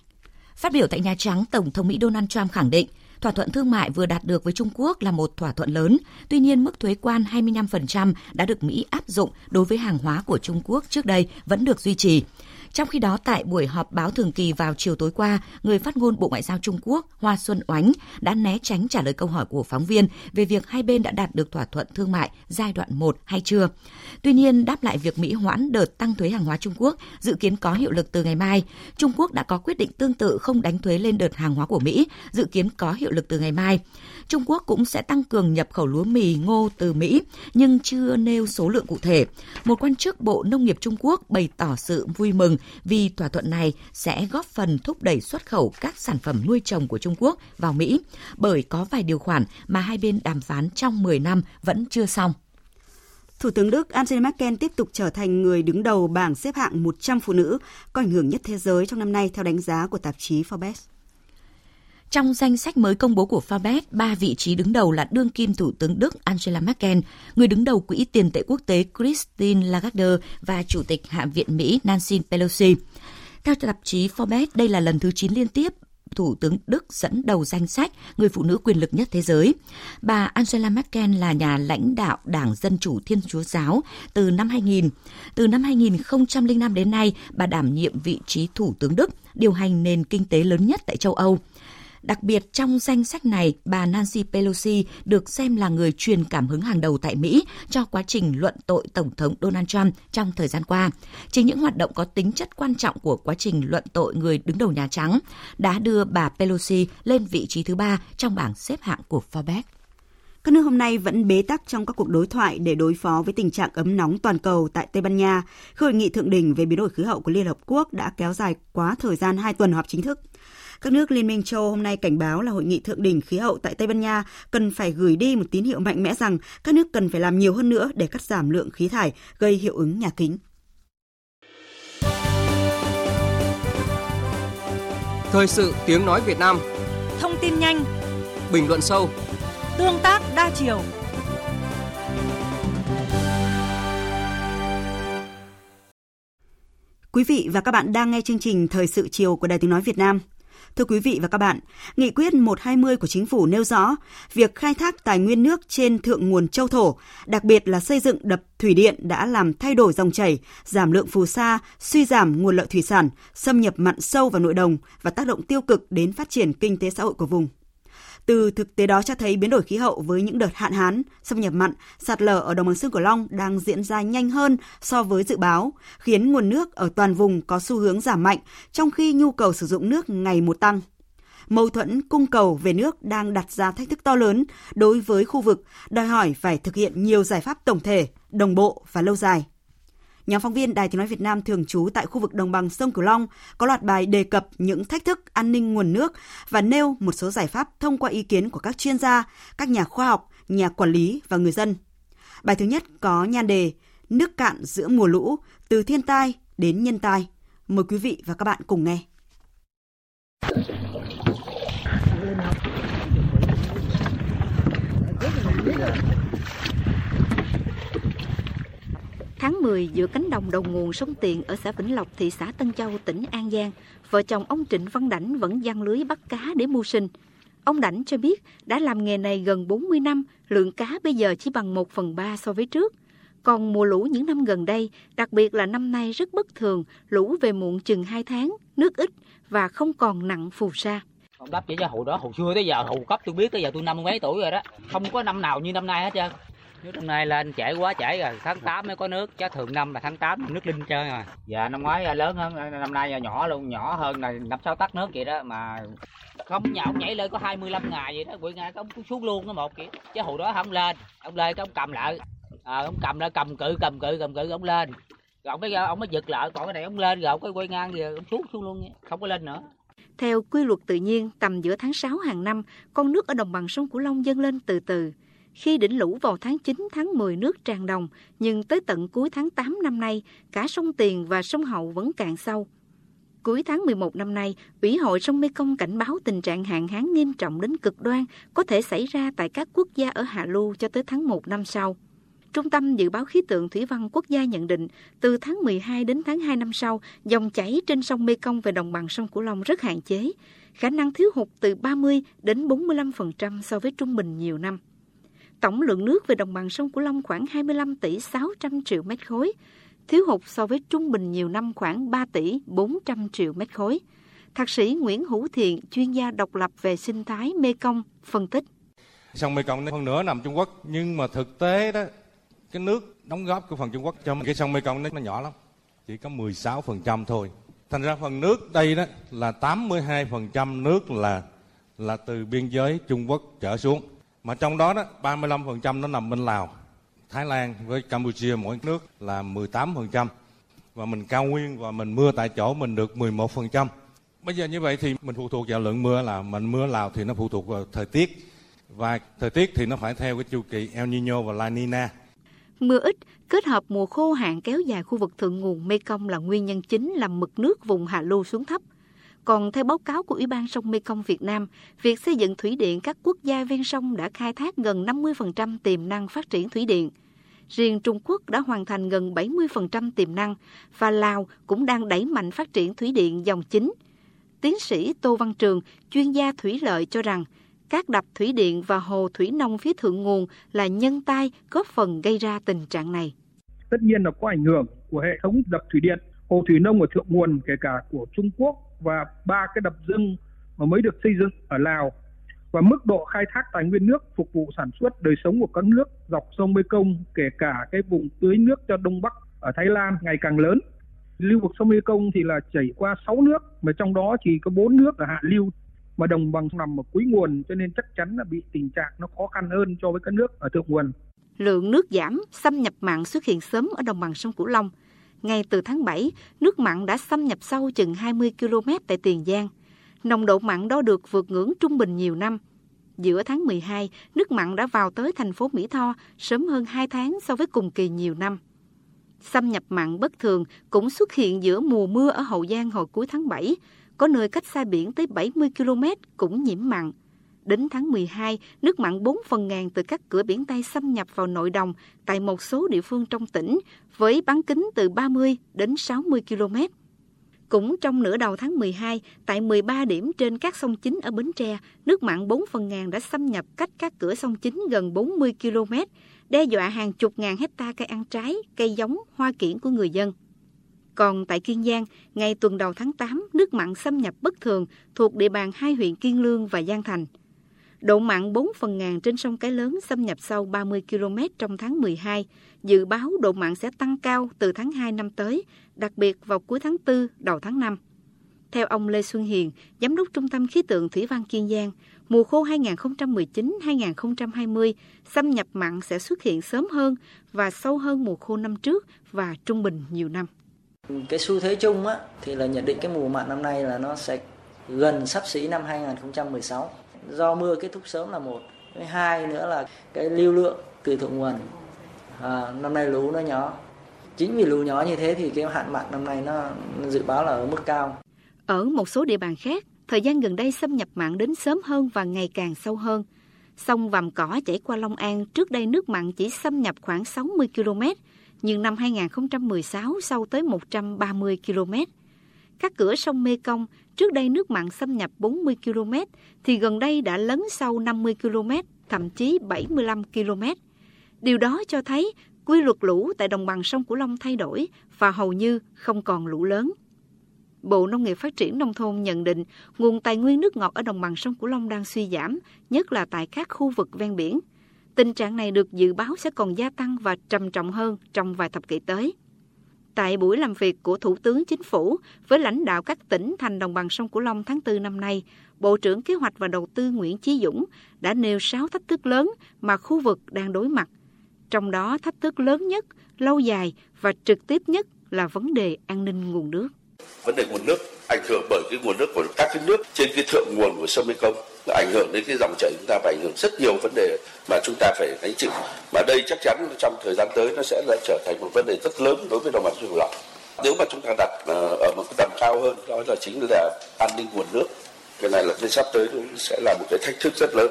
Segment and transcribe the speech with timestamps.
[0.57, 2.89] Phát biểu tại Nhà Trắng, Tổng thống Mỹ Donald Trump khẳng định
[3.21, 5.99] thỏa thuận thương mại vừa đạt được với Trung Quốc là một thỏa thuận lớn.
[6.29, 10.23] Tuy nhiên, mức thuế quan 25% đã được Mỹ áp dụng đối với hàng hóa
[10.27, 12.25] của Trung Quốc trước đây vẫn được duy trì.
[12.73, 15.97] Trong khi đó, tại buổi họp báo thường kỳ vào chiều tối qua, người phát
[15.97, 19.29] ngôn Bộ Ngoại giao Trung Quốc Hoa Xuân Oánh đã né tránh trả lời câu
[19.29, 22.31] hỏi của phóng viên về việc hai bên đã đạt được thỏa thuận thương mại
[22.49, 23.68] giai đoạn 1 hay chưa.
[24.23, 27.35] Tuy nhiên, đáp lại việc Mỹ hoãn đợt tăng thuế hàng hóa Trung Quốc dự
[27.35, 28.64] kiến có hiệu lực từ ngày mai,
[28.97, 31.66] Trung Quốc đã có quyết định tương tự không đánh thuế lên đợt hàng hóa
[31.66, 33.81] của Mỹ, dự kiến có hiệu lực từ ngày mai.
[34.29, 37.23] Trung Quốc cũng sẽ tăng cường nhập khẩu lúa mì ngô từ Mỹ,
[37.55, 39.27] nhưng chưa nêu số lượng cụ thể.
[39.64, 43.29] Một quan chức Bộ Nông nghiệp Trung Quốc bày tỏ sự vui mừng vì thỏa
[43.29, 46.99] thuận này sẽ góp phần thúc đẩy xuất khẩu các sản phẩm nuôi trồng của
[46.99, 48.01] Trung Quốc vào Mỹ,
[48.37, 52.07] bởi có vài điều khoản mà hai bên đàm phán trong 10 năm vẫn chưa
[52.07, 52.33] xong.
[53.41, 56.83] Thủ tướng Đức Angela Merkel tiếp tục trở thành người đứng đầu bảng xếp hạng
[56.83, 57.59] 100 phụ nữ
[57.93, 60.43] có ảnh hưởng nhất thế giới trong năm nay theo đánh giá của tạp chí
[60.43, 60.75] Forbes.
[62.11, 65.29] Trong danh sách mới công bố của Forbes, ba vị trí đứng đầu là đương
[65.29, 66.99] kim Thủ tướng Đức Angela Merkel,
[67.37, 71.57] người đứng đầu Quỹ tiền tệ quốc tế Christine Lagarde và Chủ tịch Hạ viện
[71.57, 72.77] Mỹ Nancy Pelosi.
[73.45, 75.73] Theo tạp chí Forbes, đây là lần thứ 9 liên tiếp
[76.17, 79.55] Thủ tướng Đức dẫn đầu danh sách người phụ nữ quyền lực nhất thế giới.
[80.03, 83.83] Bà Angela Merkel là nhà lãnh đạo Đảng Dân Chủ Thiên Chúa Giáo
[84.15, 84.91] từ năm 2000.
[85.35, 89.83] Từ năm 2005 đến nay, bà đảm nhiệm vị trí Thủ tướng Đức, điều hành
[89.83, 91.39] nền kinh tế lớn nhất tại châu Âu.
[92.03, 96.48] Đặc biệt trong danh sách này, bà Nancy Pelosi được xem là người truyền cảm
[96.48, 100.32] hứng hàng đầu tại Mỹ cho quá trình luận tội Tổng thống Donald Trump trong
[100.36, 100.90] thời gian qua.
[101.30, 104.38] Chính những hoạt động có tính chất quan trọng của quá trình luận tội người
[104.38, 105.18] đứng đầu Nhà Trắng
[105.59, 109.62] đã đưa bà Pelosi lên vị trí thứ ba trong bảng xếp hạng của Forbes.
[110.44, 113.22] Các nước hôm nay vẫn bế tắc trong các cuộc đối thoại để đối phó
[113.22, 115.42] với tình trạng ấm nóng toàn cầu tại Tây Ban Nha.
[115.76, 118.32] Hội nghị thượng đỉnh về biến đổi khí hậu của Liên Hợp Quốc đã kéo
[118.32, 120.20] dài quá thời gian 2 tuần họp chính thức.
[120.81, 123.39] Các nước Liên minh châu hôm nay cảnh báo là hội nghị thượng đỉnh khí
[123.39, 126.39] hậu tại Tây Ban Nha cần phải gửi đi một tín hiệu mạnh mẽ rằng
[126.64, 129.55] các nước cần phải làm nhiều hơn nữa để cắt giảm lượng khí thải gây
[129.55, 130.39] hiệu ứng nhà kính.
[135.33, 136.59] Thời sự tiếng nói Việt Nam
[137.20, 137.85] Thông tin nhanh
[138.53, 139.11] Bình luận sâu
[139.78, 140.83] Tương tác đa chiều
[147.12, 149.70] Quý vị và các bạn đang nghe chương trình Thời sự chiều của Đài Tiếng
[149.70, 150.20] Nói Việt Nam.
[150.77, 151.61] Thưa quý vị và các bạn,
[151.97, 153.97] Nghị quyết 120 của Chính phủ nêu rõ
[154.33, 156.97] việc khai thác tài nguyên nước trên thượng nguồn châu thổ,
[157.27, 160.93] đặc biệt là xây dựng đập thủy điện đã làm thay đổi dòng chảy, giảm
[160.93, 164.55] lượng phù sa, suy giảm nguồn lợi thủy sản, xâm nhập mặn sâu vào nội
[164.55, 167.49] đồng và tác động tiêu cực đến phát triển kinh tế xã hội của vùng.
[168.31, 171.03] Từ thực tế đó cho thấy biến đổi khí hậu với những đợt hạn hán,
[171.22, 174.31] xâm nhập mặn, sạt lở ở đồng bằng sông Cửu Long đang diễn ra nhanh
[174.31, 178.22] hơn so với dự báo, khiến nguồn nước ở toàn vùng có xu hướng giảm
[178.22, 178.39] mạnh,
[178.72, 180.81] trong khi nhu cầu sử dụng nước ngày một tăng.
[181.49, 185.24] mâu thuẫn cung cầu về nước đang đặt ra thách thức to lớn đối với
[185.24, 189.03] khu vực, đòi hỏi phải thực hiện nhiều giải pháp tổng thể, đồng bộ và
[189.03, 189.45] lâu dài.
[190.27, 192.71] Nhóm phóng viên Đài Tiếng Nói Việt Nam thường trú tại khu vực đồng bằng
[192.71, 193.27] sông Cửu Long
[193.59, 196.12] có loạt bài đề cập những thách thức an ninh nguồn nước
[196.49, 199.25] và nêu một số giải pháp thông qua ý kiến của các chuyên gia,
[199.59, 201.77] các nhà khoa học, nhà quản lý và người dân.
[202.43, 203.73] Bài thứ nhất có nhan đề
[204.11, 207.29] Nước cạn giữa mùa lũ, từ thiên tai đến nhân tai.
[207.68, 208.99] Mời quý vị và các bạn cùng nghe.
[219.41, 222.53] Tháng 10 giữa cánh đồng đầu nguồn sông Tiền ở xã Vĩnh Lộc, thị xã
[222.59, 223.70] Tân Châu, tỉnh An Giang,
[224.11, 227.09] vợ chồng ông Trịnh Văn Đảnh vẫn giăng lưới bắt cá để mưu sinh.
[227.64, 231.34] Ông Đảnh cho biết đã làm nghề này gần 40 năm, lượng cá bây giờ
[231.38, 232.95] chỉ bằng 1 phần 3 so với trước.
[233.43, 236.84] Còn mùa lũ những năm gần đây, đặc biệt là năm nay rất bất thường,
[237.09, 239.11] lũ về muộn chừng 2 tháng, nước ít
[239.51, 241.01] và không còn nặng phù sa.
[241.38, 243.62] Ông đắp chỉ cho hồi đó, hồi xưa tới giờ, hồi cấp tôi biết tới
[243.62, 244.61] giờ tôi năm mấy tuổi rồi đó.
[244.93, 246.30] Không có năm nào như năm nay hết trơn.
[246.83, 249.72] Nếu năm nay lên trễ quá trễ rồi, tháng 8 mới có nước, chứ thường
[249.72, 251.22] năm là tháng 8 nước linh trơn rồi.
[251.47, 254.95] Dạ năm ngoái lớn hơn, năm nay nhỏ luôn, nhỏ hơn là năm sáu tắt
[254.95, 255.81] nước vậy đó mà
[256.47, 259.47] không nhà ông nhảy lên có 25 ngày vậy đó, buổi ngày ông xuống luôn
[259.47, 262.18] có một kiểu, chứ hồi đó không lên, ông lên cái ông cầm lại,
[262.64, 264.93] à, ông cầm lại cầm cự cầm cự cầm cự ông lên,
[265.45, 267.53] rồi ông mới ông mới giật lại, còn cái này ông lên rồi ông có
[267.53, 269.62] quay ngang rồi ông xuống xuống luôn, không có lên nữa.
[270.18, 272.62] Theo quy luật tự nhiên, tầm giữa tháng 6 hàng năm,
[272.95, 275.12] con nước ở đồng bằng sông Cửu Long dâng lên từ từ.
[275.55, 279.30] Khi đỉnh lũ vào tháng 9, tháng 10 nước tràn đồng, nhưng tới tận cuối
[279.30, 280.22] tháng 8 năm nay,
[280.53, 282.66] cả sông Tiền và sông Hậu vẫn cạn sâu.
[283.42, 287.12] Cuối tháng 11 năm nay, Ủy hội sông Mekong cảnh báo tình trạng hạn hán
[287.12, 288.24] nghiêm trọng đến cực đoan
[288.55, 291.48] có thể xảy ra tại các quốc gia ở Hạ Lưu cho tới tháng 1
[291.48, 291.96] năm sau.
[292.53, 294.88] Trung tâm Dự báo Khí tượng Thủy văn Quốc gia nhận định,
[295.20, 298.92] từ tháng 12 đến tháng 2 năm sau, dòng chảy trên sông Mekong về đồng
[298.92, 300.30] bằng sông Cửu Long rất hạn chế,
[300.74, 304.78] khả năng thiếu hụt từ 30 đến 45% so với trung bình nhiều năm.
[305.61, 309.27] Tổng lượng nước về đồng bằng sông Cửu Long khoảng 25 tỷ 600 triệu mét
[309.27, 309.53] khối,
[310.09, 314.01] thiếu hụt so với trung bình nhiều năm khoảng 3 tỷ 400 triệu mét khối.
[314.55, 318.65] Thạc sĩ Nguyễn Hữu Thiện, chuyên gia độc lập về sinh thái Mekong, phân tích.
[319.35, 322.05] Sông Mekong phần nữa nằm Trung Quốc, nhưng mà thực tế đó,
[322.73, 325.53] cái nước đóng góp của phần Trung Quốc cho cái sông Mekong nó nhỏ lắm,
[326.07, 327.51] chỉ có 16% thôi.
[327.91, 331.43] Thành ra phần nước đây đó là 82% nước là
[331.99, 334.03] là từ biên giới Trung Quốc trở xuống.
[334.45, 336.68] Mà trong đó đó 35% nó nằm bên Lào,
[337.30, 340.26] Thái Lan với Campuchia mỗi nước là 18%
[340.95, 343.86] và mình cao nguyên và mình mưa tại chỗ mình được 11%.
[344.43, 347.11] Bây giờ như vậy thì mình phụ thuộc vào lượng mưa là mình mưa Lào
[347.11, 348.47] thì nó phụ thuộc vào thời tiết
[348.88, 352.11] và thời tiết thì nó phải theo cái chu kỳ El Nino và La Nina.
[352.80, 353.16] Mưa ít
[353.49, 356.82] kết hợp mùa khô hạn kéo dài khu vực thượng nguồn Mekong là nguyên nhân
[356.82, 358.82] chính làm mực nước vùng hạ lưu xuống thấp.
[359.45, 361.66] Còn theo báo cáo của Ủy ban sông Mekong Việt Nam,
[362.03, 365.76] việc xây dựng thủy điện các quốc gia ven sông đã khai thác gần 50%
[365.82, 367.11] tiềm năng phát triển thủy điện.
[367.68, 370.55] Riêng Trung Quốc đã hoàn thành gần 70% tiềm năng
[370.99, 373.93] và Lào cũng đang đẩy mạnh phát triển thủy điện dòng chính.
[374.61, 375.80] Tiến sĩ Tô Văn Trường,
[376.11, 377.45] chuyên gia thủy lợi cho rằng,
[377.88, 381.86] các đập thủy điện và hồ thủy nông phía thượng nguồn là nhân tai góp
[381.86, 383.34] phần gây ra tình trạng này.
[383.91, 386.18] Tất nhiên là có ảnh hưởng của hệ thống đập thủy điện,
[386.49, 389.94] hồ thủy nông ở thượng nguồn kể cả của Trung Quốc và ba cái đập
[390.09, 390.36] dưng
[390.76, 392.12] mà mới được xây dựng ở Lào
[392.72, 395.66] và mức độ khai thác tài nguyên nước phục vụ sản xuất đời sống của
[395.66, 399.72] các nước dọc sông Mekong kể cả cái vùng tưới nước cho Đông Bắc ở
[399.76, 400.78] Thái Lan ngày càng lớn.
[401.38, 404.70] Lưu vực sông Mekong thì là chảy qua 6 nước mà trong đó chỉ có
[404.70, 405.70] 4 nước là hạ lưu
[406.16, 409.12] mà đồng bằng nằm ở cuối nguồn cho nên chắc chắn là bị tình trạng
[409.18, 411.12] nó khó khăn hơn so với các nước ở thượng nguồn.
[411.57, 414.90] Lượng nước giảm, xâm nhập mặn xuất hiện sớm ở đồng bằng sông Cửu Long.
[415.43, 419.45] Ngay từ tháng 7, nước mặn đã xâm nhập sâu chừng 20 km tại Tiền
[419.45, 419.68] Giang.
[420.24, 422.59] Nồng độ mặn đo được vượt ngưỡng trung bình nhiều năm.
[423.18, 427.07] Giữa tháng 12, nước mặn đã vào tới thành phố Mỹ Tho sớm hơn 2
[427.07, 428.59] tháng so với cùng kỳ nhiều năm.
[429.41, 433.07] Xâm nhập mặn bất thường cũng xuất hiện giữa mùa mưa ở Hậu Giang hồi
[433.07, 433.76] cuối tháng 7,
[434.16, 436.05] có nơi cách xa biển tới 70 km
[436.36, 437.12] cũng nhiễm mặn.
[437.65, 441.27] Đến tháng 12, nước mặn 4 phần ngàn từ các cửa biển Tây xâm nhập
[441.35, 441.93] vào nội đồng
[442.27, 443.79] tại một số địa phương trong tỉnh
[444.17, 446.77] với bán kính từ 30 đến 60 km.
[447.69, 451.53] Cũng trong nửa đầu tháng 12, tại 13 điểm trên các sông chính ở Bến
[451.57, 455.15] Tre, nước mặn 4 phần ngàn đã xâm nhập cách các cửa sông chính gần
[455.15, 455.95] 40 km,
[456.51, 460.11] đe dọa hàng chục ngàn hecta cây ăn trái, cây giống, hoa kiển của người
[460.11, 460.33] dân.
[461.15, 462.05] Còn tại Kiên Giang,
[462.35, 465.95] ngày tuần đầu tháng 8, nước mặn xâm nhập bất thường thuộc địa bàn hai
[465.95, 467.27] huyện Kiên Lương và Giang Thành.
[468.01, 471.76] Độ mặn 4 phần ngàn trên sông Cái Lớn xâm nhập sâu 30 km trong
[471.76, 472.44] tháng 12.
[472.82, 475.64] Dự báo độ mặn sẽ tăng cao từ tháng 2 năm tới,
[475.96, 477.96] đặc biệt vào cuối tháng 4, đầu tháng 5.
[478.72, 479.70] Theo ông Lê Xuân Hiền,
[480.01, 481.90] Giám đốc Trung tâm Khí tượng Thủy văn Kiên Giang,
[482.28, 484.92] mùa khô 2019-2020
[485.30, 487.14] xâm nhập mặn sẽ xuất hiện sớm hơn
[487.53, 490.46] và sâu hơn mùa khô năm trước và trung bình nhiều năm.
[491.28, 493.98] Cái xu thế chung á, thì là nhận định cái mùa mặn năm nay là
[493.98, 494.40] nó sẽ
[494.88, 496.90] gần sắp xỉ năm 2016.
[497.29, 498.61] Do mưa kết thúc sớm là một.
[498.95, 501.55] cái hai nữa là cái lưu lượng từ thượng nguồn
[502.41, 503.73] à, năm nay lũ nó nhỏ.
[504.37, 506.68] Chính vì lũ nhỏ như thế thì cái hạn mặn năm nay nó
[507.09, 508.16] dự báo là ở mức cao.
[508.66, 511.81] Ở một số địa bàn khác, thời gian gần đây xâm nhập mặn đến sớm
[511.85, 513.25] hơn và ngày càng sâu hơn.
[513.77, 517.25] Sông Vàm Cỏ chảy qua Long An, trước đây nước mặn chỉ xâm nhập khoảng
[517.25, 518.03] 60 km,
[518.62, 521.93] nhưng năm 2016 sâu tới 130 km.
[522.81, 526.12] Các cửa sông Mê Công, trước đây nước mặn xâm nhập 40 km,
[526.64, 528.70] thì gần đây đã lấn sâu 50 km,
[529.09, 530.62] thậm chí 75 km.
[531.41, 532.33] Điều đó cho thấy
[532.64, 536.22] quy luật lũ tại đồng bằng sông Cửu Long thay đổi và hầu như không
[536.22, 536.93] còn lũ lớn.
[537.83, 539.64] Bộ Nông nghiệp Phát triển Nông thôn nhận định
[539.99, 542.59] nguồn tài nguyên nước ngọt ở đồng bằng sông Cửu Long đang suy giảm,
[542.91, 544.61] nhất là tại các khu vực ven biển.
[545.14, 548.55] Tình trạng này được dự báo sẽ còn gia tăng và trầm trọng hơn trong
[548.55, 549.35] vài thập kỷ tới.
[550.21, 552.18] Tại buổi làm việc của Thủ tướng Chính phủ
[552.49, 555.43] với lãnh đạo các tỉnh thành đồng bằng sông Cửu Long tháng 4 năm nay,
[555.79, 557.85] Bộ trưởng Kế hoạch và Đầu tư Nguyễn Chí Dũng
[558.21, 559.51] đã nêu 6 thách thức lớn
[559.81, 561.09] mà khu vực đang đối mặt.
[561.71, 563.05] Trong đó thách thức lớn nhất,
[563.39, 566.89] lâu dài và trực tiếp nhất là vấn đề an ninh nguồn nước.
[567.45, 567.99] Vấn đề nguồn nước
[568.29, 571.07] ảnh hưởng bởi cái nguồn nước của các cái nước trên cái thượng nguồn của
[571.07, 571.55] sông Mekong
[571.97, 574.36] ảnh hưởng đến cái dòng chảy chúng ta và ảnh hưởng rất nhiều vấn đề
[574.68, 575.70] mà chúng ta phải gánh chịu.
[576.12, 578.86] Mà đây chắc chắn trong thời gian tới nó sẽ lại trở thành một vấn
[578.86, 580.30] đề rất lớn đối với đồng bằng sông Cửu Long.
[580.84, 583.66] Nếu mà chúng ta đặt ờ, ở một cái tầm cao hơn đó là chính
[583.70, 584.86] là an ninh nguồn nước.
[585.41, 587.91] Cái này là cái sắp tới cũng sẽ là một cái thách thức rất lớn.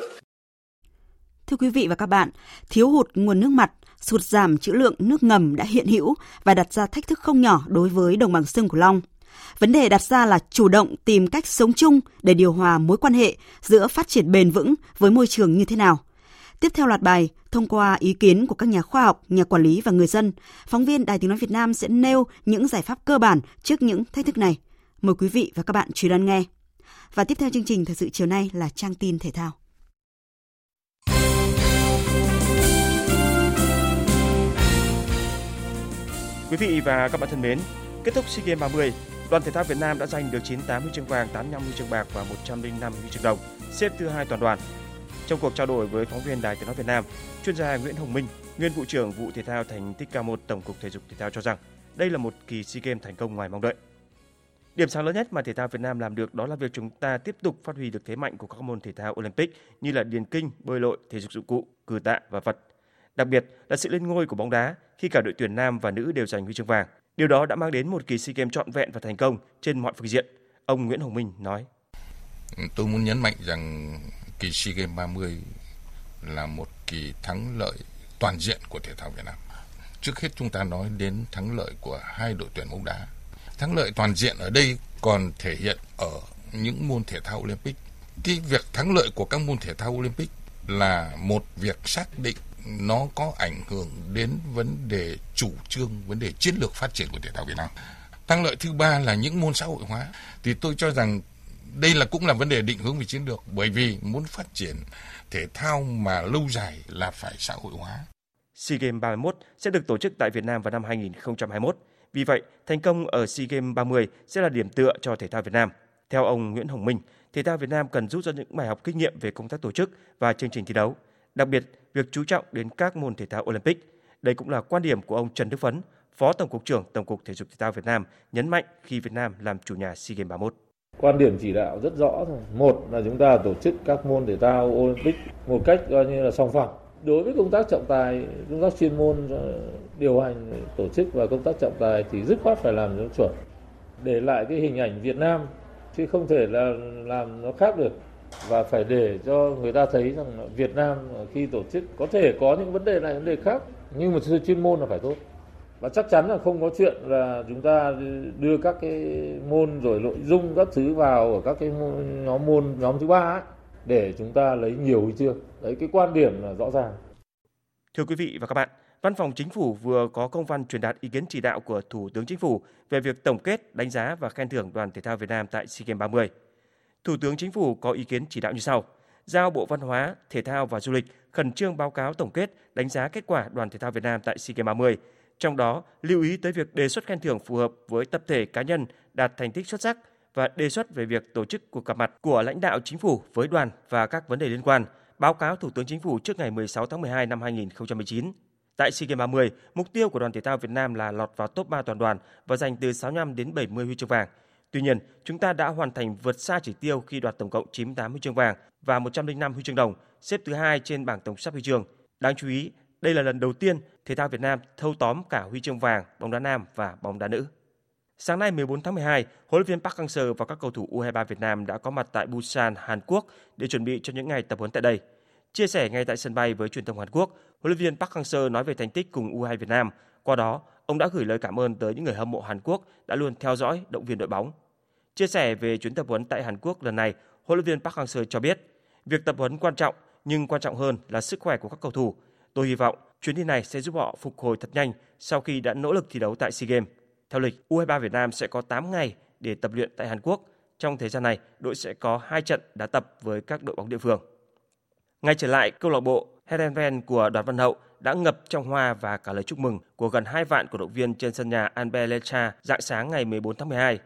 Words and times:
Thưa 1.48 1.58
quý 1.58 1.70
vị 1.70 1.88
và 1.90 1.96
các 1.96 2.06
bạn, 2.06 2.30
thiếu 2.70 2.90
hụt 2.90 3.10
nguồn 3.16 3.40
nước 3.40 3.50
mặt, 3.50 3.72
sụt 4.02 4.22
giảm 4.22 4.58
trữ 4.58 4.72
lượng 4.72 4.96
nước 5.00 5.24
ngầm 5.24 5.56
đã 5.56 5.64
hiện 5.64 5.88
hữu 5.88 6.16
và 6.44 6.54
đặt 6.54 6.74
ra 6.74 6.86
thách 6.86 7.08
thức 7.08 7.20
không 7.20 7.42
nhỏ 7.42 7.64
đối 7.68 7.90
với 7.90 8.16
đồng 8.16 8.32
bằng 8.32 8.46
sông 8.46 8.70
Cửu 8.70 8.80
Long. 8.80 9.02
Vấn 9.60 9.72
đề 9.72 9.90
đặt 9.90 10.02
ra 10.02 10.26
là 10.26 10.40
chủ 10.50 10.68
động 10.68 10.96
tìm 11.06 11.28
cách 11.28 11.48
sống 11.48 11.74
chung 11.74 12.00
để 12.24 12.34
điều 12.34 12.54
hòa 12.54 12.78
mối 12.78 12.98
quan 12.98 13.14
hệ 13.14 13.38
giữa 13.62 13.88
phát 13.88 14.08
triển 14.08 14.32
bền 14.32 14.52
vững 14.52 14.74
với 14.98 15.12
môi 15.12 15.28
trường 15.28 15.58
như 15.58 15.66
thế 15.66 15.76
nào. 15.76 16.00
Tiếp 16.60 16.72
theo 16.74 16.88
loạt 16.88 17.02
bài, 17.02 17.30
thông 17.52 17.68
qua 17.68 17.98
ý 18.00 18.14
kiến 18.14 18.48
của 18.48 18.56
các 18.56 18.70
nhà 18.70 18.82
khoa 18.82 19.04
học, 19.04 19.22
nhà 19.30 19.44
quản 19.44 19.64
lý 19.64 19.82
và 19.82 19.92
người 19.92 20.08
dân, 20.08 20.32
phóng 20.68 20.86
viên 20.86 21.06
Đài 21.06 21.20
Tiếng 21.20 21.30
Nói 21.30 21.38
Việt 21.38 21.52
Nam 21.52 21.74
sẽ 21.74 21.88
nêu 21.88 22.28
những 22.46 22.68
giải 22.68 22.82
pháp 22.82 23.06
cơ 23.06 23.18
bản 23.18 23.40
trước 23.64 23.82
những 23.82 24.04
thách 24.06 24.26
thức 24.26 24.38
này. 24.38 24.58
Mời 25.02 25.16
quý 25.16 25.28
vị 25.28 25.52
và 25.56 25.64
các 25.64 25.74
bạn 25.74 25.90
chú 25.94 26.06
ý 26.06 26.10
đón 26.10 26.26
nghe. 26.26 26.44
Và 27.14 27.24
tiếp 27.24 27.36
theo 27.40 27.50
chương 27.50 27.64
trình 27.64 27.86
thời 27.86 27.96
sự 27.96 28.10
chiều 28.10 28.28
nay 28.28 28.50
là 28.54 28.70
trang 28.70 28.96
tin 28.96 29.20
thể 29.20 29.32
thao. 29.32 29.52
Quý 36.50 36.58
vị 36.58 36.82
và 36.86 37.08
các 37.08 37.20
bạn 37.20 37.30
thân 37.30 37.42
mến, 37.42 37.60
kết 38.04 38.14
thúc 38.16 38.30
SEA 38.30 38.46
Games 38.46 38.62
30, 38.62 38.94
đoàn 39.30 39.44
thể 39.44 39.52
thao 39.52 39.64
Việt 39.64 39.78
Nam 39.80 40.00
đã 40.00 40.06
giành 40.06 40.32
được 40.32 40.40
98 40.44 40.82
huy 40.82 40.92
chương 40.94 41.06
vàng, 41.06 41.28
85 41.34 41.62
huy 41.62 41.72
chương 41.76 41.90
bạc 41.90 42.08
và 42.14 42.24
105 42.24 42.94
huy 43.02 43.10
chương 43.10 43.24
đồng, 43.24 43.40
xếp 43.72 43.92
thứ 43.98 44.08
hai 44.08 44.26
toàn 44.26 44.42
đoàn. 44.42 44.60
Trong 45.28 45.40
cuộc 45.42 45.56
trao 45.56 45.68
đổi 45.68 45.88
với 45.88 46.06
phóng 46.06 46.20
viên 46.20 46.42
Đài 46.42 46.56
Tiếng 46.56 46.66
nói 46.66 46.76
Việt 46.76 46.86
Nam, 46.88 47.04
chuyên 47.44 47.56
gia 47.56 47.78
Nguyễn 47.78 47.96
Hồng 47.96 48.14
Minh, 48.14 48.28
nguyên 48.58 48.72
vụ 48.72 48.86
trưởng 48.86 49.12
vụ 49.12 49.32
thể 49.32 49.42
thao 49.42 49.64
thành 49.64 49.94
tích 49.94 50.10
K1 50.12 50.38
Tổng 50.48 50.62
cục 50.62 50.76
Thể 50.82 50.90
dục 50.90 51.04
Thể 51.10 51.16
thao 51.20 51.30
cho 51.30 51.42
rằng 51.42 51.58
đây 51.96 52.10
là 52.10 52.18
một 52.18 52.34
kỳ 52.48 52.64
SEA 52.64 52.82
Games 52.84 53.04
thành 53.04 53.16
công 53.16 53.36
ngoài 53.36 53.50
mong 53.50 53.62
đợi. 53.62 53.74
Điểm 54.76 54.90
sáng 54.90 55.06
lớn 55.06 55.16
nhất 55.16 55.34
mà 55.34 55.42
thể 55.42 55.54
thao 55.54 55.68
Việt 55.68 55.82
Nam 55.82 56.00
làm 56.00 56.16
được 56.16 56.36
đó 56.36 56.48
là 56.48 56.56
việc 56.56 56.74
chúng 56.74 56.90
ta 56.90 57.18
tiếp 57.18 57.36
tục 57.42 57.56
phát 57.64 57.76
huy 57.76 57.90
được 57.90 58.02
thế 58.06 58.16
mạnh 58.16 58.38
của 58.38 58.48
các 58.48 58.62
môn 58.62 58.80
thể 58.80 58.92
thao 58.92 59.14
Olympic 59.20 59.54
như 59.82 59.92
là 59.92 60.04
điền 60.04 60.26
kinh, 60.26 60.52
bơi 60.60 60.80
lội, 60.80 60.98
thể 61.10 61.20
dục 61.20 61.32
dụng 61.32 61.46
cụ, 61.46 61.68
cử 61.88 62.00
tạ 62.04 62.20
và 62.30 62.40
vật. 62.40 62.58
Đặc 63.16 63.28
biệt 63.28 63.46
là 63.70 63.78
sự 63.78 63.90
lên 63.90 64.08
ngôi 64.08 64.26
của 64.26 64.36
bóng 64.36 64.50
đá 64.50 64.76
khi 64.98 65.10
cả 65.10 65.22
đội 65.26 65.34
tuyển 65.38 65.56
nam 65.56 65.80
và 65.80 65.92
nữ 65.92 66.12
đều 66.12 66.26
giành 66.26 66.46
huy 66.46 66.54
chương 66.54 66.68
vàng. 66.68 66.88
Điều 67.20 67.28
đó 67.28 67.46
đã 67.46 67.56
mang 67.56 67.72
đến 67.72 67.88
một 67.88 68.08
kỳ 68.08 68.18
SEA 68.18 68.34
Games 68.36 68.52
trọn 68.52 68.72
vẹn 68.72 68.92
và 68.92 69.00
thành 69.04 69.18
công 69.18 69.38
trên 69.62 69.80
mọi 69.80 69.94
phương 69.98 70.08
diện. 70.08 70.26
Ông 70.66 70.86
Nguyễn 70.86 71.00
Hồng 71.00 71.14
Minh 71.14 71.34
nói. 71.40 71.66
Tôi 72.76 72.88
muốn 72.88 73.04
nhấn 73.04 73.18
mạnh 73.18 73.34
rằng 73.46 73.94
kỳ 74.40 74.52
SEA 74.52 74.74
Games 74.74 74.96
30 74.96 75.42
là 76.22 76.46
một 76.46 76.68
kỳ 76.88 77.14
thắng 77.24 77.58
lợi 77.58 77.78
toàn 78.20 78.40
diện 78.40 78.60
của 78.70 78.80
thể 78.84 78.94
thao 78.98 79.10
Việt 79.10 79.22
Nam. 79.26 79.36
Trước 80.02 80.20
hết 80.20 80.30
chúng 80.36 80.50
ta 80.50 80.64
nói 80.64 80.90
đến 80.98 81.26
thắng 81.32 81.58
lợi 81.58 81.72
của 81.82 82.00
hai 82.04 82.34
đội 82.34 82.50
tuyển 82.54 82.70
bóng 82.70 82.86
đá. 82.86 83.08
Thắng 83.58 83.76
lợi 83.76 83.92
toàn 83.96 84.16
diện 84.16 84.38
ở 84.38 84.50
đây 84.50 84.78
còn 85.02 85.32
thể 85.40 85.56
hiện 85.56 85.78
ở 85.98 86.22
những 86.52 86.88
môn 86.88 87.04
thể 87.04 87.20
thao 87.20 87.40
Olympic. 87.40 87.76
Cái 88.24 88.40
việc 88.40 88.66
thắng 88.74 88.94
lợi 88.96 89.10
của 89.16 89.26
các 89.26 89.42
môn 89.42 89.58
thể 89.58 89.74
thao 89.74 89.92
Olympic 89.92 90.30
là 90.68 91.16
một 91.18 91.46
việc 91.56 91.78
xác 91.86 92.20
định 92.20 92.38
nó 92.80 93.08
có 93.16 93.34
ảnh 93.38 93.62
hưởng 93.68 93.90
đến 94.14 94.40
vấn 94.54 94.88
đề 94.88 95.18
chủ 95.36 95.52
trương, 95.68 95.92
vấn 96.08 96.20
đề 96.20 96.32
chiến 96.32 96.56
lược 96.56 96.74
phát 96.74 96.94
triển 96.94 97.08
của 97.12 97.20
thể 97.22 97.30
thao 97.34 97.46
Việt 97.46 97.58
Nam. 97.58 97.70
Thắng 98.28 98.44
lợi 98.44 98.56
thứ 98.56 98.74
ba 98.74 99.00
là 99.00 99.16
những 99.16 99.40
môn 99.40 99.54
xã 99.54 99.66
hội 99.66 99.84
hóa. 99.88 100.08
Thì 100.44 100.54
tôi 100.54 100.76
cho 100.78 100.92
rằng 100.92 101.22
đây 101.76 101.94
là 101.94 102.06
cũng 102.06 102.26
là 102.26 102.34
vấn 102.34 102.50
đề 102.50 102.62
định 102.62 102.78
hướng 102.78 103.00
về 103.00 103.06
chiến 103.06 103.26
lược 103.26 103.44
bởi 103.52 103.70
vì 103.70 103.98
muốn 104.02 104.24
phát 104.24 104.48
triển 104.54 104.76
thể 105.32 105.48
thao 105.54 105.82
mà 105.84 106.22
lâu 106.22 106.48
dài 106.50 106.82
là 106.88 107.12
phải 107.12 107.34
xã 107.38 107.54
hội 107.54 107.74
hóa. 107.78 108.00
SEA 108.56 108.78
Games 108.78 109.02
31 109.02 109.38
sẽ 109.58 109.72
được 109.72 109.88
tổ 109.88 109.98
chức 109.98 110.14
tại 110.20 110.30
Việt 110.30 110.44
Nam 110.44 110.62
vào 110.62 110.72
năm 110.72 110.84
2021. 110.84 111.78
Vì 112.14 112.24
vậy, 112.24 112.42
thành 112.66 112.82
công 112.82 113.08
ở 113.08 113.26
SEA 113.26 113.48
Games 113.50 113.76
30 113.76 114.08
sẽ 114.28 114.42
là 114.42 114.50
điểm 114.50 114.70
tựa 114.70 114.94
cho 115.02 115.16
thể 115.16 115.28
thao 115.28 115.42
Việt 115.42 115.54
Nam. 115.54 115.70
Theo 116.10 116.26
ông 116.26 116.52
Nguyễn 116.52 116.68
Hồng 116.68 116.86
Minh, 116.86 117.00
thể 117.34 117.44
thao 117.44 117.58
Việt 117.58 117.70
Nam 117.70 117.88
cần 117.88 118.10
rút 118.10 118.26
ra 118.26 118.32
những 118.32 118.56
bài 118.56 118.68
học 118.68 118.80
kinh 118.84 118.98
nghiệm 118.98 119.20
về 119.20 119.32
công 119.32 119.48
tác 119.48 119.62
tổ 119.62 119.72
chức 119.72 119.92
và 120.20 120.34
chương 120.34 120.50
trình 120.50 120.66
thi 120.66 120.74
đấu. 120.74 120.96
Đặc 121.40 121.48
biệt, 121.48 121.64
việc 121.94 122.06
chú 122.12 122.24
trọng 122.24 122.46
đến 122.52 122.70
các 122.70 122.96
môn 122.96 123.16
thể 123.16 123.26
thao 123.26 123.44
Olympic. 123.44 123.80
Đây 124.22 124.36
cũng 124.36 124.50
là 124.50 124.62
quan 124.62 124.82
điểm 124.82 125.02
của 125.02 125.16
ông 125.16 125.30
Trần 125.34 125.50
Đức 125.50 125.58
Phấn, 125.58 125.82
Phó 126.18 126.34
Tổng 126.34 126.50
cục 126.50 126.66
trưởng 126.66 126.84
Tổng 126.94 127.06
cục 127.06 127.26
Thể 127.26 127.34
dục 127.34 127.48
Thể 127.52 127.56
thao 127.60 127.72
Việt 127.72 127.86
Nam 127.86 128.06
nhấn 128.32 128.50
mạnh 128.50 128.64
khi 128.84 129.00
Việt 129.00 129.14
Nam 129.14 129.34
làm 129.42 129.60
chủ 129.66 129.76
nhà 129.76 129.96
SEA 129.96 130.16
Games 130.16 130.30
31. 130.30 130.54
Quan 130.98 131.18
điểm 131.18 131.38
chỉ 131.42 131.54
đạo 131.54 131.80
rất 131.80 131.96
rõ 131.96 132.26
rồi. 132.30 132.38
Một 132.58 132.88
là 132.92 133.02
chúng 133.06 133.18
ta 133.18 133.38
tổ 133.38 133.54
chức 133.54 133.74
các 133.86 134.06
môn 134.06 134.26
thể 134.26 134.38
thao 134.38 134.66
Olympic 134.66 135.16
một 135.48 135.62
cách 135.66 135.82
coi 135.90 136.06
như 136.06 136.24
là 136.24 136.32
song 136.32 136.52
phẳng. 136.52 136.70
Đối 137.04 137.24
với 137.24 137.34
công 137.38 137.52
tác 137.52 137.66
trọng 137.70 137.86
tài, 137.88 138.26
công 138.50 138.62
tác 138.62 138.78
chuyên 138.80 138.98
môn 138.98 139.30
ờ, 139.30 139.60
điều 140.00 140.20
hành 140.20 140.64
tổ 140.78 140.90
chức 140.90 141.14
và 141.14 141.28
công 141.28 141.44
tác 141.44 141.56
trọng 141.60 141.74
tài 141.80 142.04
thì 142.12 142.24
dứt 142.24 142.40
khoát 142.44 142.58
phải 142.58 142.74
làm 142.74 142.98
cho 142.98 143.04
chuẩn. 143.18 143.32
Để 144.04 144.22
lại 144.22 144.46
cái 144.50 144.58
hình 144.58 144.80
ảnh 144.80 145.02
Việt 145.02 145.18
Nam 145.18 145.42
chứ 145.98 146.06
không 146.06 146.28
thể 146.28 146.48
là 146.48 146.74
làm 147.06 147.42
nó 147.42 147.52
khác 147.52 147.78
được 147.78 147.92
và 148.48 148.64
phải 148.64 148.84
để 148.84 149.20
cho 149.26 149.56
người 149.62 149.74
ta 149.74 149.86
thấy 149.86 150.10
rằng 150.10 150.50
Việt 150.56 150.76
Nam 150.76 150.98
khi 151.34 151.46
tổ 151.46 151.64
chức 151.72 151.84
có 151.98 152.08
thể 152.08 152.34
có 152.40 152.56
những 152.60 152.72
vấn 152.72 152.86
đề 152.86 153.00
này 153.00 153.14
vấn 153.14 153.26
đề 153.26 153.36
khác 153.36 153.64
nhưng 153.96 154.14
mà 154.14 154.20
chuyên 154.46 154.60
môn 154.60 154.80
là 154.80 154.86
phải 154.86 155.00
tốt. 155.00 155.16
Và 155.80 155.90
chắc 155.90 156.10
chắn 156.10 156.30
là 156.30 156.38
không 156.38 156.62
có 156.62 156.70
chuyện 156.78 156.94
là 157.06 157.44
chúng 157.48 157.62
ta 157.62 157.94
đưa 158.40 158.58
các 158.58 158.76
cái 158.82 158.94
môn 159.50 159.80
rồi 159.80 160.00
nội 160.00 160.18
dung 160.26 160.54
các 160.56 160.68
thứ 160.72 160.94
vào 160.94 161.34
ở 161.34 161.42
các 161.46 161.58
cái 161.60 161.70
nhóm 162.26 162.46
môn 162.46 162.76
nhóm 162.80 163.00
thứ 163.00 163.08
ba 163.08 163.20
ấy, 163.20 163.42
để 163.86 164.14
chúng 164.18 164.32
ta 164.32 164.56
lấy 164.56 164.72
nhiều 164.72 165.02
huy 165.02 165.14
chương 165.18 165.40
đấy 165.62 165.76
cái 165.80 165.90
quan 165.92 166.14
điểm 166.14 166.44
là 166.44 166.54
rõ 166.54 166.72
ràng. 166.72 166.92
Thưa 167.98 168.06
quý 168.06 168.16
vị 168.16 168.38
và 168.42 168.48
các 168.48 168.54
bạn 168.54 168.70
Văn 169.02 169.16
phòng 169.16 169.32
Chính 169.36 169.50
phủ 169.50 169.74
vừa 169.74 170.08
có 170.14 170.28
công 170.28 170.46
văn 170.46 170.66
truyền 170.66 170.82
đạt 170.82 171.02
ý 171.02 171.10
kiến 171.10 171.26
chỉ 171.30 171.42
đạo 171.42 171.60
của 171.60 171.82
Thủ 171.90 172.10
tướng 172.14 172.26
Chính 172.26 172.38
phủ 172.38 172.62
về 172.90 173.00
việc 173.00 173.24
tổng 173.24 173.40
kết, 173.40 173.76
đánh 173.76 173.90
giá 173.90 174.16
và 174.20 174.30
khen 174.30 174.50
thưởng 174.50 174.72
đoàn 174.74 174.92
thể 174.92 175.02
thao 175.02 175.18
Việt 175.18 175.30
Nam 175.30 175.48
tại 175.48 175.68
SEA 175.68 175.86
Games 175.88 176.00
30. 176.00 176.30
Thủ 177.04 177.18
tướng 177.22 177.38
Chính 177.38 177.52
phủ 177.52 177.76
có 177.76 177.92
ý 177.92 178.04
kiến 178.04 178.26
chỉ 178.30 178.42
đạo 178.42 178.52
như 178.52 178.60
sau. 178.60 178.84
Giao 179.26 179.50
Bộ 179.50 179.66
Văn 179.66 179.80
hóa, 179.80 180.16
Thể 180.30 180.42
thao 180.42 180.66
và 180.66 180.80
Du 180.80 180.92
lịch 180.92 181.06
khẩn 181.32 181.52
trương 181.52 181.78
báo 181.78 181.92
cáo 181.92 182.14
tổng 182.14 182.32
kết, 182.32 182.54
đánh 182.76 182.90
giá 182.90 183.08
kết 183.08 183.24
quả 183.28 183.50
đoàn 183.54 183.70
thể 183.70 183.80
thao 183.80 183.92
Việt 183.92 184.04
Nam 184.04 184.22
tại 184.24 184.38
SEA 184.38 184.54
Games 184.58 184.66
30. 184.66 184.98
Trong 185.38 185.58
đó, 185.58 185.84
lưu 186.02 186.22
ý 186.22 186.38
tới 186.38 186.52
việc 186.52 186.76
đề 186.76 186.90
xuất 186.90 187.06
khen 187.06 187.20
thưởng 187.20 187.40
phù 187.40 187.56
hợp 187.56 187.72
với 187.88 188.06
tập 188.06 188.24
thể 188.28 188.46
cá 188.46 188.62
nhân 188.62 188.86
đạt 189.14 189.38
thành 189.38 189.52
tích 189.52 189.68
xuất 189.68 189.82
sắc 189.82 189.98
và 190.34 190.48
đề 190.56 190.70
xuất 190.70 190.96
về 190.96 191.06
việc 191.06 191.34
tổ 191.34 191.46
chức 191.46 191.72
cuộc 191.72 191.86
gặp 191.86 191.98
mặt 191.98 192.12
của 192.22 192.42
lãnh 192.42 192.62
đạo 192.62 192.80
chính 192.80 193.00
phủ 193.00 193.24
với 193.34 193.48
đoàn 193.48 193.72
và 193.90 194.08
các 194.08 194.28
vấn 194.28 194.40
đề 194.40 194.50
liên 194.50 194.62
quan, 194.62 194.86
báo 195.20 195.34
cáo 195.34 195.56
Thủ 195.56 195.70
tướng 195.70 195.86
Chính 195.86 196.00
phủ 196.00 196.20
trước 196.20 196.40
ngày 196.40 196.52
16 196.52 196.86
tháng 196.86 197.02
12 197.02 197.26
năm 197.26 197.42
2019. 197.42 198.32
Tại 198.78 198.92
SEA 198.92 199.08
Games 199.08 199.20
30, 199.20 199.52
mục 199.76 199.94
tiêu 199.94 200.10
của 200.10 200.20
đoàn 200.20 200.32
thể 200.32 200.42
thao 200.42 200.58
Việt 200.58 200.72
Nam 200.72 200.94
là 200.94 201.12
lọt 201.12 201.32
vào 201.36 201.48
top 201.48 201.70
3 201.70 201.82
toàn 201.82 201.98
đoàn 201.98 202.18
và 202.48 202.58
giành 202.58 202.78
từ 202.78 202.94
65 202.94 203.36
đến 203.36 203.54
70 203.54 203.86
huy 203.86 203.96
chương 203.96 204.10
vàng. 204.10 204.28
Tuy 204.72 204.82
nhiên, 204.82 205.00
chúng 205.24 205.40
ta 205.40 205.54
đã 205.54 205.68
hoàn 205.68 205.92
thành 205.92 206.16
vượt 206.16 206.40
xa 206.40 206.60
chỉ 206.60 206.74
tiêu 206.74 207.04
khi 207.08 207.20
đoạt 207.20 207.38
tổng 207.38 207.50
cộng 207.50 207.66
98 207.72 208.12
huy 208.12 208.20
chương 208.20 208.36
vàng 208.36 208.56
và 208.82 209.00
105 209.00 209.54
huy 209.54 209.64
chương 209.64 209.76
đồng, 209.76 209.94
xếp 210.22 210.42
thứ 210.46 210.54
hai 210.54 210.80
trên 210.80 211.06
bảng 211.06 211.20
tổng 211.20 211.38
sắp 211.38 211.54
huy 211.54 211.62
chương. 211.62 211.84
Đáng 212.20 212.36
chú 212.36 212.48
ý, 212.48 212.72
đây 213.02 213.14
là 213.14 213.22
lần 213.22 213.40
đầu 213.40 213.54
tiên 213.54 213.80
thể 214.06 214.16
thao 214.16 214.28
Việt 214.28 214.42
Nam 214.42 214.60
thâu 214.78 214.94
tóm 215.00 215.24
cả 215.30 215.42
huy 215.42 215.62
chương 215.62 215.80
vàng 215.80 216.04
bóng 216.20 216.32
đá 216.32 216.40
nam 216.40 216.66
và 216.76 216.96
bóng 217.02 217.20
đá 217.20 217.28
nữ. 217.28 217.46
Sáng 218.18 218.40
nay 218.40 218.52
14 218.52 218.82
tháng 218.82 218.96
12, 218.96 219.26
huấn 219.48 219.60
luyện 219.60 219.66
viên 219.66 219.80
Park 219.80 219.96
Hang-seo 219.96 220.34
và 220.34 220.46
các 220.46 220.58
cầu 220.62 220.72
thủ 220.72 220.90
U23 220.92 221.26
Việt 221.26 221.40
Nam 221.40 221.66
đã 221.66 221.78
có 221.78 221.92
mặt 221.92 222.08
tại 222.12 222.28
Busan, 222.28 222.74
Hàn 222.78 223.00
Quốc 223.08 223.26
để 223.58 223.68
chuẩn 223.68 223.84
bị 223.84 224.00
cho 224.04 224.14
những 224.14 224.28
ngày 224.28 224.42
tập 224.42 224.60
huấn 224.60 224.72
tại 224.72 224.82
đây. 224.82 225.00
Chia 225.54 225.68
sẻ 225.68 225.90
ngay 225.90 226.06
tại 226.06 226.18
sân 226.18 226.36
bay 226.36 226.54
với 226.54 226.70
truyền 226.70 226.86
thông 226.86 227.00
Hàn 227.00 227.10
Quốc, 227.10 227.30
huấn 227.62 227.72
luyện 227.72 227.78
viên 227.78 227.98
Park 227.98 228.12
Hang-seo 228.12 228.50
nói 228.50 228.64
về 228.64 228.74
thành 228.74 228.90
tích 228.90 229.12
cùng 229.12 229.34
U23 229.34 229.58
Việt 229.58 229.70
Nam. 229.70 229.90
Qua 230.30 230.36
đó, 230.36 230.62
ông 230.86 230.98
đã 230.98 231.08
gửi 231.14 231.26
lời 231.26 231.40
cảm 231.40 231.60
ơn 231.60 231.76
tới 231.76 231.96
những 231.96 232.04
người 232.04 232.14
hâm 232.14 232.32
mộ 232.32 232.42
Hàn 232.42 232.60
Quốc 232.64 232.82
đã 233.08 233.16
luôn 233.16 233.36
theo 233.40 233.56
dõi, 233.56 233.82
động 233.90 234.06
viên 234.06 234.18
đội 234.18 234.28
bóng. 234.28 234.52
Chia 235.16 235.28
sẻ 235.28 235.56
về 235.56 235.78
chuyến 235.78 235.96
tập 235.96 236.06
huấn 236.10 236.26
tại 236.26 236.44
Hàn 236.44 236.58
Quốc 236.58 236.84
lần 236.84 236.96
này, 236.96 237.14
huấn 237.44 237.58
luyện 237.58 237.66
viên 237.66 237.80
Park 237.80 237.96
Hang-seo 237.96 238.24
cho 238.24 238.40
biết, 238.40 238.60
việc 239.06 239.26
tập 239.26 239.36
huấn 239.38 239.58
quan 239.58 239.76
trọng 239.76 239.96
nhưng 240.26 240.48
quan 240.48 240.62
trọng 240.62 240.76
hơn 240.76 240.98
là 241.10 241.22
sức 241.22 241.40
khỏe 241.40 241.58
của 241.58 241.70
các 241.70 241.80
cầu 241.82 241.92
thủ. 241.92 242.16
Tôi 242.54 242.68
hy 242.68 242.76
vọng 242.76 242.98
chuyến 243.22 243.36
đi 243.36 243.44
này 243.44 243.64
sẽ 243.64 243.82
giúp 243.82 243.96
họ 243.96 244.16
phục 244.20 244.40
hồi 244.40 244.58
thật 244.60 244.70
nhanh 244.74 244.92
sau 245.20 245.42
khi 245.42 245.62
đã 245.62 245.74
nỗ 245.74 245.94
lực 245.94 246.06
thi 246.10 246.20
đấu 246.20 246.36
tại 246.36 246.52
SEA 246.52 246.68
Games. 246.68 246.90
Theo 247.30 247.40
lịch, 247.40 247.66
U23 247.70 248.00
Việt 248.00 248.12
Nam 248.12 248.32
sẽ 248.32 248.48
có 248.48 248.62
8 248.62 248.92
ngày 248.92 249.16
để 249.40 249.56
tập 249.56 249.72
luyện 249.74 249.90
tại 249.98 250.08
Hàn 250.08 250.20
Quốc. 250.22 250.42
Trong 250.78 250.98
thời 250.98 251.10
gian 251.10 251.24
này, 251.24 251.40
đội 251.60 251.76
sẽ 251.76 251.94
có 251.94 252.18
2 252.24 252.42
trận 252.42 252.62
đá 252.76 252.88
tập 252.88 253.16
với 253.22 253.42
các 253.42 253.64
đội 253.64 253.76
bóng 253.76 253.90
địa 253.90 253.98
phương. 253.98 254.22
Ngay 255.22 255.36
trở 255.36 255.48
lại, 255.48 255.72
câu 255.72 255.92
lạc 255.92 256.00
bộ 256.00 256.28
Herenven 256.46 257.02
của 257.02 257.30
Đoàn 257.30 257.46
Văn 257.46 257.58
Hậu 257.58 257.76
đã 258.00 258.14
ngập 258.14 258.40
trong 258.50 258.64
hoa 258.64 258.94
và 258.94 259.18
cả 259.18 259.34
lời 259.34 259.44
chúc 259.44 259.60
mừng 259.60 259.80
của 259.96 260.10
gần 260.10 260.26
2 260.26 260.46
vạn 260.46 260.68
cổ 260.68 260.78
động 260.78 260.94
viên 260.94 261.16
trên 261.16 261.34
sân 261.34 261.50
nhà 261.50 261.70
Anbe 261.74 262.08
Lecha 262.08 262.52
dạng 262.62 262.82
sáng 262.82 263.12
ngày 263.12 263.26
14 263.26 263.56
tháng 263.56 263.70
12. 263.70 264.00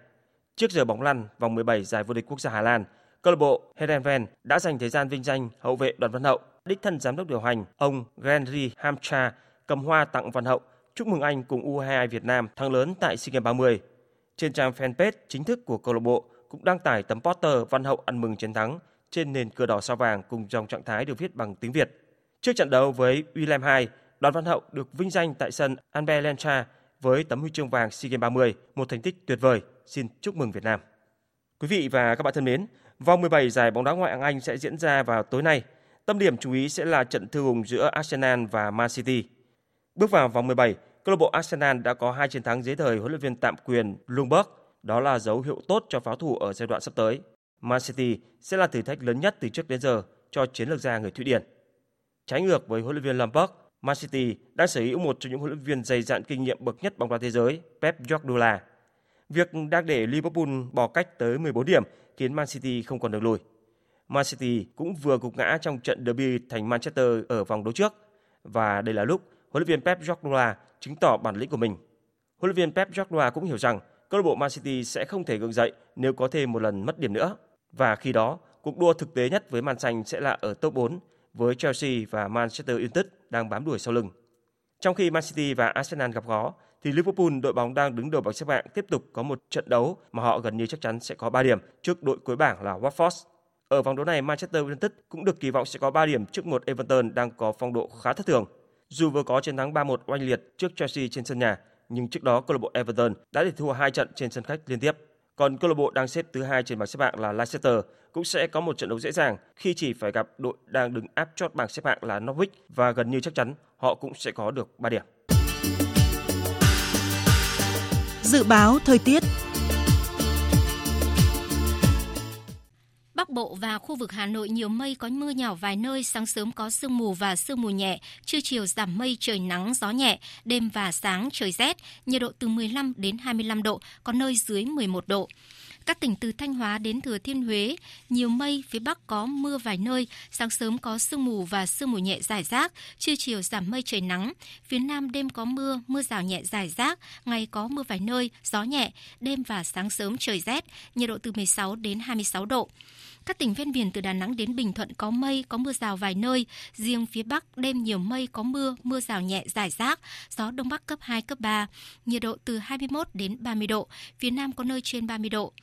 Trước 0.55 0.71
giờ 0.71 0.85
bóng 0.85 1.01
lăn 1.01 1.27
vòng 1.39 1.55
17 1.55 1.83
giải 1.83 2.03
vô 2.03 2.13
địch 2.13 2.25
quốc 2.27 2.41
gia 2.41 2.49
Hà 2.49 2.61
Lan, 2.61 2.85
câu 3.21 3.33
lạc 3.33 3.39
bộ 3.39 3.61
Herenven 3.75 4.25
đã 4.43 4.59
dành 4.59 4.79
thời 4.79 4.89
gian 4.89 5.09
vinh 5.09 5.23
danh 5.23 5.49
hậu 5.59 5.75
vệ 5.75 5.93
Đoàn 5.97 6.11
Văn 6.11 6.23
Hậu. 6.23 6.39
Đích 6.65 6.81
thân 6.81 6.99
giám 6.99 7.15
đốc 7.15 7.27
điều 7.27 7.39
hành 7.39 7.65
ông 7.77 8.05
Henry 8.23 8.71
Hamcha 8.77 9.33
cầm 9.67 9.83
hoa 9.83 10.05
tặng 10.05 10.31
Văn 10.31 10.45
Hậu 10.45 10.61
chúc 10.95 11.07
mừng 11.07 11.21
anh 11.21 11.43
cùng 11.43 11.61
U22 11.61 12.07
Việt 12.07 12.23
Nam 12.25 12.47
thắng 12.55 12.71
lớn 12.71 12.93
tại 12.99 13.17
SEA 13.17 13.31
Games 13.33 13.43
30. 13.43 13.81
Trên 14.37 14.53
trang 14.53 14.71
fanpage 14.71 15.11
chính 15.27 15.43
thức 15.43 15.65
của 15.65 15.77
câu 15.77 15.93
lạc 15.93 15.99
bộ 15.99 16.25
cũng 16.49 16.63
đăng 16.63 16.79
tải 16.79 17.03
tấm 17.03 17.21
poster 17.21 17.53
Văn 17.69 17.83
Hậu 17.83 18.01
ăn 18.05 18.21
mừng 18.21 18.35
chiến 18.35 18.53
thắng 18.53 18.79
trên 19.13 19.33
nền 19.33 19.49
cờ 19.49 19.65
đỏ 19.65 19.81
sao 19.81 19.95
vàng 19.95 20.21
cùng 20.29 20.47
dòng 20.49 20.67
trạng 20.67 20.83
thái 20.83 21.05
được 21.05 21.17
viết 21.17 21.35
bằng 21.35 21.55
tiếng 21.55 21.71
Việt. 21.71 21.99
Trước 22.41 22.53
trận 22.55 22.69
đấu 22.69 22.91
với 22.91 23.23
William 23.33 23.61
2, 23.61 23.87
Đoàn 24.19 24.33
Văn 24.33 24.45
Hậu 24.45 24.61
được 24.71 24.93
vinh 24.93 25.09
danh 25.09 25.33
tại 25.33 25.51
sân 25.51 25.75
Anbe 25.91 26.21
Lencha 26.21 26.65
với 27.01 27.23
tấm 27.23 27.41
huy 27.41 27.49
chương 27.49 27.69
vàng 27.69 27.91
SEA 27.91 28.09
Games 28.09 28.21
30, 28.21 28.55
một 28.75 28.89
thành 28.89 29.01
tích 29.01 29.27
tuyệt 29.27 29.41
vời. 29.41 29.61
Xin 29.85 30.07
chúc 30.21 30.35
mừng 30.35 30.51
Việt 30.51 30.63
Nam. 30.63 30.79
Quý 31.59 31.67
vị 31.67 31.87
và 31.91 32.15
các 32.15 32.23
bạn 32.23 32.33
thân 32.33 32.45
mến, 32.45 32.67
vòng 32.99 33.21
17 33.21 33.49
giải 33.49 33.71
bóng 33.71 33.83
đá 33.83 33.91
ngoại 33.91 34.11
hạng 34.11 34.21
Anh 34.21 34.41
sẽ 34.41 34.57
diễn 34.57 34.77
ra 34.77 35.03
vào 35.03 35.23
tối 35.23 35.41
nay. 35.41 35.63
Tâm 36.05 36.19
điểm 36.19 36.37
chú 36.37 36.53
ý 36.53 36.69
sẽ 36.69 36.85
là 36.85 37.03
trận 37.03 37.27
thư 37.27 37.41
hùng 37.41 37.63
giữa 37.67 37.89
Arsenal 37.93 38.45
và 38.51 38.71
Man 38.71 38.89
City. 38.89 39.23
Bước 39.95 40.11
vào 40.11 40.29
vòng 40.29 40.47
17, 40.47 40.75
câu 41.03 41.13
lạc 41.13 41.19
bộ 41.19 41.29
Arsenal 41.29 41.77
đã 41.77 41.93
có 41.93 42.11
hai 42.11 42.27
chiến 42.27 42.43
thắng 42.43 42.63
dưới 42.63 42.75
thời 42.75 42.97
huấn 42.97 43.11
luyện 43.11 43.21
viên 43.21 43.35
tạm 43.35 43.55
quyền 43.65 43.95
Lundberg. 44.07 44.47
Đó 44.83 44.99
là 44.99 45.19
dấu 45.19 45.41
hiệu 45.41 45.61
tốt 45.67 45.85
cho 45.89 45.99
pháo 45.99 46.15
thủ 46.15 46.35
ở 46.35 46.53
giai 46.53 46.67
đoạn 46.67 46.81
sắp 46.81 46.95
tới. 46.95 47.21
Man 47.63 47.79
City 47.81 48.19
sẽ 48.41 48.57
là 48.57 48.67
thử 48.67 48.81
thách 48.81 49.03
lớn 49.03 49.19
nhất 49.19 49.35
từ 49.39 49.49
trước 49.49 49.67
đến 49.67 49.79
giờ 49.81 50.03
cho 50.31 50.45
chiến 50.45 50.69
lược 50.69 50.79
gia 50.79 50.97
người 50.97 51.11
Thụy 51.11 51.25
Điển. 51.25 51.43
Trái 52.25 52.41
ngược 52.41 52.67
với 52.67 52.81
huấn 52.81 52.95
luyện 52.95 53.03
viên 53.03 53.17
Lampard, 53.17 53.53
Man 53.81 53.95
City 53.95 54.37
đang 54.53 54.67
sở 54.67 54.81
hữu 54.81 54.99
một 54.99 55.17
trong 55.19 55.31
những 55.31 55.39
huấn 55.39 55.51
luyện 55.51 55.63
viên 55.63 55.83
dày 55.83 56.01
dặn 56.01 56.23
kinh 56.23 56.43
nghiệm 56.43 56.65
bậc 56.65 56.83
nhất 56.83 56.97
bóng 56.97 57.09
đá 57.09 57.17
thế 57.17 57.31
giới, 57.31 57.61
Pep 57.81 58.07
Guardiola. 58.09 58.61
Việc 59.29 59.51
đang 59.69 59.85
để 59.85 60.07
Liverpool 60.07 60.49
bỏ 60.71 60.87
cách 60.87 61.19
tới 61.19 61.37
14 61.37 61.65
điểm 61.65 61.83
khiến 62.17 62.33
Man 62.33 62.47
City 62.47 62.83
không 62.83 62.99
còn 62.99 63.11
đường 63.11 63.23
lùi. 63.23 63.39
Man 64.07 64.25
City 64.25 64.67
cũng 64.75 64.95
vừa 64.95 65.17
gục 65.17 65.37
ngã 65.37 65.57
trong 65.61 65.79
trận 65.79 66.05
derby 66.05 66.39
thành 66.49 66.69
Manchester 66.69 67.07
ở 67.29 67.43
vòng 67.43 67.63
đấu 67.63 67.71
trước 67.71 67.93
và 68.43 68.81
đây 68.81 68.95
là 68.95 69.03
lúc 69.03 69.21
huấn 69.51 69.63
luyện 69.63 69.67
viên 69.67 69.85
Pep 69.85 69.99
Guardiola 70.05 70.57
chứng 70.79 70.95
tỏ 70.95 71.17
bản 71.17 71.35
lĩnh 71.35 71.49
của 71.49 71.57
mình. 71.57 71.77
Huấn 72.37 72.49
luyện 72.49 72.55
viên 72.55 72.71
Pep 72.71 72.95
Guardiola 72.95 73.29
cũng 73.29 73.45
hiểu 73.45 73.57
rằng 73.57 73.79
câu 74.09 74.19
lạc 74.19 74.25
bộ 74.25 74.35
Man 74.35 74.49
City 74.49 74.83
sẽ 74.83 75.05
không 75.05 75.23
thể 75.23 75.37
gượng 75.37 75.53
dậy 75.53 75.71
nếu 75.95 76.13
có 76.13 76.27
thêm 76.27 76.51
một 76.51 76.61
lần 76.61 76.85
mất 76.85 76.99
điểm 76.99 77.13
nữa. 77.13 77.37
Và 77.77 77.95
khi 77.95 78.11
đó, 78.11 78.39
cuộc 78.61 78.77
đua 78.77 78.93
thực 78.93 79.13
tế 79.13 79.29
nhất 79.29 79.51
với 79.51 79.61
Man 79.61 79.79
xanh 79.79 80.03
sẽ 80.03 80.19
là 80.19 80.37
ở 80.41 80.53
top 80.53 80.73
4 80.73 80.99
với 81.33 81.55
Chelsea 81.55 81.91
và 82.09 82.27
Manchester 82.27 82.77
United 82.77 83.05
đang 83.29 83.49
bám 83.49 83.65
đuổi 83.65 83.79
sau 83.79 83.93
lưng. 83.93 84.09
Trong 84.79 84.95
khi 84.95 85.11
Man 85.11 85.23
City 85.23 85.53
và 85.53 85.67
Arsenal 85.67 86.11
gặp 86.11 86.27
khó, 86.27 86.53
thì 86.83 86.91
Liverpool, 86.91 87.39
đội 87.43 87.53
bóng 87.53 87.73
đang 87.73 87.95
đứng 87.95 88.11
đầu 88.11 88.21
bảng 88.21 88.33
xếp 88.33 88.49
hạng, 88.49 88.65
tiếp 88.73 88.85
tục 88.89 89.03
có 89.13 89.23
một 89.23 89.39
trận 89.49 89.63
đấu 89.67 89.97
mà 90.11 90.23
họ 90.23 90.39
gần 90.39 90.57
như 90.57 90.65
chắc 90.65 90.81
chắn 90.81 90.99
sẽ 90.99 91.15
có 91.15 91.29
3 91.29 91.43
điểm 91.43 91.59
trước 91.81 92.03
đội 92.03 92.17
cuối 92.17 92.35
bảng 92.35 92.63
là 92.63 92.77
Watford. 92.77 93.25
Ở 93.67 93.81
vòng 93.81 93.95
đấu 93.95 94.05
này, 94.05 94.21
Manchester 94.21 94.63
United 94.63 94.91
cũng 95.09 95.25
được 95.25 95.39
kỳ 95.39 95.51
vọng 95.51 95.65
sẽ 95.65 95.79
có 95.79 95.91
3 95.91 96.05
điểm 96.05 96.25
trước 96.25 96.45
một 96.45 96.65
Everton 96.65 97.13
đang 97.13 97.31
có 97.31 97.53
phong 97.59 97.73
độ 97.73 97.89
khá 98.01 98.13
thất 98.13 98.25
thường. 98.25 98.45
Dù 98.89 99.09
vừa 99.09 99.23
có 99.23 99.41
chiến 99.41 99.57
thắng 99.57 99.73
3-1 99.73 99.97
oanh 100.05 100.21
liệt 100.21 100.41
trước 100.57 100.71
Chelsea 100.75 101.05
trên 101.11 101.25
sân 101.25 101.39
nhà, 101.39 101.59
nhưng 101.89 102.07
trước 102.07 102.23
đó 102.23 102.41
câu 102.41 102.53
lạc 102.53 102.59
bộ 102.59 102.71
Everton 102.73 103.13
đã 103.31 103.43
để 103.43 103.51
thua 103.51 103.71
hai 103.71 103.91
trận 103.91 104.07
trên 104.15 104.31
sân 104.31 104.43
khách 104.43 104.59
liên 104.65 104.79
tiếp. 104.79 104.97
Còn 105.35 105.57
câu 105.57 105.69
lạc 105.69 105.75
bộ 105.75 105.91
đang 105.91 106.07
xếp 106.07 106.25
thứ 106.33 106.43
hai 106.43 106.63
trên 106.63 106.79
bảng 106.79 106.87
xếp 106.87 106.99
hạng 106.99 107.19
là 107.19 107.31
Leicester 107.31 107.73
cũng 108.11 108.23
sẽ 108.23 108.47
có 108.47 108.61
một 108.61 108.77
trận 108.77 108.89
đấu 108.89 108.99
dễ 108.99 109.11
dàng 109.11 109.37
khi 109.55 109.73
chỉ 109.73 109.93
phải 109.93 110.11
gặp 110.11 110.27
đội 110.37 110.53
đang 110.65 110.93
đứng 110.93 111.05
áp 111.15 111.29
chót 111.35 111.53
bảng 111.55 111.67
xếp 111.67 111.85
hạng 111.85 111.97
là 112.01 112.19
Norwich 112.19 112.47
và 112.69 112.91
gần 112.91 113.11
như 113.11 113.19
chắc 113.19 113.35
chắn 113.35 113.53
họ 113.77 113.95
cũng 113.95 114.13
sẽ 114.15 114.31
có 114.31 114.51
được 114.51 114.79
3 114.79 114.89
điểm. 114.89 115.03
Dự 118.21 118.43
báo 118.43 118.77
thời 118.85 118.99
tiết 118.99 119.23
Bắc 123.23 123.29
Bộ 123.29 123.55
và 123.61 123.77
khu 123.77 123.95
vực 123.95 124.11
Hà 124.11 124.25
Nội 124.25 124.49
nhiều 124.49 124.69
mây 124.69 124.95
có 124.95 125.09
mưa 125.09 125.29
nhỏ 125.29 125.55
vài 125.55 125.75
nơi, 125.75 126.03
sáng 126.03 126.25
sớm 126.25 126.51
có 126.51 126.69
sương 126.69 126.97
mù 126.97 127.13
và 127.13 127.35
sương 127.35 127.61
mù 127.61 127.69
nhẹ, 127.69 127.99
trưa 128.25 128.39
chiều 128.43 128.65
giảm 128.65 128.97
mây 128.97 129.17
trời 129.19 129.39
nắng 129.39 129.73
gió 129.73 129.91
nhẹ, 129.91 130.19
đêm 130.45 130.69
và 130.69 130.91
sáng 130.91 131.29
trời 131.33 131.51
rét, 131.51 131.77
nhiệt 132.05 132.21
độ 132.21 132.31
từ 132.39 132.47
15 132.47 132.93
đến 132.97 133.17
25 133.17 133.63
độ, 133.63 133.79
có 134.03 134.13
nơi 134.13 134.35
dưới 134.35 134.65
11 134.65 135.07
độ. 135.07 135.27
Các 135.85 135.99
tỉnh 135.99 136.15
từ 136.15 136.31
Thanh 136.31 136.53
Hóa 136.53 136.77
đến 136.77 137.01
Thừa 137.01 137.17
Thiên 137.17 137.45
Huế, 137.45 137.75
nhiều 138.09 138.29
mây, 138.29 138.63
phía 138.69 138.79
Bắc 138.79 139.07
có 139.07 139.25
mưa 139.25 139.57
vài 139.57 139.77
nơi, 139.77 140.07
sáng 140.31 140.49
sớm 140.49 140.77
có 140.77 140.97
sương 140.97 141.25
mù 141.25 141.43
và 141.43 141.65
sương 141.65 141.91
mù 141.91 141.97
nhẹ 141.97 142.19
rải 142.21 142.43
rác, 142.43 142.73
trưa 142.97 143.15
chiều 143.15 143.41
giảm 143.41 143.71
mây 143.71 143.81
trời 143.81 144.01
nắng. 144.01 144.33
Phía 144.65 144.79
Nam 144.79 145.11
đêm 145.11 145.29
có 145.29 145.45
mưa, 145.45 145.81
mưa 145.87 146.01
rào 146.01 146.21
nhẹ 146.21 146.41
rải 146.43 146.69
rác, 146.69 146.99
ngày 147.25 147.47
có 147.51 147.67
mưa 147.67 147.83
vài 147.87 147.99
nơi, 147.99 148.29
gió 148.43 148.63
nhẹ, 148.63 148.91
đêm 149.19 149.43
và 149.43 149.63
sáng 149.63 149.89
sớm 149.89 150.17
trời 150.17 150.39
rét, 150.39 150.65
nhiệt 150.95 151.09
độ 151.09 151.17
từ 151.17 151.31
16 151.31 151.75
đến 151.75 151.99
26 151.99 152.45
độ. 152.45 152.69
Các 153.25 153.37
tỉnh 153.37 153.53
ven 153.53 153.71
biển 153.71 153.91
từ 153.91 154.01
Đà 154.01 154.13
Nẵng 154.13 154.35
đến 154.35 154.55
Bình 154.55 154.73
Thuận 154.73 154.93
có 154.93 155.11
mây, 155.11 155.45
có 155.49 155.57
mưa 155.57 155.73
rào 155.73 155.97
vài 155.97 156.15
nơi. 156.15 156.45
Riêng 156.75 157.05
phía 157.05 157.23
Bắc 157.23 157.57
đêm 157.57 157.83
nhiều 157.83 157.97
mây, 157.97 158.27
có 158.27 158.43
mưa, 158.43 158.75
mưa 158.83 158.99
rào 158.99 159.21
nhẹ 159.21 159.43
rải 159.55 159.69
rác. 159.69 159.99
Gió 160.37 160.51
Đông 160.51 160.69
Bắc 160.69 160.85
cấp 160.85 160.99
2, 161.01 161.21
cấp 161.21 161.39
3. 161.39 161.67
Nhiệt 162.05 162.21
độ 162.21 162.37
từ 162.45 162.57
21 162.57 163.07
đến 163.13 163.37
30 163.39 163.67
độ. 163.67 163.87
Phía 164.19 164.31
Nam 164.31 164.51
có 164.51 164.63
nơi 164.63 164.81
trên 164.81 165.07
30 165.07 165.29
độ. 165.29 165.53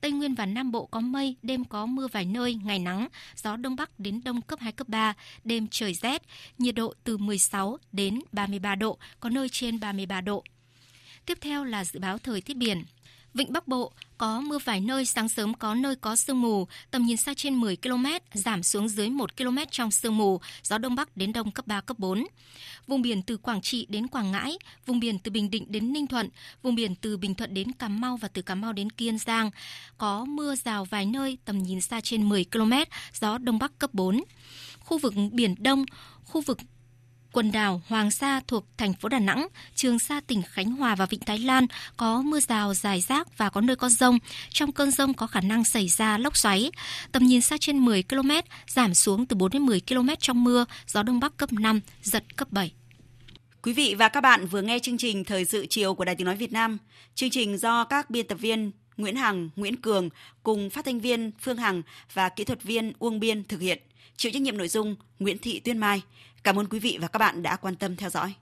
Tây 0.00 0.10
Nguyên 0.10 0.34
và 0.34 0.46
Nam 0.46 0.72
Bộ 0.72 0.86
có 0.86 1.00
mây, 1.00 1.36
đêm 1.42 1.64
có 1.64 1.86
mưa 1.86 2.08
vài 2.12 2.24
nơi, 2.24 2.54
ngày 2.54 2.78
nắng, 2.78 3.08
gió 3.36 3.56
Đông 3.56 3.76
Bắc 3.76 4.00
đến 4.00 4.20
Đông 4.24 4.42
cấp 4.42 4.58
2, 4.60 4.72
cấp 4.72 4.88
3, 4.88 5.14
đêm 5.44 5.66
trời 5.70 5.94
rét, 5.94 6.22
nhiệt 6.58 6.74
độ 6.74 6.94
từ 7.04 7.16
16 7.18 7.78
đến 7.92 8.20
33 8.32 8.74
độ, 8.74 8.98
có 9.20 9.28
nơi 9.30 9.48
trên 9.48 9.80
33 9.80 10.20
độ. 10.20 10.44
Tiếp 11.26 11.38
theo 11.40 11.64
là 11.64 11.84
dự 11.84 12.00
báo 12.00 12.18
thời 12.18 12.40
tiết 12.40 12.56
biển. 12.56 12.84
Vịnh 13.34 13.52
Bắc 13.52 13.68
Bộ 13.68 13.92
có 14.18 14.40
mưa 14.40 14.58
vài 14.64 14.80
nơi, 14.80 15.04
sáng 15.04 15.28
sớm 15.28 15.54
có 15.54 15.74
nơi 15.74 15.96
có 15.96 16.16
sương 16.16 16.40
mù, 16.40 16.66
tầm 16.90 17.02
nhìn 17.02 17.16
xa 17.16 17.34
trên 17.36 17.54
10 17.54 17.76
km, 17.76 18.06
giảm 18.34 18.62
xuống 18.62 18.88
dưới 18.88 19.10
1 19.10 19.36
km 19.36 19.58
trong 19.70 19.90
sương 19.90 20.16
mù, 20.16 20.40
gió 20.62 20.78
Đông 20.78 20.94
Bắc 20.94 21.16
đến 21.16 21.32
Đông 21.32 21.50
cấp 21.50 21.66
3, 21.66 21.80
cấp 21.80 21.98
4. 21.98 22.26
Vùng 22.86 23.02
biển 23.02 23.22
từ 23.22 23.36
Quảng 23.36 23.60
Trị 23.60 23.86
đến 23.88 24.06
Quảng 24.06 24.32
Ngãi, 24.32 24.58
vùng 24.86 25.00
biển 25.00 25.18
từ 25.18 25.30
Bình 25.30 25.50
Định 25.50 25.64
đến 25.68 25.92
Ninh 25.92 26.06
Thuận, 26.06 26.28
vùng 26.62 26.74
biển 26.74 26.94
từ 26.94 27.16
Bình 27.16 27.34
Thuận 27.34 27.54
đến 27.54 27.72
Cà 27.72 27.88
Mau 27.88 28.16
và 28.16 28.28
từ 28.28 28.42
Cà 28.42 28.54
Mau 28.54 28.72
đến 28.72 28.90
Kiên 28.90 29.18
Giang, 29.18 29.50
có 29.98 30.24
mưa 30.24 30.54
rào 30.56 30.84
vài 30.84 31.06
nơi, 31.06 31.38
tầm 31.44 31.62
nhìn 31.62 31.80
xa 31.80 32.00
trên 32.00 32.28
10 32.28 32.44
km, 32.44 32.72
gió 33.20 33.38
Đông 33.38 33.58
Bắc 33.58 33.78
cấp 33.78 33.94
4. 33.94 34.22
Khu 34.80 34.98
vực 34.98 35.14
Biển 35.32 35.54
Đông, 35.58 35.84
khu 36.24 36.40
vực 36.40 36.58
quần 37.32 37.52
đảo 37.52 37.82
Hoàng 37.86 38.10
Sa 38.10 38.40
thuộc 38.46 38.64
thành 38.76 38.94
phố 38.94 39.08
Đà 39.08 39.18
Nẵng, 39.18 39.48
Trường 39.74 39.98
Sa 39.98 40.20
tỉnh 40.20 40.42
Khánh 40.42 40.72
Hòa 40.72 40.94
và 40.94 41.06
Vịnh 41.06 41.20
Thái 41.20 41.38
Lan 41.38 41.66
có 41.96 42.22
mưa 42.22 42.40
rào 42.40 42.74
dài 42.74 43.00
rác 43.00 43.38
và 43.38 43.50
có 43.50 43.60
nơi 43.60 43.76
có 43.76 43.88
rông. 43.88 44.18
Trong 44.50 44.72
cơn 44.72 44.90
rông 44.90 45.14
có 45.14 45.26
khả 45.26 45.40
năng 45.40 45.64
xảy 45.64 45.88
ra 45.88 46.18
lốc 46.18 46.36
xoáy. 46.36 46.70
Tầm 47.12 47.26
nhìn 47.26 47.40
xa 47.40 47.56
trên 47.60 47.78
10 47.78 48.02
km, 48.02 48.30
giảm 48.66 48.94
xuống 48.94 49.26
từ 49.26 49.36
4 49.36 49.50
đến 49.50 49.62
10 49.62 49.80
km 49.80 50.08
trong 50.18 50.44
mưa, 50.44 50.64
gió 50.86 51.02
Đông 51.02 51.20
Bắc 51.20 51.36
cấp 51.36 51.52
5, 51.52 51.80
giật 52.02 52.36
cấp 52.36 52.48
7. 52.50 52.72
Quý 53.62 53.72
vị 53.72 53.94
và 53.94 54.08
các 54.08 54.20
bạn 54.20 54.46
vừa 54.46 54.62
nghe 54.62 54.78
chương 54.78 54.98
trình 54.98 55.24
Thời 55.24 55.44
sự 55.44 55.66
chiều 55.70 55.94
của 55.94 56.04
Đài 56.04 56.14
Tiếng 56.14 56.24
Nói 56.24 56.36
Việt 56.36 56.52
Nam. 56.52 56.78
Chương 57.14 57.30
trình 57.30 57.58
do 57.58 57.84
các 57.84 58.10
biên 58.10 58.26
tập 58.26 58.38
viên 58.40 58.70
Nguyễn 58.96 59.16
Hằng, 59.16 59.48
Nguyễn 59.56 59.76
Cường 59.76 60.08
cùng 60.42 60.70
phát 60.70 60.84
thanh 60.84 61.00
viên 61.00 61.30
Phương 61.40 61.56
Hằng 61.56 61.82
và 62.12 62.28
kỹ 62.28 62.44
thuật 62.44 62.62
viên 62.62 62.92
Uông 62.98 63.20
Biên 63.20 63.44
thực 63.44 63.60
hiện. 63.60 63.78
Chịu 64.18 64.32
trách 64.32 64.42
nhiệm 64.42 64.56
nội 64.56 64.68
dung 64.68 64.96
Nguyễn 65.18 65.38
Thị 65.38 65.60
Tuyên 65.60 65.78
Mai. 65.78 66.02
Cảm 66.44 66.58
ơn 66.58 66.66
quý 66.66 66.78
vị 66.78 66.98
và 67.00 67.08
các 67.08 67.18
bạn 67.18 67.42
đã 67.42 67.56
quan 67.56 67.76
tâm 67.76 67.96
theo 67.96 68.10
dõi. 68.10 68.34